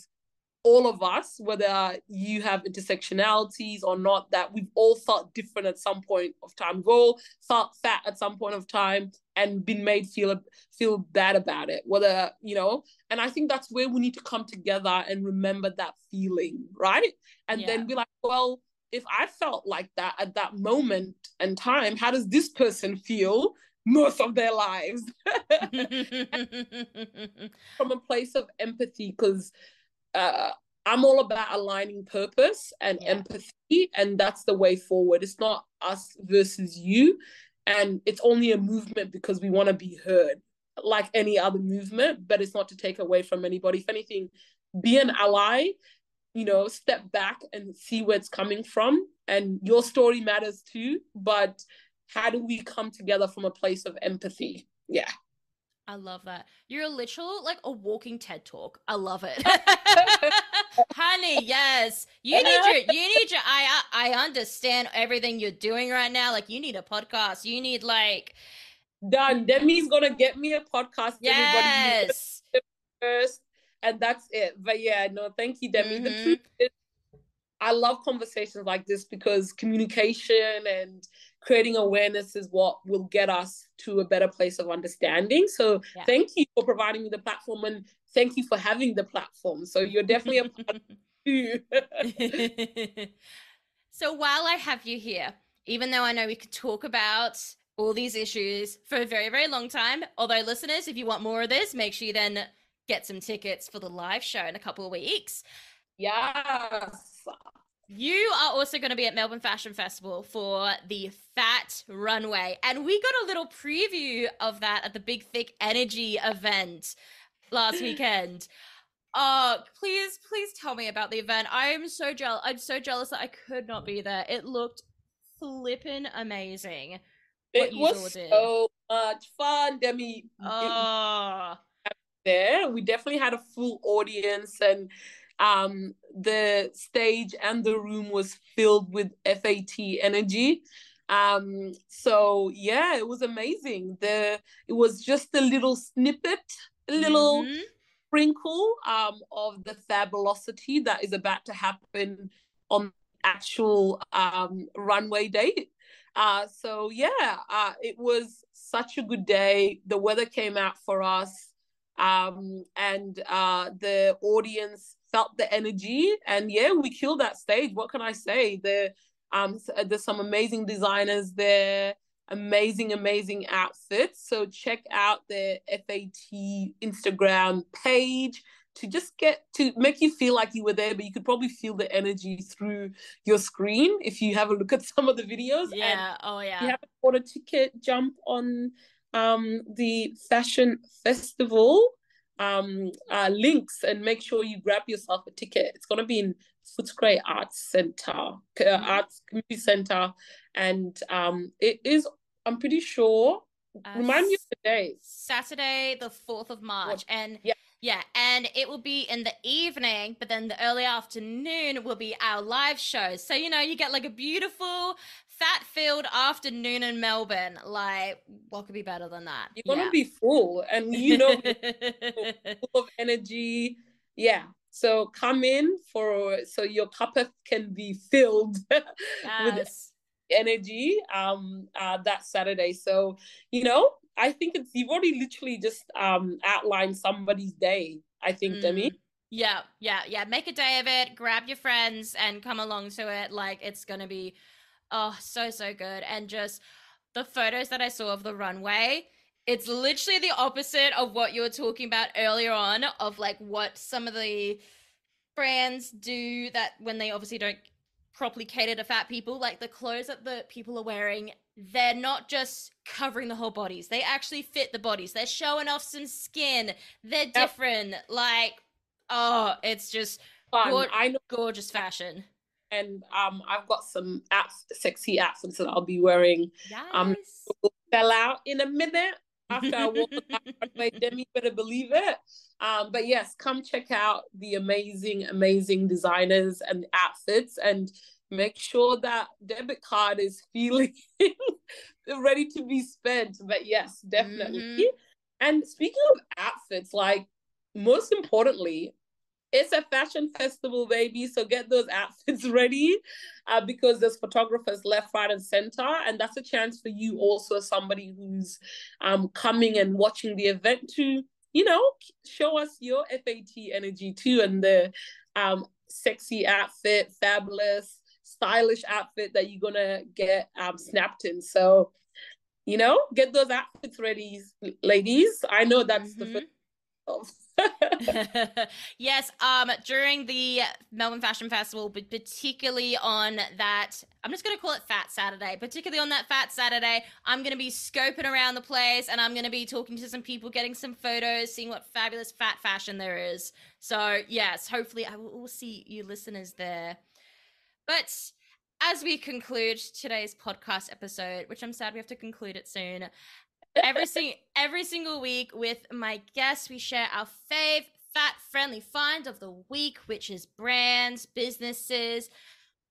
all 0.64 0.88
of 0.88 1.02
us, 1.02 1.36
whether 1.40 1.98
you 2.10 2.42
have 2.42 2.64
intersectionalities 2.64 3.84
or 3.84 3.98
not, 3.98 4.30
that 4.32 4.54
we've 4.54 4.68
all 4.76 4.96
felt 4.96 5.34
different 5.34 5.68
at 5.68 5.80
some 5.80 6.02
point 6.02 6.36
of 6.44 6.54
time. 6.56 6.78
We've 6.78 6.88
all 6.88 7.22
felt 7.48 7.72
fat 7.82 8.02
at 8.06 8.18
some 8.18 8.38
point 8.38 8.56
of 8.56 8.68
time 8.68 9.12
and 9.36 9.66
been 9.66 9.84
made 9.84 10.08
feel 10.08 10.42
feel 10.78 10.98
bad 10.98 11.36
about 11.36 11.70
it. 11.70 11.84
Whether 11.86 12.32
you 12.42 12.56
know, 12.56 12.84
and 13.10 13.22
I 13.22 13.30
think 13.30 13.50
that's 13.50 13.72
where 13.72 13.88
we 13.88 14.00
need 14.00 14.16
to 14.16 14.24
come 14.24 14.46
together 14.46 15.06
and 15.08 15.26
remember 15.26 15.74
that 15.78 15.94
feeling, 16.12 16.66
right? 16.76 17.14
And 17.48 17.62
yeah. 17.62 17.68
then 17.68 17.88
be 17.88 17.96
like, 17.96 18.08
well, 18.24 18.62
if 18.92 19.04
I 19.08 19.28
felt 19.28 19.68
like 19.68 19.90
that 19.98 20.16
at 20.20 20.36
that 20.36 20.58
moment 20.58 21.16
and 21.40 21.58
time, 21.58 21.96
how 21.98 22.12
does 22.12 22.28
this 22.28 22.50
person 22.50 22.96
feel? 22.96 23.54
Most 23.88 24.20
of 24.20 24.36
their 24.36 24.54
lives 24.54 25.02
from 27.78 27.92
a 27.92 28.00
place 28.06 28.36
of 28.36 28.50
empathy 28.60 29.16
because 29.18 29.54
uh, 30.14 30.52
I'm 30.86 31.06
all 31.06 31.22
about 31.22 31.54
aligning 31.54 32.06
purpose 32.06 32.74
and 32.82 33.00
yeah. 33.02 33.12
empathy, 33.12 33.90
and 33.96 34.18
that's 34.18 34.44
the 34.44 34.54
way 34.54 34.76
forward. 34.76 35.24
It's 35.24 35.40
not 35.40 35.66
us 35.82 36.18
versus 36.20 36.78
you, 36.78 37.18
and 37.66 38.02
it's 38.06 38.20
only 38.24 38.52
a 38.52 38.58
movement 38.58 39.14
because 39.14 39.40
we 39.40 39.50
want 39.50 39.68
to 39.68 39.74
be 39.74 40.00
heard, 40.04 40.42
like 40.84 41.10
any 41.14 41.40
other 41.40 41.60
movement. 41.60 42.28
But 42.28 42.42
it's 42.42 42.54
not 42.54 42.68
to 42.70 42.78
take 42.78 43.00
away 43.00 43.22
from 43.22 43.46
anybody. 43.46 43.80
If 43.80 43.90
anything, 43.90 44.30
be 44.82 44.98
an 44.98 45.12
ally. 45.12 45.68
You 46.34 46.46
know, 46.46 46.68
step 46.68 47.10
back 47.12 47.40
and 47.52 47.76
see 47.76 48.04
where 48.04 48.18
it's 48.18 48.30
coming 48.30 48.64
from, 48.64 49.08
and 49.28 49.60
your 49.64 49.82
story 49.82 50.22
matters 50.22 50.62
too. 50.62 51.00
But 51.16 51.64
how 52.08 52.30
do 52.30 52.44
we 52.44 52.62
come 52.62 52.92
together 52.92 53.28
from 53.28 53.46
a 53.46 53.52
place 53.52 53.86
of 53.86 53.98
empathy? 54.02 54.68
Yeah. 54.88 55.10
I 55.90 55.96
love 55.96 56.22
that. 56.26 56.48
You're 56.68 56.84
a 56.84 56.90
literal 56.90 57.44
like 57.46 57.60
a 57.64 57.72
walking 57.72 58.20
TED 58.20 58.44
talk. 58.44 58.80
I 58.90 58.96
love 58.96 59.24
it. 59.24 59.42
Honey, 60.94 61.46
yes. 61.46 62.08
You 62.24 62.44
need 62.44 62.54
your 62.54 62.94
you 62.94 63.08
need 63.08 63.32
your 63.32 63.40
I 63.46 63.82
I 63.94 64.12
understand 64.12 64.90
everything 64.94 65.40
you're 65.40 65.52
doing 65.52 65.90
right 65.90 66.12
now. 66.12 66.34
Like 66.34 66.50
you 66.50 66.60
need 66.60 66.76
a 66.76 66.82
podcast. 66.82 67.46
You 67.46 67.62
need 67.62 67.84
like 67.84 68.34
done. 69.08 69.46
Demi's 69.46 69.88
gonna 69.88 70.14
get 70.14 70.38
me 70.38 70.54
a 70.54 70.62
podcast. 70.62 71.16
Yes. 71.22 72.42
First, 73.02 73.42
and 73.82 73.98
that's 73.98 74.28
it. 74.32 74.62
But 74.62 74.82
yeah, 74.82 75.08
no, 75.10 75.30
thank 75.38 75.62
you, 75.62 75.72
Demi. 75.72 75.96
Mm-hmm. 75.96 76.04
The 76.04 76.24
truth 76.24 76.40
is 76.60 76.70
I 77.62 77.72
love 77.72 78.04
conversations 78.04 78.66
like 78.66 78.86
this 78.86 79.06
because 79.06 79.54
communication 79.54 80.68
and 80.70 81.08
creating 81.48 81.78
awareness 81.78 82.36
is 82.36 82.50
what 82.52 82.78
will 82.86 83.06
get 83.06 83.30
us 83.30 83.68
to 83.78 84.02
a 84.02 84.06
better 84.06 84.28
place 84.28 84.60
of 84.60 84.70
understanding. 84.70 85.48
So 85.48 85.82
yeah. 85.96 86.04
thank 86.04 86.32
you 86.36 86.44
for 86.54 86.66
providing 86.66 87.04
me 87.04 87.10
the 87.10 87.20
platform 87.20 87.64
and 87.64 87.86
thank 88.14 88.36
you 88.36 88.44
for 88.46 88.58
having 88.58 88.94
the 88.94 89.06
platform. 89.06 89.66
So 89.66 89.80
you're 89.80 90.04
definitely 90.04 90.40
a 90.40 90.50
part 90.50 90.82
too. 91.26 91.62
so 93.92 94.12
while 94.12 94.46
I 94.46 94.58
have 94.60 94.86
you 94.86 95.00
here, 95.00 95.34
even 95.66 95.90
though 95.90 96.04
I 96.04 96.12
know 96.12 96.28
we 96.28 96.36
could 96.36 96.52
talk 96.52 96.84
about 96.84 97.42
all 97.78 97.94
these 97.94 98.16
issues 98.16 98.78
for 98.86 98.98
a 98.98 99.06
very, 99.06 99.30
very 99.30 99.48
long 99.48 99.70
time, 99.70 100.04
although 100.18 100.42
listeners, 100.42 100.90
if 100.90 100.98
you 100.98 101.06
want 101.06 101.24
more 101.24 101.44
of 101.44 101.50
this, 101.50 101.74
make 101.74 101.94
sure 101.94 102.08
you 102.08 102.14
then 102.14 102.46
get 102.90 103.06
some 103.06 103.22
tickets 103.22 103.70
for 103.70 103.80
the 103.80 103.90
live 103.90 104.24
show 104.24 104.46
in 104.46 104.58
a 104.58 104.60
couple 104.60 104.86
of 104.86 104.92
weeks. 104.92 105.44
Yes. 105.98 107.26
You 107.90 108.32
are 108.44 108.52
also 108.52 108.80
going 108.80 108.90
to 108.90 108.98
be 108.98 109.08
at 109.08 109.16
Melbourne 109.16 109.40
Fashion 109.40 109.74
Festival 109.74 110.22
for 110.22 110.72
the 110.90 111.10
Fat 111.36 111.84
Runway. 111.88 112.58
And 112.62 112.84
we 112.84 113.02
got 113.02 113.14
a 113.24 113.26
little 113.28 113.46
preview 113.46 114.28
of 114.42 114.60
that 114.60 114.82
at 114.84 114.94
the 114.94 115.00
Big 115.00 115.24
Thick 115.24 115.54
Energy 115.62 116.18
event 116.22 116.96
last 117.50 117.82
weekend. 117.82 118.50
Oh, 119.14 119.60
please, 119.80 120.20
please 120.28 120.50
tell 120.52 120.76
me 120.76 120.90
about 120.90 121.12
the 121.12 121.18
event. 121.18 121.48
I 121.50 121.68
am 121.68 121.88
so 121.88 122.14
jealous. 122.14 122.42
I'm 122.44 122.58
so 122.58 122.82
jealous 122.82 123.10
that 123.10 123.22
I 123.22 123.28
could 123.28 123.68
not 123.68 123.86
be 123.86 124.02
there. 124.02 124.26
It 124.28 124.44
looked 124.44 124.84
flippin' 125.40 126.10
amazing. 126.14 127.00
It 127.54 127.74
was 127.74 128.12
so 128.12 128.68
much 128.90 129.32
fun, 129.38 129.80
Demi. 129.80 130.26
Oh. 130.42 130.46
Ah. 130.46 131.60
There, 132.26 132.70
we 132.70 132.82
definitely 132.82 133.20
had 133.20 133.34
a 133.34 133.42
full 133.56 133.80
audience, 133.84 134.60
and 134.60 134.90
um, 135.40 135.94
the 136.20 136.72
stage 136.74 137.36
and 137.42 137.64
the 137.64 137.80
room 137.80 138.10
was 138.10 138.40
filled 138.56 138.94
with 138.94 139.12
FAT 139.26 139.78
energy. 140.02 140.64
Um, 141.10 141.72
so 141.88 142.52
yeah, 142.54 142.98
it 142.98 143.08
was 143.08 143.22
amazing. 143.22 143.98
The 144.02 144.40
it 144.68 144.74
was 144.74 145.04
just 145.04 145.30
a 145.36 145.42
little 145.42 145.76
snippet, 145.76 146.40
a 146.90 146.94
little 146.94 147.44
mm-hmm. 147.44 147.62
sprinkle 148.08 148.76
um, 148.86 149.20
of 149.32 149.64
the 149.64 149.76
fabulosity 149.88 150.80
that 150.82 151.04
is 151.04 151.14
about 151.14 151.46
to 151.46 151.54
happen 151.54 152.30
on 152.70 152.92
actual 153.24 154.02
um, 154.12 154.68
runway 154.76 155.28
date. 155.30 155.70
Uh, 156.16 156.48
so 156.48 156.90
yeah, 156.90 157.38
uh, 157.50 157.74
it 157.82 157.96
was 157.98 158.44
such 158.52 158.98
a 158.98 159.04
good 159.04 159.26
day. 159.26 159.82
The 159.86 159.98
weather 159.98 160.26
came 160.26 160.58
out 160.58 160.78
for 160.84 161.04
us, 161.04 161.52
um, 161.98 162.66
and 162.76 163.22
uh, 163.30 163.70
the 163.80 164.18
audience 164.22 164.97
felt 165.12 165.38
the 165.38 165.52
energy 165.54 166.14
and 166.26 166.52
yeah 166.52 166.72
we 166.74 166.90
killed 166.90 167.20
that 167.20 167.38
stage. 167.38 167.72
What 167.74 167.90
can 167.90 168.02
i 168.02 168.12
say? 168.12 168.60
There 168.64 168.92
um 169.32 169.60
there's 169.86 170.04
some 170.04 170.20
amazing 170.20 170.66
designers 170.66 171.34
there 171.34 171.96
amazing 172.30 172.94
amazing 172.94 173.48
outfits. 173.48 174.28
So 174.28 174.46
check 174.46 174.84
out 174.92 175.28
the 175.30 175.60
fat 175.88 176.12
instagram 176.82 177.64
page 177.84 178.44
to 178.76 178.88
just 178.88 179.18
get 179.18 179.46
to 179.56 179.72
make 179.76 180.02
you 180.02 180.12
feel 180.14 180.36
like 180.36 180.50
you 180.54 180.64
were 180.64 180.74
there 180.74 180.94
but 180.94 181.04
you 181.04 181.12
could 181.12 181.26
probably 181.26 181.50
feel 181.50 181.74
the 181.74 181.92
energy 181.92 182.38
through 182.38 182.92
your 183.26 183.40
screen 183.40 183.98
if 184.02 184.22
you 184.22 184.36
have 184.36 184.52
a 184.52 184.54
look 184.54 184.72
at 184.72 184.84
some 184.96 185.10
of 185.10 185.18
the 185.18 185.24
videos. 185.24 185.70
Yeah 185.74 186.12
and 186.12 186.18
oh 186.24 186.40
yeah. 186.40 186.62
you 186.62 186.68
haven't 186.68 186.92
bought 187.02 187.16
a 187.16 187.20
ticket 187.20 187.82
jump 187.82 188.16
on 188.26 188.72
um 189.14 189.62
the 189.76 190.14
fashion 190.30 190.80
festival 191.04 191.94
um, 192.40 192.92
uh, 193.10 193.30
links 193.32 193.84
and 193.84 194.02
make 194.02 194.22
sure 194.22 194.44
you 194.44 194.60
grab 194.60 194.84
yourself 194.88 195.24
a 195.28 195.32
ticket. 195.32 195.72
It's 195.76 195.86
going 195.86 196.00
to 196.00 196.06
be 196.06 196.20
in 196.20 196.36
Footscray 196.80 197.20
Arts 197.26 197.70
Center, 197.72 198.12
uh, 198.12 198.38
mm-hmm. 198.60 198.84
Arts 198.84 199.22
Community 199.30 199.58
Center, 199.58 200.14
and 200.56 200.98
um, 201.10 201.52
it 201.60 201.80
is. 201.84 202.08
I'm 202.46 202.60
pretty 202.60 202.80
sure. 202.80 203.42
Uh, 203.86 204.00
remind 204.00 204.28
me 204.28 204.34
of 204.34 204.40
the 204.50 204.58
day. 204.64 204.96
Saturday, 205.02 205.98
the 206.00 206.10
fourth 206.10 206.50
of 206.50 206.62
March, 206.62 207.06
and 207.08 207.40
yeah. 207.44 207.54
Yeah, 207.80 208.02
and 208.16 208.50
it 208.56 208.68
will 208.68 208.82
be 208.82 209.02
in 209.02 209.24
the 209.24 209.34
evening, 209.44 210.16
but 210.18 210.30
then 210.30 210.48
the 210.48 210.60
early 210.64 210.84
afternoon 210.84 211.84
will 211.84 211.96
be 211.96 212.16
our 212.20 212.42
live 212.42 212.80
shows. 212.80 213.24
So, 213.24 213.36
you 213.36 213.52
know, 213.52 213.60
you 213.60 213.76
get 213.76 213.92
like 213.92 214.04
a 214.04 214.10
beautiful 214.10 214.96
fat 215.38 215.64
filled 215.74 216.06
afternoon 216.14 216.84
in 216.84 217.00
Melbourne. 217.00 217.60
Like, 217.66 218.22
what 218.50 218.66
could 218.66 218.74
be 218.74 218.82
better 218.82 219.08
than 219.08 219.26
that? 219.26 219.50
You're 219.56 219.76
gonna 219.76 219.86
yeah. 219.86 219.92
be 219.92 220.04
full, 220.06 220.64
and 220.72 220.94
you 220.94 221.18
know, 221.18 221.36
full 221.42 222.82
of 222.82 222.90
energy. 222.98 223.78
Yeah, 224.16 224.44
So 224.72 225.08
come 225.08 225.44
in 225.44 225.78
for 225.92 226.40
so 226.46 226.64
your 226.64 226.88
cup 226.88 227.18
can 227.46 227.74
be 227.74 227.96
filled 228.12 228.58
yes. 229.24 229.46
with 229.46 229.92
energy 230.30 230.98
um 231.14 231.68
uh, 231.80 231.98
that 232.04 232.26
Saturday. 232.26 232.74
So 232.74 233.18
you 233.52 233.64
know, 233.64 233.92
I 234.18 234.32
think 234.32 234.56
it's 234.56 234.72
you've 234.74 234.90
already 234.90 235.20
literally 235.20 235.58
just 235.58 235.84
um 236.00 236.40
outlined 236.46 236.98
somebody's 236.98 237.54
day. 237.54 238.00
I 238.22 238.32
think, 238.32 238.56
mm. 238.56 238.62
Demi. 238.62 238.92
Yeah, 239.30 239.62
yeah, 239.80 240.02
yeah. 240.08 240.24
Make 240.24 240.48
a 240.48 240.54
day 240.54 240.80
of 240.80 240.88
it. 240.88 241.16
Grab 241.16 241.44
your 241.48 241.58
friends 241.58 242.16
and 242.18 242.42
come 242.42 242.60
along 242.60 242.92
to 242.92 243.12
it. 243.12 243.32
Like 243.32 243.60
it's 243.62 243.86
gonna 243.86 244.08
be, 244.08 244.36
oh, 244.92 245.18
so 245.20 245.50
so 245.50 245.74
good. 245.74 246.04
And 246.04 246.28
just 246.28 246.62
the 247.14 247.24
photos 247.24 247.70
that 247.70 247.82
I 247.82 247.90
saw 247.90 248.14
of 248.14 248.24
the 248.24 248.36
runway, 248.36 249.08
it's 249.46 249.68
literally 249.68 250.20
the 250.20 250.34
opposite 250.38 250.92
of 250.98 251.14
what 251.14 251.34
you 251.34 251.42
were 251.42 251.50
talking 251.50 251.88
about 251.88 252.10
earlier 252.18 252.52
on. 252.52 252.86
Of 253.00 253.20
like 253.20 253.38
what 253.40 253.78
some 253.78 254.08
of 254.08 254.14
the 254.14 254.60
brands 255.36 255.90
do 255.92 256.50
that 256.52 256.72
when 256.80 256.98
they 256.98 257.12
obviously 257.12 257.38
don't 257.38 257.58
properly 258.14 258.46
cater 258.46 258.76
to 258.76 258.84
fat 258.84 259.08
people. 259.08 259.40
Like 259.40 259.60
the 259.60 259.68
clothes 259.68 260.08
that 260.08 260.26
the 260.26 260.46
people 260.50 260.78
are 260.80 260.84
wearing, 260.84 261.32
they're 261.56 261.96
not 261.96 262.28
just 262.28 262.72
covering 262.86 263.28
the 263.28 263.36
whole 263.36 263.52
bodies. 263.52 263.88
They 263.88 264.02
actually 264.02 264.42
fit 264.42 264.72
the 264.72 264.80
bodies. 264.80 265.14
They're 265.14 265.26
showing 265.26 265.68
off 265.68 265.84
some 265.84 266.08
skin. 266.08 266.72
They're 267.04 267.32
different. 267.34 267.92
Yep. 267.92 268.06
Like, 268.10 268.54
oh, 269.10 269.54
it's 269.64 269.90
just 269.90 270.20
Fun. 270.52 270.88
I 270.94 271.10
know 271.10 271.20
gorgeous 271.28 271.70
fashion. 271.70 272.24
And 272.72 273.04
um, 273.16 273.42
I've 273.48 273.68
got 273.68 273.84
some 273.84 274.24
apps, 274.32 274.66
sexy 274.74 275.20
outfits 275.20 275.58
that 275.58 275.68
I'll 275.68 275.82
be 275.82 276.02
wearing. 276.02 276.52
Yes. 276.70 276.84
Um, 276.94 277.16
sell 277.94 278.12
out 278.12 278.40
in 278.46 278.62
a 278.62 278.66
minute 278.66 279.16
after 279.50 279.76
I 279.76 279.86
walk 279.88 280.10
the 280.10 280.92
Demi 281.00 281.28
better 281.34 281.52
believe 281.52 281.90
it. 281.92 282.18
Um, 282.60 282.92
but 282.92 283.08
yes, 283.08 283.36
come 283.38 283.64
check 283.64 283.92
out 283.92 284.24
the 284.38 284.56
amazing, 284.56 285.26
amazing 285.26 285.88
designers 285.88 286.62
and 286.68 286.86
outfits 286.94 287.58
and 287.58 287.92
make 288.30 288.58
sure 288.58 289.00
that 289.00 289.28
debit 289.46 289.82
card 289.82 290.20
is 290.20 290.44
feeling 290.52 290.94
ready 292.22 292.48
to 292.50 292.66
be 292.66 292.82
spent. 292.82 293.38
But 293.42 293.66
yes, 293.66 294.02
definitely. 294.02 294.60
Mm-hmm. 294.60 294.82
And 295.40 295.66
speaking 295.66 296.02
of 296.12 296.20
outfits, 296.38 296.94
like 296.94 297.28
most 297.76 298.12
importantly, 298.12 298.96
it's 299.52 299.72
a 299.72 299.82
fashion 299.84 300.32
festival, 300.38 300.88
baby. 300.88 301.28
So 301.28 301.46
get 301.46 301.70
those 301.70 301.88
outfits 301.92 302.46
ready 302.50 302.98
uh, 303.48 303.62
because 303.62 304.00
there's 304.00 304.18
photographers 304.18 304.82
left, 304.84 305.10
right, 305.14 305.32
and 305.32 305.42
center. 305.42 305.88
And 306.06 306.20
that's 306.20 306.38
a 306.38 306.42
chance 306.42 306.82
for 306.82 306.90
you 306.90 307.18
also, 307.20 307.56
as 307.56 307.68
somebody 307.68 308.14
who's 308.18 308.60
um, 309.02 309.30
coming 309.30 309.78
and 309.78 309.96
watching 309.96 310.36
the 310.36 310.46
event, 310.46 310.92
to, 310.96 311.24
you 311.54 311.64
know, 311.64 311.82
show 312.26 312.58
us 312.58 312.78
your 312.80 313.06
FAT 313.10 313.52
energy 313.74 314.14
too 314.14 314.42
and 314.44 314.64
the 314.64 314.92
um, 315.36 315.66
sexy 315.90 316.46
outfit, 316.46 317.12
fabulous, 317.22 318.00
stylish 318.24 318.84
outfit 318.88 319.34
that 319.34 319.50
you're 319.50 319.62
going 319.62 319.74
to 319.74 320.04
get 320.14 320.50
um, 320.60 320.78
snapped 320.78 321.24
in. 321.24 321.42
So, 321.42 321.92
you 322.66 322.78
know, 322.78 323.00
get 323.16 323.32
those 323.32 323.50
outfits 323.50 323.98
ready, 323.98 324.42
ladies. 324.84 325.46
I 325.50 325.64
know 325.64 325.84
that's 325.84 326.16
mm-hmm. 326.16 326.34
the 326.34 326.48
first 327.08 327.47
yes, 328.98 329.32
um, 329.42 329.72
during 329.86 330.26
the 330.26 330.62
Melbourne 330.92 331.22
Fashion 331.22 331.50
Festival, 331.50 331.90
but 331.90 332.10
particularly 332.10 332.98
on 332.98 333.38
that, 333.58 333.92
I'm 334.24 334.32
just 334.32 334.44
gonna 334.44 334.58
call 334.58 334.74
it 334.74 334.84
Fat 334.88 335.12
Saturday. 335.12 335.58
Particularly 335.60 336.00
on 336.00 336.10
that 336.10 336.28
Fat 336.28 336.52
Saturday, 336.52 337.04
I'm 337.26 337.44
gonna 337.44 337.56
be 337.58 337.70
scoping 337.70 338.32
around 338.32 338.56
the 338.56 338.62
place, 338.62 339.10
and 339.10 339.20
I'm 339.20 339.34
gonna 339.34 339.50
be 339.50 339.66
talking 339.66 339.98
to 339.98 340.10
some 340.10 340.22
people, 340.22 340.50
getting 340.50 340.74
some 340.76 340.94
photos, 340.94 341.54
seeing 341.54 341.70
what 341.70 341.86
fabulous 341.94 342.32
fat 342.32 342.58
fashion 342.62 342.98
there 342.98 343.18
is. 343.18 343.54
So 343.80 344.20
yes, 344.28 344.68
hopefully 344.68 345.06
I 345.06 345.16
will 345.16 345.48
see 345.48 345.84
you 345.88 346.04
listeners 346.04 346.54
there. 346.54 346.98
But 347.86 348.14
as 348.82 349.04
we 349.04 349.18
conclude 349.18 349.78
today's 349.78 350.36
podcast 350.36 350.92
episode, 350.92 351.50
which 351.50 351.64
I'm 351.64 351.74
sad 351.74 351.94
we 351.94 352.00
have 352.00 352.08
to 352.08 352.16
conclude 352.16 352.56
it 352.56 352.68
soon, 352.68 353.10
every 353.84 354.06
sing- 354.06 354.36
every 354.56 354.84
single 354.84 355.22
week 355.22 355.52
with 355.54 355.86
my 355.92 356.22
guests, 356.34 356.70
we 356.70 356.78
share 356.80 357.08
our 357.14 357.28
fave 357.52 357.86
fat 358.14 358.36
friendly 358.50 358.80
find 358.80 359.28
of 359.28 359.40
the 359.40 359.52
week, 359.70 359.98
which 360.08 360.30
is 360.30 360.46
brands, 360.46 361.26
businesses 361.26 362.30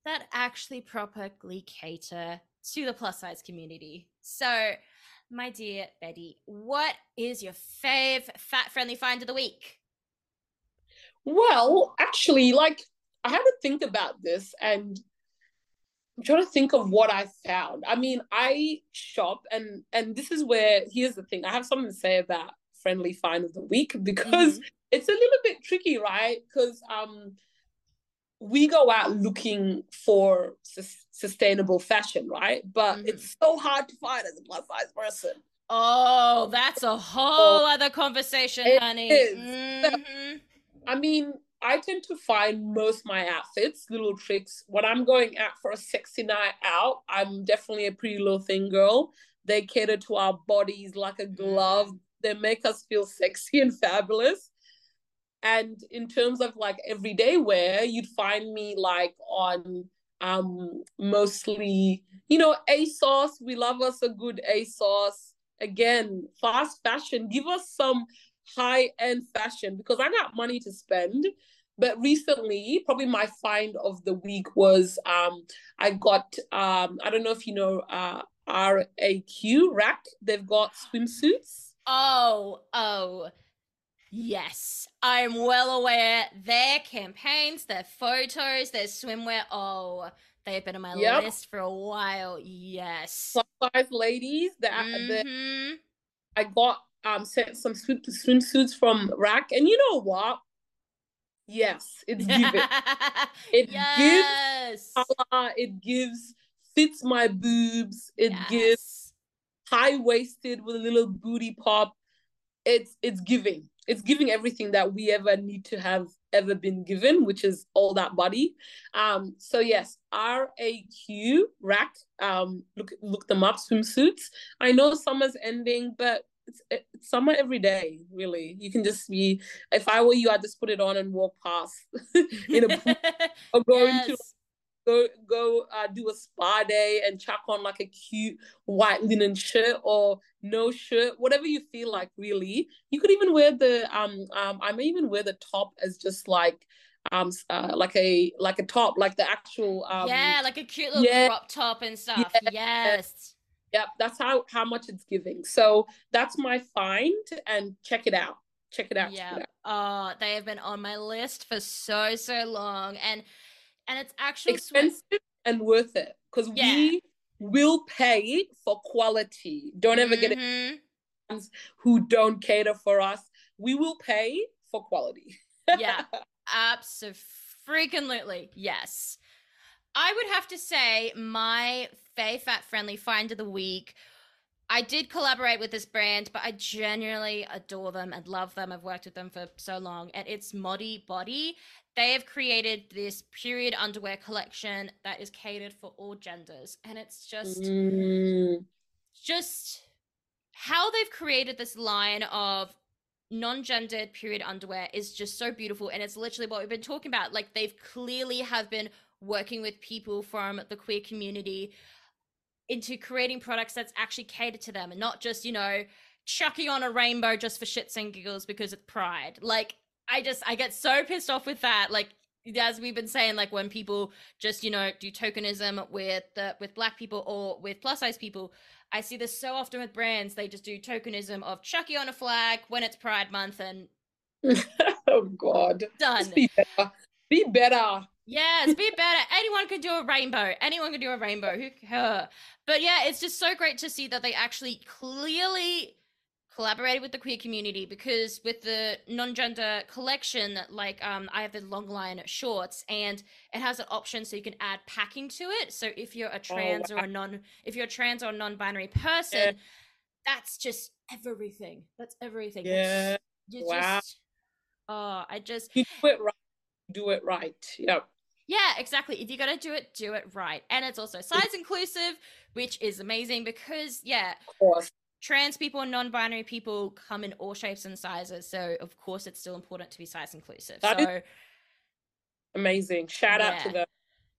that 0.04 0.26
actually 0.32 0.80
properly 0.80 1.62
cater 1.62 2.40
to 2.72 2.84
the 2.84 2.92
plus 2.92 3.20
size 3.20 3.42
community. 3.42 4.08
So, 4.20 4.72
my 5.30 5.50
dear 5.50 5.86
Bedi, 6.02 6.36
what 6.44 6.94
is 7.16 7.42
your 7.42 7.54
fave 7.84 8.24
fat 8.38 8.70
friendly 8.70 8.94
find 8.94 9.20
of 9.20 9.26
the 9.26 9.34
week? 9.34 9.80
Well, 11.24 11.94
actually, 11.98 12.52
like 12.52 12.80
I 13.24 13.30
had 13.30 13.38
to 13.38 13.52
think 13.60 13.82
about 13.82 14.22
this 14.22 14.54
and 14.60 15.00
I'm 16.16 16.24
trying 16.24 16.44
to 16.44 16.50
think 16.50 16.72
of 16.72 16.90
what 16.90 17.12
I 17.12 17.26
found. 17.44 17.84
I 17.86 17.96
mean, 17.96 18.22
I 18.32 18.80
shop 18.92 19.42
and 19.50 19.82
and 19.92 20.16
this 20.16 20.30
is 20.30 20.44
where 20.44 20.82
here's 20.90 21.14
the 21.14 21.22
thing. 21.22 21.44
I 21.44 21.52
have 21.52 21.66
something 21.66 21.88
to 21.88 21.92
say 21.92 22.18
about 22.18 22.52
friendly 22.82 23.12
find 23.12 23.44
of 23.44 23.52
the 23.52 23.62
week 23.62 23.96
because 24.02 24.58
mm-hmm. 24.58 24.68
it's 24.92 25.08
a 25.08 25.12
little 25.12 25.38
bit 25.44 25.62
tricky, 25.62 25.98
right? 25.98 26.38
Because 26.48 26.82
um 26.92 27.32
we 28.38 28.66
go 28.66 28.90
out 28.90 29.16
looking 29.16 29.82
for 29.90 30.56
su- 30.62 30.82
sustainable 31.10 31.78
fashion, 31.78 32.28
right? 32.28 32.62
But 32.70 32.98
mm-hmm. 32.98 33.08
it's 33.08 33.34
so 33.42 33.56
hard 33.56 33.88
to 33.88 33.96
find 33.96 34.26
as 34.26 34.38
a 34.38 34.42
plus 34.42 34.66
size 34.66 34.92
person. 34.94 35.32
Oh, 35.68 36.48
that's 36.52 36.82
a 36.82 36.96
whole 36.96 37.62
oh, 37.62 37.74
other 37.74 37.90
conversation, 37.90 38.64
honey. 38.78 39.10
Mm-hmm. 39.10 40.36
I 40.86 40.94
mean, 40.94 41.32
I 41.62 41.78
tend 41.78 42.02
to 42.04 42.16
find 42.16 42.74
most 42.74 43.02
my 43.04 43.28
outfits, 43.28 43.86
little 43.90 44.16
tricks. 44.16 44.64
When 44.66 44.84
I'm 44.84 45.04
going 45.04 45.38
out 45.38 45.52
for 45.62 45.70
a 45.70 45.76
sexy 45.76 46.22
night 46.22 46.54
out, 46.64 47.02
I'm 47.08 47.44
definitely 47.44 47.86
a 47.86 47.92
pretty 47.92 48.18
little 48.18 48.40
thing 48.40 48.68
girl. 48.68 49.12
They 49.44 49.62
cater 49.62 49.96
to 49.96 50.16
our 50.16 50.38
bodies 50.46 50.96
like 50.96 51.18
a 51.18 51.26
glove. 51.26 51.90
They 52.22 52.34
make 52.34 52.64
us 52.64 52.84
feel 52.88 53.06
sexy 53.06 53.60
and 53.60 53.76
fabulous. 53.76 54.50
And 55.42 55.80
in 55.90 56.08
terms 56.08 56.40
of 56.40 56.56
like 56.56 56.78
everyday 56.86 57.36
wear, 57.36 57.84
you'd 57.84 58.08
find 58.08 58.52
me 58.52 58.74
like 58.76 59.14
on 59.30 59.84
um 60.20 60.82
mostly, 60.98 62.02
you 62.28 62.38
know, 62.38 62.56
ASOS. 62.68 63.32
We 63.40 63.54
love 63.54 63.80
us 63.80 64.02
a 64.02 64.08
good 64.08 64.40
ASOS. 64.50 65.32
Again, 65.60 66.28
fast 66.40 66.82
fashion. 66.82 67.28
Give 67.28 67.46
us 67.46 67.70
some 67.70 68.06
high 68.54 68.90
end 68.98 69.26
fashion 69.34 69.76
because 69.76 69.98
I 70.00 70.08
got 70.10 70.36
money 70.36 70.60
to 70.60 70.72
spend. 70.72 71.26
But 71.78 72.00
recently, 72.00 72.82
probably 72.86 73.06
my 73.06 73.26
find 73.42 73.76
of 73.76 74.02
the 74.04 74.14
week 74.14 74.56
was 74.56 74.98
um, 75.04 75.44
I 75.78 75.90
got 75.90 76.34
um, 76.52 76.98
I 77.04 77.10
don't 77.10 77.22
know 77.22 77.32
if 77.32 77.46
you 77.46 77.54
know 77.54 77.80
uh, 77.90 78.22
RAQ 78.48 79.68
Rack. 79.72 80.04
They've 80.22 80.46
got 80.46 80.72
swimsuits. 80.74 81.72
Oh, 81.86 82.62
oh. 82.72 83.28
Yes, 84.10 84.88
I'm 85.02 85.34
well 85.34 85.80
aware. 85.80 86.24
Their 86.44 86.78
campaigns, 86.78 87.64
their 87.64 87.84
photos, 87.98 88.70
their 88.70 88.84
swimwear. 88.84 89.42
Oh, 89.50 90.08
they've 90.46 90.64
been 90.64 90.76
on 90.76 90.82
my 90.82 90.94
yep. 90.94 91.24
list 91.24 91.50
for 91.50 91.58
a 91.58 91.70
while. 91.70 92.38
Yes, 92.40 93.32
plus 93.34 93.70
size 93.74 93.90
ladies. 93.90 94.52
That 94.60 94.72
mm-hmm. 94.72 95.74
I 96.34 96.44
got 96.44 96.78
um 97.06 97.24
sent 97.24 97.56
some 97.56 97.74
swim, 97.74 98.02
swimsuits 98.08 98.74
from 98.74 99.10
RAQ, 99.16 99.44
and 99.52 99.68
you 99.68 99.78
know 99.78 100.00
what? 100.00 100.38
Yes, 101.46 102.04
it's 102.08 102.26
giving. 102.26 102.60
it 103.52 103.70
yes. 103.70 103.96
gives 103.96 104.92
color, 105.30 105.50
it 105.56 105.80
gives 105.80 106.34
fits 106.74 107.04
my 107.04 107.28
boobs, 107.28 108.12
it 108.16 108.32
yes. 108.32 108.50
gives 108.50 109.12
high 109.68 109.96
waisted 109.96 110.64
with 110.64 110.76
a 110.76 110.80
little 110.80 111.06
booty 111.06 111.54
pop. 111.54 111.94
It's 112.64 112.96
it's 113.02 113.20
giving. 113.20 113.68
It's 113.86 114.02
giving 114.02 114.32
everything 114.32 114.72
that 114.72 114.92
we 114.92 115.12
ever 115.12 115.36
need 115.36 115.64
to 115.66 115.78
have 115.78 116.08
ever 116.32 116.56
been 116.56 116.82
given, 116.82 117.24
which 117.24 117.44
is 117.44 117.66
all 117.72 117.94
that 117.94 118.16
body. 118.16 118.56
Um, 118.94 119.36
so 119.38 119.60
yes, 119.60 119.98
R 120.10 120.50
A 120.58 120.84
Q 121.06 121.48
rack. 121.62 121.94
Um, 122.20 122.64
look 122.76 122.90
look 123.00 123.28
them 123.28 123.44
up. 123.44 123.56
Swimsuits. 123.56 124.22
I 124.60 124.72
know 124.72 124.94
summer's 124.94 125.36
ending, 125.40 125.94
but 125.96 126.24
it's, 126.46 126.60
it's 126.70 127.10
summer 127.10 127.34
every 127.36 127.58
day 127.58 128.00
really 128.12 128.56
you 128.58 128.70
can 128.70 128.84
just 128.84 129.08
be 129.08 129.40
if 129.72 129.88
i 129.88 130.00
were 130.02 130.14
you 130.14 130.30
i'd 130.30 130.42
just 130.42 130.60
put 130.60 130.70
it 130.70 130.80
on 130.80 130.96
and 130.96 131.12
walk 131.12 131.34
past 131.44 131.74
in 132.48 132.70
a 132.70 132.78
pool 132.78 132.94
or 133.52 133.62
go 133.64 133.84
yes. 133.84 134.08
into 134.08 134.16
go 134.86 135.06
go 135.28 135.66
uh, 135.74 135.88
do 135.92 136.08
a 136.08 136.14
spa 136.14 136.62
day 136.68 137.02
and 137.04 137.20
chuck 137.20 137.40
on 137.48 137.62
like 137.62 137.80
a 137.80 137.86
cute 137.86 138.36
white 138.66 139.02
linen 139.02 139.34
shirt 139.34 139.76
or 139.82 140.20
no 140.42 140.70
shirt 140.70 141.14
whatever 141.18 141.46
you 141.46 141.60
feel 141.72 141.90
like 141.90 142.10
really 142.16 142.68
you 142.90 143.00
could 143.00 143.10
even 143.10 143.32
wear 143.32 143.50
the 143.50 143.84
um 143.96 144.26
um 144.36 144.58
i 144.62 144.72
may 144.72 144.84
even 144.84 145.08
wear 145.08 145.22
the 145.22 145.36
top 145.52 145.72
as 145.82 145.98
just 145.98 146.28
like 146.28 146.66
um 147.12 147.30
uh, 147.50 147.72
like 147.74 147.94
a 147.96 148.32
like 148.38 148.58
a 148.58 148.64
top 148.64 148.94
like 148.96 149.16
the 149.16 149.28
actual 149.28 149.84
um 149.90 150.08
yeah 150.08 150.40
like 150.42 150.56
a 150.56 150.64
cute 150.64 150.88
little 150.88 151.04
yeah. 151.04 151.28
crop 151.28 151.48
top 151.48 151.82
and 151.82 151.98
stuff 151.98 152.32
yeah. 152.42 152.50
yes 152.52 153.35
Yep, 153.72 153.86
that's 153.98 154.18
how 154.18 154.44
how 154.50 154.64
much 154.64 154.88
it's 154.88 155.04
giving. 155.04 155.44
So 155.44 155.86
that's 156.12 156.38
my 156.38 156.60
find, 156.74 157.14
and 157.46 157.74
check 157.82 158.06
it 158.06 158.14
out. 158.14 158.38
Check 158.70 158.88
it 158.90 158.96
out. 158.96 159.12
Yeah. 159.12 159.42
Oh, 159.64 160.12
they 160.20 160.34
have 160.34 160.44
been 160.44 160.58
on 160.58 160.80
my 160.80 160.96
list 160.96 161.48
for 161.48 161.60
so 161.60 162.14
so 162.16 162.44
long, 162.46 162.96
and 162.96 163.22
and 163.88 163.98
it's 163.98 164.14
actually 164.18 164.54
expensive 164.54 165.02
sw- 165.12 165.18
and 165.44 165.60
worth 165.60 165.96
it 165.96 166.16
because 166.30 166.50
yeah. 166.54 166.64
we 166.66 167.00
will 167.38 167.84
pay 167.84 168.46
for 168.64 168.80
quality. 168.84 169.72
Don't 169.78 169.98
ever 169.98 170.14
mm-hmm. 170.14 170.20
get 170.20 170.32
it 170.32 170.80
who 171.78 172.06
don't 172.06 172.40
cater 172.40 172.74
for 172.74 173.00
us. 173.00 173.20
We 173.58 173.74
will 173.74 173.96
pay 173.96 174.46
for 174.70 174.84
quality. 174.84 175.38
yeah, 175.78 176.04
absolutely. 176.52 178.50
Yes. 178.54 179.18
I 179.96 180.12
would 180.14 180.34
have 180.34 180.46
to 180.48 180.58
say 180.58 181.12
my 181.16 181.88
Fae 182.14 182.36
Fat 182.36 182.64
Friendly 182.64 182.96
Find 182.96 183.32
of 183.32 183.38
the 183.38 183.48
Week. 183.48 183.94
I 184.68 184.82
did 184.82 185.08
collaborate 185.08 185.58
with 185.58 185.70
this 185.70 185.86
brand, 185.86 186.30
but 186.32 186.42
I 186.44 186.50
genuinely 186.52 187.46
adore 187.50 187.92
them 187.92 188.12
and 188.12 188.28
love 188.28 188.54
them. 188.54 188.72
I've 188.72 188.82
worked 188.82 189.06
with 189.06 189.14
them 189.14 189.30
for 189.30 189.46
so 189.56 189.78
long, 189.78 190.10
and 190.12 190.28
it's 190.28 190.52
ModiBodi. 190.52 191.52
They 191.96 192.12
have 192.12 192.26
created 192.26 192.84
this 192.92 193.22
period 193.42 193.74
underwear 193.78 194.18
collection 194.18 194.90
that 195.02 195.20
is 195.20 195.30
catered 195.30 195.72
for 195.72 195.94
all 195.96 196.14
genders, 196.14 196.76
and 196.84 196.98
it's 196.98 197.26
just, 197.26 197.62
mm. 197.62 198.64
just 199.24 199.86
how 200.52 200.90
they've 200.90 201.10
created 201.10 201.56
this 201.56 201.76
line 201.76 202.24
of 202.24 202.74
non-gendered 203.30 204.12
period 204.12 204.42
underwear 204.44 204.88
is 204.92 205.12
just 205.12 205.36
so 205.36 205.50
beautiful 205.50 205.88
and 205.88 206.00
it's 206.00 206.16
literally 206.16 206.48
what 206.48 206.60
we've 206.60 206.68
been 206.68 206.80
talking 206.80 207.10
about 207.10 207.32
like 207.32 207.52
they've 207.54 207.74
clearly 207.92 208.38
have 208.38 208.70
been 208.70 208.88
working 209.20 209.62
with 209.62 209.80
people 209.80 210.22
from 210.22 210.60
the 210.68 210.76
queer 210.76 211.00
community 211.00 211.72
into 212.68 212.96
creating 212.96 213.40
products 213.40 213.72
that's 213.72 213.92
actually 213.96 214.24
catered 214.24 214.60
to 214.60 214.72
them 214.72 214.90
and 214.90 215.00
not 215.00 215.20
just 215.20 215.44
you 215.44 215.52
know 215.52 215.82
chucking 216.24 216.68
on 216.68 216.82
a 216.82 216.90
rainbow 216.90 217.36
just 217.36 217.58
for 217.58 217.64
shits 217.64 217.96
and 217.96 218.12
giggles 218.12 218.44
because 218.44 218.72
it's 218.72 218.82
pride 218.86 219.38
like 219.40 219.76
i 220.08 220.20
just 220.20 220.42
i 220.46 220.54
get 220.54 220.74
so 220.74 221.04
pissed 221.04 221.30
off 221.30 221.46
with 221.46 221.60
that 221.60 221.88
like 221.90 222.08
as 222.60 222.80
we've 222.80 222.94
been 222.94 223.08
saying 223.08 223.36
like 223.36 223.52
when 223.52 223.68
people 223.68 224.12
just 224.38 224.64
you 224.64 224.70
know 224.70 224.90
do 225.00 225.10
tokenism 225.10 225.88
with 225.90 226.24
the 226.34 226.56
with 226.60 226.74
black 226.74 226.98
people 226.98 227.22
or 227.26 227.60
with 227.60 227.80
plus 227.80 228.00
size 228.00 228.18
people 228.18 228.52
I 228.92 229.00
see 229.00 229.16
this 229.16 229.38
so 229.38 229.54
often 229.54 229.80
with 229.80 229.92
brands. 229.92 230.34
They 230.34 230.48
just 230.48 230.64
do 230.64 230.78
tokenism 230.78 231.42
of 231.42 231.62
Chucky 231.62 231.96
on 231.96 232.08
a 232.08 232.12
flag 232.12 232.60
when 232.68 232.82
it's 232.82 232.96
Pride 232.96 233.30
Month 233.30 233.60
and 233.60 233.88
oh 235.08 235.22
god, 235.22 235.84
done. 235.98 236.18
Just 236.18 236.34
be 236.34 236.50
better. 236.56 236.92
Be 237.28 237.44
better. 237.44 238.06
Yes, 238.26 238.74
be 238.74 238.90
better. 238.96 239.20
Anyone 239.36 239.68
can 239.68 239.80
do 239.80 239.90
a 239.90 240.04
rainbow. 240.04 240.52
Anyone 240.60 240.90
can 240.90 241.00
do 241.00 241.10
a 241.10 241.18
rainbow. 241.18 241.56
Who? 241.56 241.96
But 242.66 242.82
yeah, 242.82 243.04
it's 243.04 243.20
just 243.20 243.38
so 243.38 243.54
great 243.54 243.78
to 243.78 243.90
see 243.90 244.08
that 244.08 244.22
they 244.22 244.34
actually 244.34 244.80
clearly 244.86 245.96
collaborated 246.56 247.02
with 247.02 247.12
the 247.12 247.18
queer 247.18 247.36
community 247.36 247.84
because 247.84 248.40
with 248.42 248.62
the 248.62 248.96
non-gender 249.08 249.82
collection 249.92 250.58
like 250.70 251.04
um, 251.04 251.28
i 251.34 251.42
have 251.42 251.52
the 251.52 251.60
long 251.60 251.86
line 251.86 252.20
shorts 252.24 252.82
and 252.88 253.22
it 253.52 253.60
has 253.60 253.78
an 253.78 253.84
option 253.90 254.24
so 254.24 254.36
you 254.36 254.42
can 254.42 254.54
add 254.58 254.80
packing 254.86 255.28
to 255.28 255.44
it 255.44 255.70
so 255.70 255.88
if 255.98 256.16
you're 256.16 256.30
a 256.30 256.36
oh, 256.36 256.38
trans 256.38 256.90
oh, 256.90 256.94
wow. 256.94 257.02
or 257.02 257.04
a 257.04 257.08
non 257.08 257.40
if 257.66 257.76
you're 257.76 257.84
a 257.84 257.88
trans 257.88 258.22
or 258.22 258.32
non-binary 258.32 258.88
person 258.88 259.38
yeah. 259.38 259.52
that's 260.24 260.56
just 260.56 260.92
everything 261.12 261.82
that's 261.98 262.16
everything 262.22 262.64
yeah 262.64 263.18
wow. 263.52 263.96
Just, 263.96 264.16
oh 264.88 265.24
i 265.28 265.38
just 265.44 265.76
you 265.76 265.84
do 266.00 266.08
it 266.08 266.18
right 266.22 266.34
do 266.90 267.10
it 267.10 267.22
right 267.22 267.54
yep 267.78 268.08
yeah, 268.46 268.74
exactly. 268.78 269.20
If 269.20 269.28
you're 269.28 269.38
going 269.38 269.58
to 269.58 269.68
do 269.68 269.74
it, 269.74 269.92
do 269.94 270.14
it 270.14 270.24
right. 270.32 270.62
And 270.70 270.84
it's 270.84 270.98
also 270.98 271.20
size 271.20 271.54
inclusive, 271.54 272.18
which 272.52 272.80
is 272.80 273.00
amazing 273.00 273.44
because, 273.44 274.00
yeah, 274.04 274.34
of 274.48 274.58
course 274.58 274.90
trans 275.20 275.56
people 275.56 275.80
and 275.80 275.90
non-binary 275.90 276.42
people 276.42 276.90
come 277.08 277.24
in 277.24 277.32
all 277.34 277.54
shapes 277.54 277.84
and 277.84 277.98
sizes 277.98 278.48
so 278.48 278.76
of 278.80 278.96
course 278.96 279.26
it's 279.26 279.40
still 279.40 279.56
important 279.56 279.90
to 279.90 279.98
be 279.98 280.06
size 280.06 280.34
inclusive 280.34 280.80
that 280.82 280.98
so 280.98 281.20
amazing 282.54 283.06
shout 283.06 283.40
yeah. 283.40 283.48
out 283.48 283.60
to 283.60 283.70
them 283.70 283.86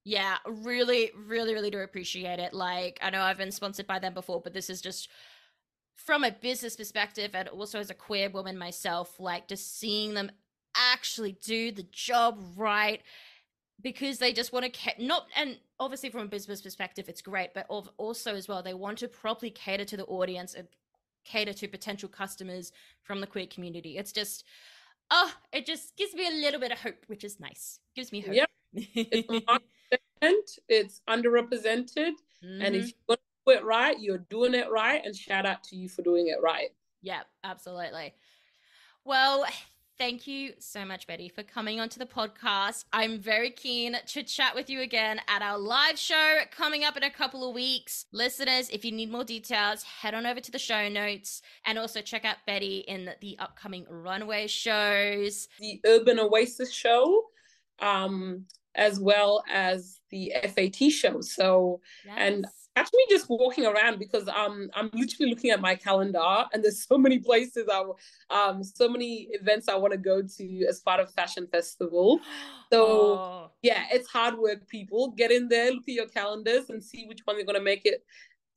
yeah 0.04 0.38
really 0.46 1.12
really 1.26 1.54
really 1.54 1.72
do 1.72 1.80
appreciate 1.80 2.40
it 2.40 2.54
like 2.54 3.00
i 3.02 3.10
know 3.10 3.22
i've 3.22 3.38
been 3.38 3.52
sponsored 3.52 3.88
by 3.88 4.00
them 4.00 4.14
before 4.14 4.40
but 4.40 4.54
this 4.54 4.70
is 4.70 4.80
just 4.80 5.10
from 5.96 6.24
a 6.24 6.32
business 6.32 6.76
perspective 6.76 7.32
and 7.34 7.50
also 7.50 7.80
as 7.80 7.90
a 7.90 7.96
queer 7.96 8.30
woman 8.30 8.58
myself 8.58 9.20
like 9.20 9.48
just 9.48 9.80
seeing 9.80 10.14
them 10.14 10.32
actually 10.94 11.38
do 11.44 11.72
the 11.72 11.86
job 11.92 12.40
right 12.56 13.02
because 13.82 14.18
they 14.18 14.34
just 14.34 14.52
want 14.52 14.66
to 14.66 14.72
ca- 14.72 14.96
not 15.00 15.28
and 15.36 15.58
obviously 15.80 16.10
from 16.10 16.22
a 16.22 16.26
business 16.26 16.62
perspective 16.62 17.08
it's 17.08 17.22
great 17.22 17.54
but 17.54 17.66
also 17.98 18.36
as 18.36 18.48
well 18.48 18.64
they 18.64 18.74
want 18.74 18.98
to 18.98 19.08
properly 19.08 19.52
cater 19.52 19.86
to 19.86 19.98
the 19.98 20.06
audience 20.06 20.56
and 20.56 20.68
cater 21.28 21.54
to 21.54 21.68
potential 21.68 22.10
customers 22.10 22.72
from 23.04 23.22
the 23.22 23.28
queer 23.28 23.48
community. 23.48 23.98
It's 23.98 24.12
just 24.12 24.46
oh 25.12 25.32
it 25.52 25.66
just 25.66 25.96
gives 25.98 26.14
me 26.14 26.28
a 26.28 26.32
little 26.32 26.60
bit 26.60 26.72
of 26.72 26.80
hope 26.80 27.04
which 27.08 27.24
is 27.24 27.40
nice. 27.40 27.80
Gives 27.96 28.12
me 28.12 28.22
hope. 28.22 28.36
Yep 28.36 28.50
it's, 30.22 30.60
it's 30.68 31.02
underrepresented 31.10 32.14
mm-hmm. 32.44 32.62
and 32.62 32.76
if 32.76 32.86
mm-hmm. 32.86 33.12
you 33.12 33.18
do 33.46 33.52
it 33.54 33.64
right 33.64 34.00
you're 34.00 34.18
doing 34.30 34.54
it 34.54 34.70
right 34.70 35.02
and 35.06 35.16
shout 35.16 35.46
out 35.46 35.64
to 35.64 35.76
you 35.76 35.90
for 35.90 36.02
doing 36.02 36.28
it 36.28 36.38
right. 36.42 36.70
Yeah 37.02 37.22
absolutely. 37.44 38.14
Well 39.06 39.46
Thank 40.00 40.28
you 40.28 40.54
so 40.60 40.86
much, 40.86 41.08
Bedi, 41.08 41.32
for 41.34 41.42
coming 41.42 41.80
onto 41.80 41.98
the 41.98 42.06
podcast. 42.06 42.86
I'm 42.94 43.18
very 43.18 43.50
keen 43.50 43.98
to 44.06 44.22
chat 44.22 44.54
with 44.54 44.70
you 44.70 44.82
again 44.82 45.20
at 45.28 45.42
our 45.42 45.58
live 45.58 45.98
show 45.98 46.42
coming 46.52 46.84
up 46.84 46.96
in 46.98 47.02
a 47.02 47.10
couple 47.10 47.50
of 47.50 47.56
weeks. 47.56 48.06
Listeners, 48.12 48.70
if 48.70 48.86
you 48.86 48.92
need 48.92 49.12
more 49.12 49.24
details, 49.24 49.82
head 49.82 50.14
on 50.14 50.28
over 50.28 50.40
to 50.40 50.52
the 50.52 50.60
show 50.60 50.88
notes 50.88 51.42
and 51.66 51.80
also 51.80 52.02
check 52.02 52.26
out 52.26 52.36
Bedi 52.48 52.84
in 52.86 53.10
the 53.22 53.40
upcoming 53.40 53.88
runway 53.90 54.46
shows. 54.46 55.48
The 55.60 55.82
Urban 55.84 56.20
Oasis 56.20 56.72
show, 56.72 57.24
um, 57.80 58.46
as 58.76 59.00
well 59.00 59.44
as 59.52 60.00
the 60.12 60.32
FAT 60.44 60.92
show. 60.92 61.22
So, 61.22 61.82
yes. 62.06 62.16
and 62.20 62.46
actually 62.78 63.02
just 63.10 63.28
walking 63.30 63.66
around 63.66 64.00
because 64.00 64.28
um 64.28 64.70
I'm 64.74 64.90
literally 64.94 65.30
looking 65.30 65.52
at 65.52 65.60
my 65.60 65.76
calendar 65.76 66.46
and 66.54 66.64
there's 66.64 66.86
so 66.86 66.98
many 66.98 67.20
places 67.20 67.68
I 67.72 67.84
um 68.30 68.64
so 68.64 68.88
many 68.88 69.28
events 69.32 69.68
I 69.68 69.76
want 69.76 69.94
to 69.94 69.98
go 69.98 70.22
to 70.22 70.66
as 70.68 70.80
part 70.80 71.00
of 71.00 71.12
fashion 71.14 71.48
festival. 71.48 72.20
So 72.70 72.86
oh. 72.86 73.52
yeah, 73.62 73.86
it's 73.94 74.10
hard 74.10 74.38
work 74.38 74.68
people. 74.68 75.12
Get 75.12 75.32
in 75.32 75.48
there, 75.48 75.72
look 75.72 75.88
at 75.88 75.94
your 75.94 76.10
calendars 76.10 76.70
and 76.70 76.84
see 76.84 77.06
which 77.08 77.22
one 77.24 77.38
you're 77.38 77.46
gonna 77.46 77.62
make 77.62 77.86
it 77.86 78.04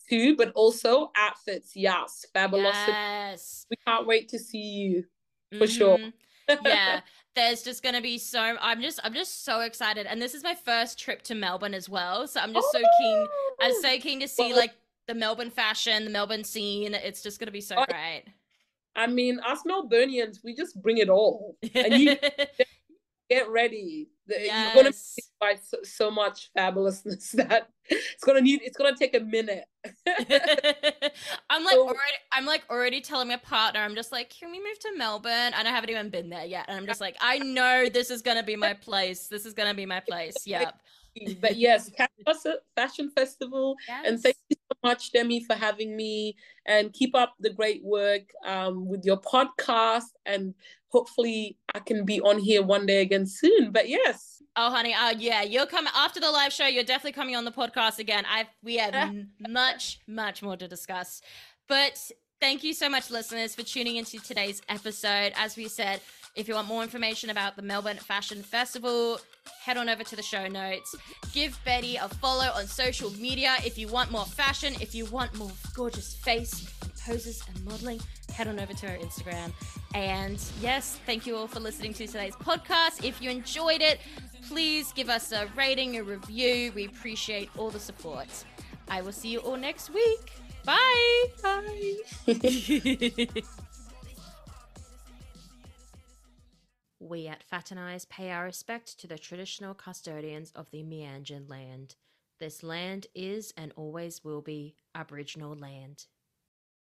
to, 0.09 0.35
but 0.35 0.51
also 0.57 1.12
outfits, 1.16 1.77
yes, 1.77 2.27
fabulous. 2.35 2.75
Yes. 2.89 3.66
We 3.71 3.77
can't 3.87 4.09
wait 4.09 4.29
to 4.31 4.39
see 4.41 4.59
you 4.59 5.05
for 5.53 5.66
mm-hmm. 5.66 5.79
sure. 5.79 5.99
yeah 6.64 7.03
there's 7.41 7.62
just 7.62 7.82
going 7.82 7.95
to 7.95 8.03
be 8.03 8.18
so 8.18 8.57
i'm 8.61 8.82
just 8.82 9.01
i'm 9.03 9.14
just 9.14 9.45
so 9.45 9.61
excited. 9.61 10.07
And 10.07 10.20
this 10.20 10.34
is 10.34 10.43
my 10.43 10.55
first 10.55 10.99
trip 10.99 11.22
to 11.22 11.34
melbourne 11.34 11.74
as 11.74 11.88
well. 11.88 12.26
So 12.26 12.41
i'm 12.41 12.53
just 12.53 12.68
oh! 12.74 12.78
so 12.78 12.88
keen 13.01 13.26
i'm 13.61 13.82
so 13.82 13.91
oh! 13.93 13.99
keen 13.99 14.20
to 14.20 14.28
see 14.28 14.49
well, 14.49 14.57
like 14.59 14.74
the 15.07 15.14
melbourne 15.14 15.51
fashion 15.51 16.05
the 16.05 16.11
melbourne 16.11 16.45
scene. 16.45 16.95
It's 16.95 17.22
just 17.22 17.38
going 17.41 17.47
to 17.47 17.53
be 17.53 17.62
so 17.62 17.76
great. 17.88 18.24
I 18.95 19.07
mean 19.07 19.41
us 19.41 19.62
melburnians 19.66 20.45
we 20.45 20.55
just 20.55 20.80
bring 20.82 20.99
it 20.99 21.09
all. 21.09 21.57
And 21.74 21.95
you 21.95 22.16
get 23.31 23.49
ready. 23.49 24.09
Yes. 24.28 24.74
You're 24.74 24.83
gonna 24.83 24.95
by 25.41 25.55
so, 25.62 25.78
so, 25.83 26.11
much 26.11 26.51
fabulousness 26.57 27.31
that 27.49 27.68
it's 27.89 28.22
gonna 28.24 28.41
need. 28.41 28.61
It's 28.62 28.76
gonna 28.76 28.97
take 28.97 29.14
a 29.14 29.20
minute. 29.20 29.64
I'm 30.07 31.64
like 31.64 31.74
so, 31.74 31.83
already. 31.83 32.18
I'm 32.33 32.45
like 32.45 32.64
already 32.68 33.01
telling 33.01 33.28
my 33.28 33.37
partner. 33.37 33.81
I'm 33.81 33.95
just 33.95 34.12
like, 34.12 34.31
can 34.31 34.51
we 34.51 34.59
move 34.59 34.78
to 34.81 34.93
Melbourne? 34.97 35.53
And 35.57 35.66
I 35.66 35.70
haven't 35.70 35.91
even 35.91 36.11
been 36.11 36.28
there 36.28 36.45
yet. 36.45 36.66
And 36.68 36.76
I'm 36.76 36.87
just 36.87 37.01
like, 37.01 37.16
I 37.20 37.39
know 37.39 37.89
this 37.89 38.11
is 38.11 38.22
gonna 38.22 38.43
be 38.43 38.57
my 38.57 38.74
place. 38.74 39.28
This 39.28 39.47
is 39.47 39.55
gonna 39.55 39.74
be 39.74 39.87
my 39.87 40.01
place. 40.01 40.37
Yep. 40.47 40.81
But 41.41 41.57
yes, 41.57 41.91
Fashion 42.76 43.11
Festival, 43.16 43.74
yes. 43.89 44.05
and 44.07 44.20
thank 44.20 44.37
you 44.49 44.57
so 44.70 44.78
much, 44.89 45.12
Demi, 45.12 45.43
for 45.45 45.55
having 45.55 45.97
me. 45.97 46.37
And 46.66 46.93
keep 46.93 47.16
up 47.16 47.35
the 47.41 47.51
great 47.51 47.83
work 47.85 48.22
um, 48.45 48.89
with 48.89 49.05
your 49.05 49.20
podcast 49.20 50.05
and 50.24 50.55
hopefully 50.91 51.57
I 51.74 51.78
can 51.78 52.05
be 52.05 52.20
on 52.20 52.38
here 52.38 52.62
one 52.62 52.86
day 52.86 53.01
again 53.01 53.26
soon. 53.26 53.72
But 53.72 53.88
yes. 53.88 54.43
Oh, 54.57 54.70
honey, 54.70 54.93
uh, 54.93 55.14
yeah, 55.16 55.43
you'll 55.43 55.66
come 55.66 55.86
after 55.95 56.20
the 56.20 56.30
live 56.30 56.53
show. 56.53 56.66
You're 56.66 56.84
definitely 56.84 57.12
coming 57.12 57.36
on 57.36 57.45
the 57.45 57.53
podcast 57.53 57.99
again. 57.99 58.24
I 58.28 58.47
we 58.62 58.76
have 58.76 59.14
much, 59.49 60.01
much 60.07 60.43
more 60.43 60.57
to 60.57 60.68
discuss. 60.68 61.22
But 61.68 61.99
thank 62.41 62.64
you 62.64 62.74
so 62.74 62.88
much, 62.88 63.11
listeners, 63.11 63.55
for 63.55 63.62
tuning 63.62 63.97
into 63.97 64.18
today's 64.18 64.61
episode. 64.68 65.32
As 65.36 65.57
we 65.57 65.68
said, 65.68 66.01
if 66.34 66.49
you 66.49 66.55
want 66.55 66.68
more 66.68 66.82
information 66.82 67.30
about 67.30 67.57
the 67.57 67.62
Melbourne 67.62 67.97
Fashion 67.97 68.43
Festival, 68.43 69.20
head 69.64 69.76
on 69.76 69.88
over 69.88 70.03
to 70.03 70.16
the 70.16 70.22
show 70.22 70.49
notes. 70.49 70.95
Give 71.32 71.59
Bedi 71.64 72.03
a 72.03 72.09
follow 72.09 72.51
on 72.55 72.66
social 72.66 73.11
media 73.12 73.57
if 73.64 73.78
you 73.78 73.88
want 73.88 74.11
more 74.11 74.24
fashion, 74.24 74.74
if 74.80 74.95
you 74.95 75.07
want 75.07 75.34
more 75.36 75.51
gorgeous 75.74 76.14
face 76.14 76.72
and 76.82 76.93
poses 77.05 77.43
and 77.49 77.65
modeling 77.65 78.01
head 78.33 78.49
on 78.49 78.59
over 78.59 78.73
to 78.73 78.89
our 78.89 78.97
Instagram. 78.97 79.53
And 79.95 80.43
yes, 80.61 80.99
thank 81.07 81.27
you 81.27 81.37
all 81.37 81.47
for 81.47 81.61
listening 81.61 81.95
to 81.95 82.07
today's 82.07 82.35
podcast. 82.37 83.05
If 83.05 83.21
you 83.21 83.31
enjoyed 83.31 83.81
it, 83.83 84.01
please 84.49 84.93
give 84.93 85.09
us 85.09 85.33
a 85.33 85.49
rating, 85.57 85.97
a 85.97 86.03
review. 86.03 86.73
We 86.75 86.87
appreciate 86.87 87.51
all 87.57 87.71
the 87.71 87.81
support. 87.81 88.29
I 88.89 89.03
will 89.03 89.13
see 89.13 89.29
you 89.29 89.39
all 89.41 89.57
next 89.57 89.91
week. 89.91 90.33
Bye. 90.65 91.25
Bye. 91.43 91.97
we 97.01 97.27
at 97.27 97.45
Faternise 97.51 98.09
pay 98.09 98.31
our 98.31 98.45
respect 98.45 98.99
to 99.01 99.07
the 99.07 99.19
traditional 99.19 99.75
custodians 99.75 100.53
of 100.55 100.71
the 100.71 100.83
Meanjin 100.83 101.49
land. 101.49 101.97
This 102.39 102.63
land 102.63 103.07
is 103.15 103.53
and 103.57 103.73
always 103.77 104.25
will 104.25 104.43
be 104.43 104.77
Aboriginal 104.95 105.55
land. 105.55 106.07